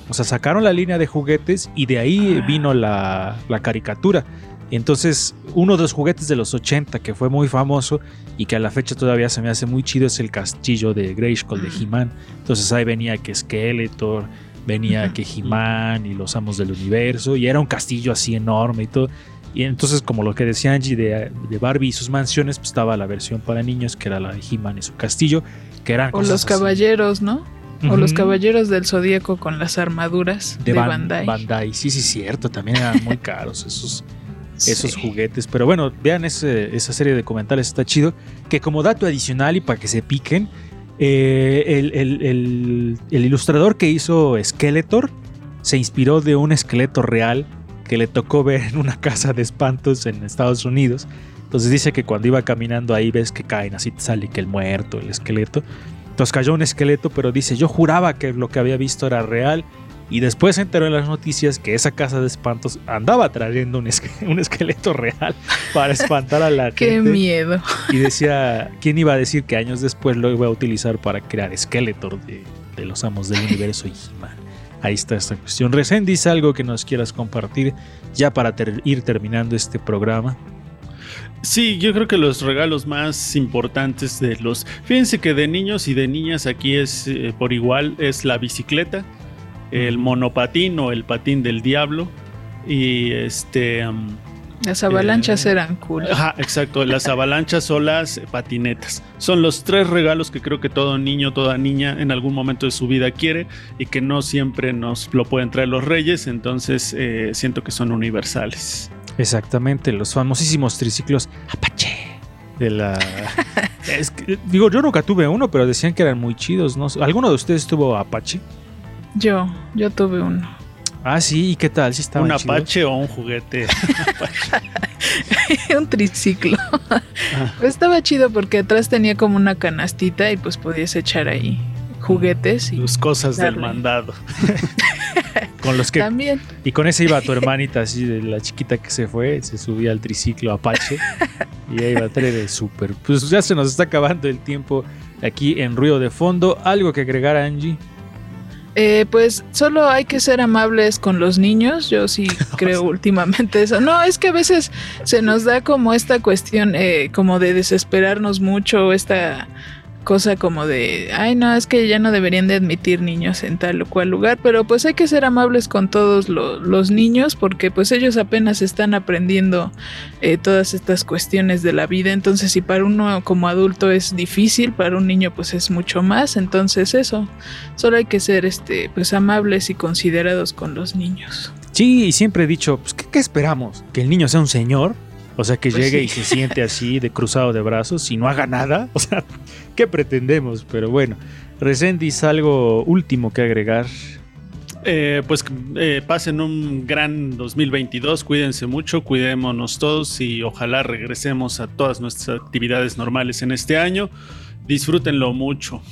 O 0.09 0.15
sea, 0.15 0.25
sacaron 0.25 0.63
la 0.65 0.73
línea 0.73 0.99
de 0.99 1.07
juguetes 1.07 1.69
y 1.75 1.87
de 1.87 1.99
ahí 1.99 2.41
vino 2.47 2.73
la, 2.75 3.37
la 3.49 3.59
caricatura. 3.61 4.25
Entonces, 4.71 5.35
uno 5.55 5.77
de 5.77 5.83
los 5.83 5.93
juguetes 5.93 6.27
de 6.29 6.37
los 6.37 6.53
80 6.55 6.99
que 6.99 7.15
fue 7.15 7.29
muy 7.31 7.47
famoso 7.49 8.01
y 8.37 8.47
que 8.47 8.57
a 8.57 8.59
la 8.59 8.71
fecha 8.71 8.95
todavía 8.95 9.29
se 9.29 9.41
me 9.41 9.49
hace 9.49 9.65
muy 9.67 9.83
chido 9.83 10.07
es 10.07 10.19
el 10.21 10.31
castillo 10.31 10.93
de 10.93 11.15
Grayskull 11.15 11.63
de 11.63 11.69
He-Man. 11.69 12.11
Entonces 12.39 12.73
ahí 12.73 12.85
venía 12.85 13.17
que 13.19 13.35
Skeletor, 13.35 14.25
venía 14.67 15.13
que 15.13 15.23
He-Man 15.23 16.07
y 16.07 16.15
los 16.15 16.35
amos 16.35 16.57
del 16.57 16.73
universo 16.73 17.37
y 17.37 17.47
era 17.47 17.61
un 17.61 17.67
castillo 17.67 18.11
así 18.13 18.35
enorme 18.35 18.85
y 18.85 18.87
todo. 18.89 19.09
Y 19.55 19.63
entonces, 19.63 20.03
como 20.03 20.23
lo 20.23 20.35
que 20.35 20.45
decía 20.45 20.75
Angie 20.75 20.97
de, 20.97 21.31
de 21.49 21.59
Barbie 21.59 21.89
y 21.89 21.93
sus 21.93 22.11
mansiones, 22.11 22.59
pues 22.59 22.69
estaba 22.71 22.97
la 22.99 23.07
versión 23.07 23.41
para 23.41 23.63
niños 23.63 23.97
que 23.97 24.09
era 24.09 24.21
la 24.21 24.33
de 24.35 24.41
He-Man 24.51 24.77
y 24.79 24.83
su 24.83 24.95
castillo, 24.97 25.43
que 25.85 25.95
eran 25.95 26.11
O 26.13 26.21
los 26.21 26.31
así. 26.31 26.47
caballeros, 26.47 27.23
¿no? 27.23 27.43
O 27.89 27.97
los 27.97 28.13
caballeros 28.15 28.69
del 28.69 28.85
zodíaco 28.87 29.37
con 29.37 29.59
las 29.59 29.79
armaduras 29.79 30.59
de, 30.65 30.73
Ban- 30.75 30.89
Bandai. 31.27 31.73
Sí, 31.75 31.91
sí, 31.91 32.01
cierto. 32.03 32.49
También 32.51 32.79
eran 32.79 33.05
muy 33.05 33.17
caros 33.19 33.65
esos, 33.67 34.03
esos 34.57 34.93
Sí. 34.93 35.01
juguetes. 35.01 35.47
Pero 35.47 35.67
bueno, 35.67 35.93
vean 36.03 36.25
ese- 36.25 36.75
esa 36.77 36.93
serie 36.93 37.13
de 37.15 37.21
documentales, 37.23 37.69
está 37.69 37.85
chido. 37.85 38.15
Que 38.49 38.61
como 38.61 38.83
dato 38.83 39.07
adicional 39.07 39.57
y 39.57 39.61
para 39.61 39.79
que 39.79 39.89
se 39.89 40.03
piquen, 40.03 40.49
eh, 40.99 41.65
el, 41.79 41.93
el- 41.95 42.23
el- 42.27 42.99
el 43.11 43.25
ilustrador 43.25 43.77
que 43.77 43.89
hizo 43.91 44.37
Skeletor 44.43 45.11
se 45.63 45.77
inspiró 45.77 46.21
de 46.21 46.37
un 46.37 46.53
esqueleto 46.53 47.03
real 47.03 47.47
que 47.89 47.99
le 47.99 48.07
tocó 48.07 48.43
ver 48.45 48.63
en 48.63 48.79
una 48.79 48.99
casa 49.01 49.33
de 49.33 49.43
espantos 49.43 50.07
en 50.07 50.25
Estados 50.25 50.65
Unidos. 50.65 51.07
Entonces 51.45 51.71
dice 51.71 51.93
que 51.93 52.03
cuando 52.05 52.27
iba 52.29 52.43
caminando 52.43 52.95
ahí 52.95 53.11
ves 53.11 53.31
que 53.31 53.45
caen, 53.45 53.75
así 53.75 53.91
te 53.91 54.01
sale 54.01 54.29
que 54.29 54.41
el 54.41 54.47
muerto, 54.47 54.99
el 54.99 55.09
esqueleto. 55.11 55.63
Entonces 56.11 56.33
cayó 56.33 56.55
un 56.55 56.63
esqueleto, 56.63 57.11
pero 57.11 57.31
dice, 57.31 57.57
yo 57.57 57.69
juraba 57.69 58.15
que 58.19 58.33
lo 58.33 58.49
que 58.49 58.59
había 58.59 58.77
visto 58.77 59.07
era 59.07 59.23
real. 59.23 59.65
Y 60.09 60.21
después 60.21 60.55
se 60.57 60.63
enteró 60.63 60.87
en 60.87 60.93
las 60.93 61.09
noticias 61.09 61.59
que 61.59 61.75
esa 61.75 61.91
casa 61.91 62.21
de 62.21 62.29
espantos 62.29 62.79
andaba 62.87 63.33
trayendo 63.33 63.79
un, 63.79 63.87
esque- 63.89 64.11
un 64.27 64.39
esqueleto 64.39 64.93
real 64.93 65.35
para 65.75 65.93
espantar 65.93 66.43
a 66.43 66.51
la 66.51 66.71
Qué 66.73 66.91
gente. 66.93 67.11
miedo. 67.11 67.61
Y 67.91 67.97
decía, 67.97 68.71
¿quién 68.81 68.99
iba 68.99 69.15
a 69.15 69.17
decir 69.17 69.43
que 69.45 69.57
años 69.57 69.81
después 69.81 70.17
lo 70.17 70.31
iba 70.31 70.47
a 70.47 70.51
utilizar 70.51 70.99
para 70.99 71.21
crear 71.21 71.57
Skeletor 71.57 72.21
de, 72.25 72.45
de 72.77 72.85
los 72.85 73.03
amos 73.05 73.29
del 73.29 73.41
universo 73.45 73.89
y? 73.89 73.93
Ahí 74.83 74.95
está 74.95 75.17
esta 75.17 75.35
cuestión. 75.35 75.73
Recién 75.73 76.05
dice 76.05 76.29
algo 76.29 76.53
que 76.55 76.63
nos 76.63 76.85
quieras 76.85 77.13
compartir 77.13 77.73
ya 78.15 78.33
para 78.33 78.55
ter- 78.55 78.83
ir 78.85 79.03
terminando 79.03 79.57
este 79.57 79.79
programa. 79.81 80.37
Sí, 81.43 81.79
yo 81.79 81.93
creo 81.93 82.07
que 82.09 82.17
los 82.19 82.43
regalos 82.43 82.87
más 82.87 83.37
importantes 83.37 84.21
de 84.21 84.37
los... 84.37 84.67
Fíjense 84.85 85.19
que 85.19 85.35
de 85.35 85.49
niños 85.49 85.87
y 85.89 85.95
de 85.95 86.09
niñas 86.09 86.47
aquí 86.47 86.75
es 86.77 87.07
eh, 87.09 87.33
por 87.39 87.53
igual, 87.53 87.95
es 87.99 88.25
la 88.25 88.39
bicicleta, 88.39 89.05
el 89.71 89.99
monopatín 89.99 90.79
o 90.79 90.93
el 90.93 91.05
patín 91.05 91.43
del 91.43 91.63
diablo 91.63 92.09
y 92.67 93.13
este... 93.13 93.87
um, 93.87 94.17
Las 94.65 94.83
avalanchas 94.83 95.45
Eh, 95.47 95.51
eran 95.51 95.77
cool. 95.77 96.11
Ajá, 96.11 96.35
exacto. 96.39 96.85
Las 96.85 97.07
avalanchas 97.09 97.71
o 97.71 97.79
las 97.79 98.21
patinetas. 98.31 99.03
Son 99.19 99.43
los 99.43 99.65
tres 99.65 99.89
regalos 99.89 100.31
que 100.31 100.41
creo 100.41 100.61
que 100.61 100.69
todo 100.69 100.99
niño, 100.99 101.33
toda 101.33 101.59
niña 101.59 101.97
en 101.99 102.11
algún 102.11 102.35
momento 102.35 102.67
de 102.67 102.73
su 102.73 102.89
vida 102.89 103.11
quiere 103.11 103.47
y 103.79 103.87
que 103.87 104.01
no 104.01 104.23
siempre 104.23 104.73
nos 104.73 105.13
lo 105.13 105.25
pueden 105.25 105.51
traer 105.51 105.69
los 105.69 105.85
reyes. 105.85 106.27
Entonces 106.27 106.95
eh, 106.97 107.31
siento 107.35 107.63
que 107.63 107.71
son 107.71 107.93
universales. 107.93 108.91
Exactamente, 109.19 109.93
los 109.93 110.13
famosísimos 110.13 110.79
triciclos 110.79 111.29
Apache. 111.51 111.97
De 112.59 112.71
la. 112.71 112.99
Es 113.87 114.11
que, 114.11 114.37
digo, 114.47 114.69
yo 114.69 114.83
nunca 114.83 115.01
tuve 115.03 115.29
uno, 115.29 115.49
pero 115.49 115.65
decían 115.65 115.95
que 115.95 116.03
eran 116.03 116.19
muy 116.19 116.35
chidos, 116.35 116.77
¿no? 116.77 116.89
¿Alguno 117.01 117.29
de 117.29 117.37
ustedes 117.37 117.69
tuvo 117.69 117.97
Apache? 117.97 118.41
Yo, 119.19 119.49
yo 119.75 119.91
tuve 119.91 120.21
uno. 120.21 120.57
Ah, 121.03 121.21
sí, 121.21 121.53
¿y 121.53 121.57
qué 121.57 121.71
tal? 121.71 121.95
¿Sí 121.95 122.05
¿Un 122.17 122.33
apache 122.33 122.85
o 122.85 122.97
un 122.97 123.07
juguete? 123.07 123.67
un 125.79 125.89
triciclo. 125.89 126.59
Pues 127.59 127.75
estaba 127.75 128.03
chido 128.03 128.29
porque 128.31 128.59
atrás 128.59 128.89
tenía 128.89 129.15
como 129.15 129.37
una 129.37 129.55
canastita 129.55 130.31
y 130.33 130.37
pues 130.37 130.57
podías 130.57 130.97
echar 130.97 131.29
ahí 131.29 131.61
juguetes 132.01 132.73
y 132.73 132.77
Tus 132.77 132.99
cosas 132.99 133.37
del 133.37 133.57
mandado. 133.57 134.15
Con 135.63 135.77
los 135.77 135.91
que. 135.91 136.01
también. 136.01 136.41
Y 136.65 136.73
con 136.73 136.87
ese 136.87 137.05
iba 137.05 137.21
tu 137.21 137.33
hermanita, 137.33 137.81
así 137.81 138.05
de 138.05 138.23
la 138.23 138.41
chiquita 138.41 138.77
que 138.77 138.91
se 138.91 139.09
fue, 139.09 139.43
se 139.43 139.59
subía 139.59 139.91
al 139.93 140.01
triciclo 140.01 140.53
Apache 140.53 140.99
y 141.73 141.83
ahí 141.83 141.93
iba 141.93 142.07
a 142.07 142.09
traer 142.09 142.35
el 142.35 142.49
súper. 142.49 142.95
Pues 142.95 143.29
ya 143.29 143.43
se 143.43 143.55
nos 143.55 143.69
está 143.69 143.85
acabando 143.85 144.29
el 144.29 144.39
tiempo 144.39 144.85
aquí 145.23 145.61
en 145.61 145.75
Ruido 145.75 145.99
de 145.99 146.11
Fondo. 146.11 146.59
¿Algo 146.65 146.93
que 146.93 147.01
agregar, 147.03 147.37
Angie? 147.37 147.77
Eh, 148.79 149.07
pues 149.11 149.43
solo 149.53 149.89
hay 149.89 150.05
que 150.05 150.21
ser 150.21 150.43
amables 150.43 150.99
con 150.99 151.19
los 151.19 151.39
niños. 151.39 151.89
Yo 151.89 152.09
sí 152.09 152.29
creo 152.57 152.83
últimamente 152.83 153.63
eso. 153.63 153.81
No, 153.81 154.03
es 154.03 154.19
que 154.19 154.29
a 154.29 154.33
veces 154.33 154.71
se 155.03 155.23
nos 155.23 155.45
da 155.45 155.63
como 155.63 155.95
esta 155.95 156.21
cuestión 156.21 156.75
eh, 156.75 157.11
como 157.13 157.39
de 157.39 157.55
desesperarnos 157.55 158.41
mucho, 158.41 158.93
esta 158.93 159.49
cosa 160.07 160.37
como 160.37 160.67
de, 160.67 161.11
ay 161.13 161.35
no, 161.35 161.53
es 161.55 161.67
que 161.67 161.87
ya 161.89 161.99
no 161.99 162.13
deberían 162.13 162.47
de 162.47 162.55
admitir 162.55 163.03
niños 163.03 163.43
en 163.43 163.59
tal 163.59 163.83
o 163.83 163.87
cual 163.87 164.09
lugar, 164.09 164.39
pero 164.43 164.65
pues 164.65 164.87
hay 164.87 164.95
que 164.95 165.07
ser 165.09 165.25
amables 165.25 165.67
con 165.69 165.91
todos 165.91 166.29
lo- 166.31 166.61
los 166.61 166.91
niños 166.91 167.37
porque 167.37 167.71
pues 167.71 167.91
ellos 167.93 168.17
apenas 168.17 168.63
están 168.63 168.95
aprendiendo 168.95 169.73
eh, 170.23 170.39
todas 170.39 170.73
estas 170.75 171.05
cuestiones 171.05 171.63
de 171.63 171.73
la 171.73 171.87
vida, 171.87 172.13
entonces 172.13 172.53
si 172.53 172.61
para 172.63 172.85
uno 172.85 173.21
como 173.25 173.49
adulto 173.49 173.91
es 173.91 174.15
difícil, 174.17 174.73
para 174.73 174.97
un 174.97 175.07
niño 175.09 175.35
pues 175.35 175.53
es 175.53 175.71
mucho 175.71 176.03
más, 176.03 176.37
entonces 176.37 176.95
eso, 176.95 177.29
Solo 177.75 177.97
hay 177.99 178.05
que 178.07 178.21
ser 178.21 178.47
este, 178.47 178.89
pues 178.95 179.13
amables 179.13 179.69
y 179.71 179.75
considerados 179.75 180.53
con 180.53 180.75
los 180.75 180.95
niños. 180.97 181.53
Sí, 181.73 182.05
y 182.07 182.13
siempre 182.13 182.45
he 182.45 182.47
dicho, 182.47 182.79
pues, 182.79 182.95
¿qué, 182.95 183.05
qué 183.11 183.19
esperamos? 183.19 183.85
¿Que 183.93 184.01
el 184.03 184.09
niño 184.09 184.29
sea 184.29 184.41
un 184.41 184.47
señor? 184.47 184.95
O 185.37 185.45
sea, 185.45 185.57
que 185.59 185.71
Pues 185.71 185.85
llegue 185.85 185.99
sí. 186.01 186.05
y 186.05 186.09
se 186.09 186.25
siente 186.25 186.63
así 186.63 186.99
de 186.99 187.11
cruzado 187.11 187.53
de 187.53 187.61
brazos 187.61 188.11
y 188.11 188.17
no 188.17 188.29
haga 188.29 188.47
nada. 188.47 188.89
O 188.95 188.99
sea, 188.99 189.25
¿qué 189.75 189.87
pretendemos? 189.87 190.65
Pero 190.71 190.91
bueno, 190.91 191.17
Resendis, 191.61 192.23
algo 192.25 192.85
último 192.85 193.33
que 193.33 193.43
agregar. 193.43 193.87
Eh, 194.85 195.23
pues 195.27 195.45
eh, 195.75 196.01
pasen 196.07 196.41
un 196.41 196.87
gran 196.87 197.37
2022, 197.37 198.23
cuídense 198.23 198.67
mucho, 198.67 199.03
cuidémonos 199.03 199.81
todos 199.81 200.21
y 200.21 200.43
ojalá 200.45 200.85
regresemos 200.85 201.59
a 201.59 201.67
todas 201.67 202.01
nuestras 202.01 202.41
actividades 202.41 202.97
normales 202.97 203.43
en 203.43 203.51
este 203.53 203.79
año. 203.79 204.11
Disfrútenlo 204.67 205.33
mucho. 205.33 205.83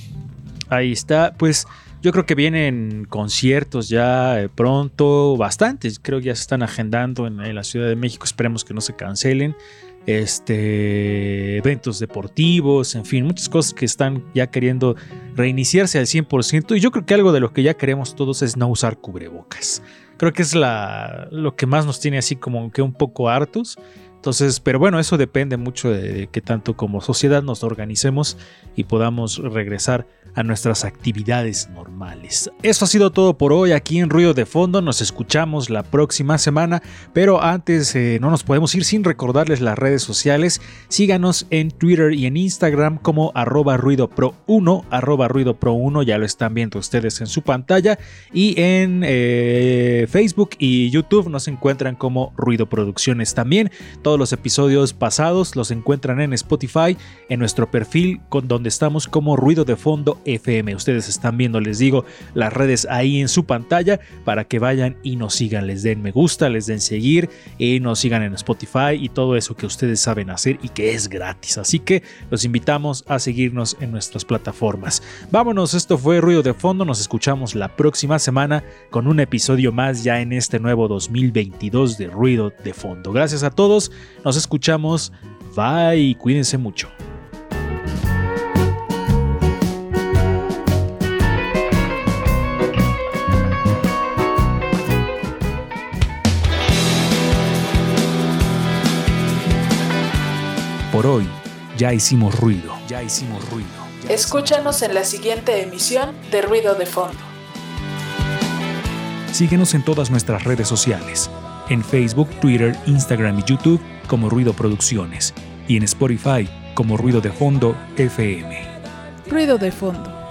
Ahí 0.68 0.92
está, 0.92 1.34
pues 1.36 1.66
yo 2.04 2.12
creo 2.12 2.26
que 2.26 2.34
vienen 2.34 3.06
conciertos 3.08 3.88
ya 3.88 4.38
eh, 4.38 4.50
pronto, 4.50 5.38
bastantes, 5.38 5.98
creo 5.98 6.18
que 6.18 6.26
ya 6.26 6.34
se 6.34 6.42
están 6.42 6.62
agendando 6.62 7.26
en, 7.26 7.54
la 7.54 7.64
Ciudad 7.64 7.88
de 7.88 7.96
México, 7.96 8.26
esperemos 8.26 8.62
que 8.62 8.74
no 8.74 8.82
se 8.82 8.94
cancelen. 8.94 9.56
Este, 10.04 11.56
eventos 11.56 11.98
deportivos, 11.98 12.94
en 12.94 13.06
fin, 13.06 13.24
muchas 13.24 13.48
cosas 13.48 13.72
que 13.72 13.86
están 13.86 14.22
ya 14.34 14.48
queriendo 14.48 14.96
reiniciarse 15.34 15.98
al 15.98 16.04
100%. 16.04 16.76
Y 16.76 16.80
yo 16.80 16.90
creo 16.90 17.06
que 17.06 17.14
algo 17.14 17.32
de 17.32 17.40
lo 17.40 17.54
que 17.54 17.62
ya 17.62 17.72
queremos 17.72 18.14
todos 18.14 18.42
es 18.42 18.58
no 18.58 18.68
usar 18.68 18.98
cubrebocas. 18.98 19.80
Creo 20.18 20.34
que 20.34 20.42
es 20.42 20.54
lo 20.54 21.56
que 21.56 21.64
más 21.64 21.86
nos 21.86 22.00
tiene 22.00 22.18
así 22.18 22.36
como 22.36 22.70
que 22.70 22.82
un 22.82 22.92
poco 22.92 23.30
hartos. 23.30 23.78
Entonces, 24.24 24.58
pero 24.58 24.78
bueno, 24.78 24.98
eso 24.98 25.18
depende 25.18 25.58
mucho 25.58 25.90
de, 25.90 26.12
de 26.14 26.26
que 26.28 26.40
tanto 26.40 26.78
como 26.78 27.02
sociedad 27.02 27.42
nos 27.42 27.62
organicemos 27.62 28.38
y 28.74 28.84
podamos 28.84 29.36
regresar 29.36 30.06
a 30.34 30.42
nuestras 30.42 30.84
actividades 30.84 31.68
normales. 31.70 32.50
Eso 32.62 32.84
ha 32.84 32.88
sido 32.88 33.10
todo 33.10 33.38
por 33.38 33.52
hoy 33.52 33.72
aquí 33.72 33.98
en 33.98 34.10
Ruido 34.10 34.34
de 34.34 34.46
Fondo. 34.46 34.82
Nos 34.82 35.00
escuchamos 35.00 35.70
la 35.70 35.82
próxima 35.82 36.38
semana, 36.38 36.82
pero 37.12 37.42
antes 37.42 37.94
eh, 37.94 38.18
no 38.20 38.30
nos 38.30 38.42
podemos 38.42 38.74
ir 38.74 38.84
sin 38.84 39.04
recordarles 39.04 39.60
las 39.60 39.78
redes 39.78 40.02
sociales. 40.02 40.60
Síganos 40.88 41.46
en 41.50 41.70
Twitter 41.70 42.12
y 42.12 42.26
en 42.26 42.36
Instagram 42.36 42.98
como 42.98 43.30
arroba 43.34 43.76
ruido 43.76 44.08
pro 44.08 44.34
1, 44.46 44.86
arroba 44.90 45.28
ruido 45.28 45.54
pro 45.54 45.72
1, 45.74 46.02
ya 46.02 46.18
lo 46.18 46.26
están 46.26 46.54
viendo 46.54 46.78
ustedes 46.78 47.20
en 47.20 47.26
su 47.26 47.42
pantalla. 47.42 47.98
Y 48.32 48.60
en 48.60 49.02
eh, 49.04 50.06
Facebook 50.10 50.50
y 50.58 50.90
YouTube 50.90 51.28
nos 51.28 51.46
encuentran 51.46 51.94
como 51.94 52.32
Ruido 52.36 52.68
Producciones 52.68 53.34
también. 53.34 53.70
Todos 54.14 54.30
los 54.30 54.32
episodios 54.32 54.92
pasados 54.92 55.56
los 55.56 55.72
encuentran 55.72 56.20
en 56.20 56.32
Spotify, 56.34 56.96
en 57.28 57.40
nuestro 57.40 57.68
perfil 57.68 58.20
con 58.28 58.46
donde 58.46 58.68
estamos 58.68 59.08
como 59.08 59.34
Ruido 59.34 59.64
de 59.64 59.74
Fondo 59.74 60.20
FM. 60.24 60.72
Ustedes 60.76 61.08
están 61.08 61.36
viendo, 61.36 61.58
les 61.58 61.80
digo, 61.80 62.04
las 62.32 62.52
redes 62.52 62.86
ahí 62.88 63.20
en 63.20 63.26
su 63.26 63.44
pantalla 63.44 63.98
para 64.24 64.44
que 64.44 64.60
vayan 64.60 64.96
y 65.02 65.16
nos 65.16 65.34
sigan, 65.34 65.66
les 65.66 65.82
den 65.82 66.00
me 66.00 66.12
gusta, 66.12 66.48
les 66.48 66.66
den 66.66 66.80
seguir 66.80 67.28
y 67.58 67.80
nos 67.80 67.98
sigan 67.98 68.22
en 68.22 68.34
Spotify 68.34 68.92
y 68.92 69.08
todo 69.08 69.34
eso 69.34 69.56
que 69.56 69.66
ustedes 69.66 69.98
saben 69.98 70.30
hacer 70.30 70.60
y 70.62 70.68
que 70.68 70.94
es 70.94 71.08
gratis. 71.08 71.58
Así 71.58 71.80
que 71.80 72.04
los 72.30 72.44
invitamos 72.44 73.02
a 73.08 73.18
seguirnos 73.18 73.76
en 73.80 73.90
nuestras 73.90 74.24
plataformas. 74.24 75.02
Vámonos, 75.32 75.74
esto 75.74 75.98
fue 75.98 76.20
Ruido 76.20 76.44
de 76.44 76.54
Fondo, 76.54 76.84
nos 76.84 77.00
escuchamos 77.00 77.56
la 77.56 77.74
próxima 77.74 78.20
semana 78.20 78.62
con 78.90 79.08
un 79.08 79.18
episodio 79.18 79.72
más 79.72 80.04
ya 80.04 80.20
en 80.20 80.32
este 80.32 80.60
nuevo 80.60 80.86
2022 80.86 81.98
de 81.98 82.06
Ruido 82.06 82.52
de 82.62 82.74
Fondo. 82.74 83.10
Gracias 83.10 83.42
a 83.42 83.50
todos, 83.50 83.90
nos 84.24 84.36
escuchamos, 84.36 85.12
bye 85.54 85.96
y 85.96 86.14
cuídense 86.14 86.58
mucho. 86.58 86.88
Por 100.92 101.06
hoy 101.08 101.28
ya 101.76 101.92
hicimos 101.92 102.38
ruido, 102.38 102.72
ya 102.86 103.02
hicimos 103.02 103.48
ruido. 103.50 103.68
Escúchanos 104.08 104.80
en 104.82 104.94
la 104.94 105.02
siguiente 105.02 105.60
emisión 105.60 106.14
de 106.30 106.40
Ruido 106.40 106.76
de 106.76 106.86
Fondo. 106.86 107.18
Síguenos 109.32 109.74
en 109.74 109.82
todas 109.82 110.10
nuestras 110.12 110.44
redes 110.44 110.68
sociales, 110.68 111.28
en 111.68 111.82
Facebook, 111.82 112.28
Twitter, 112.40 112.76
Instagram 112.86 113.38
y 113.38 113.42
YouTube 113.44 113.80
como 114.06 114.28
Ruido 114.28 114.52
Producciones 114.52 115.34
y 115.68 115.76
en 115.76 115.84
Spotify 115.84 116.48
como 116.74 116.96
Ruido 116.96 117.20
de 117.20 117.30
Fondo 117.30 117.76
FM. 117.96 118.56
Ruido 119.28 119.58
de 119.58 119.70
Fondo. 119.72 120.23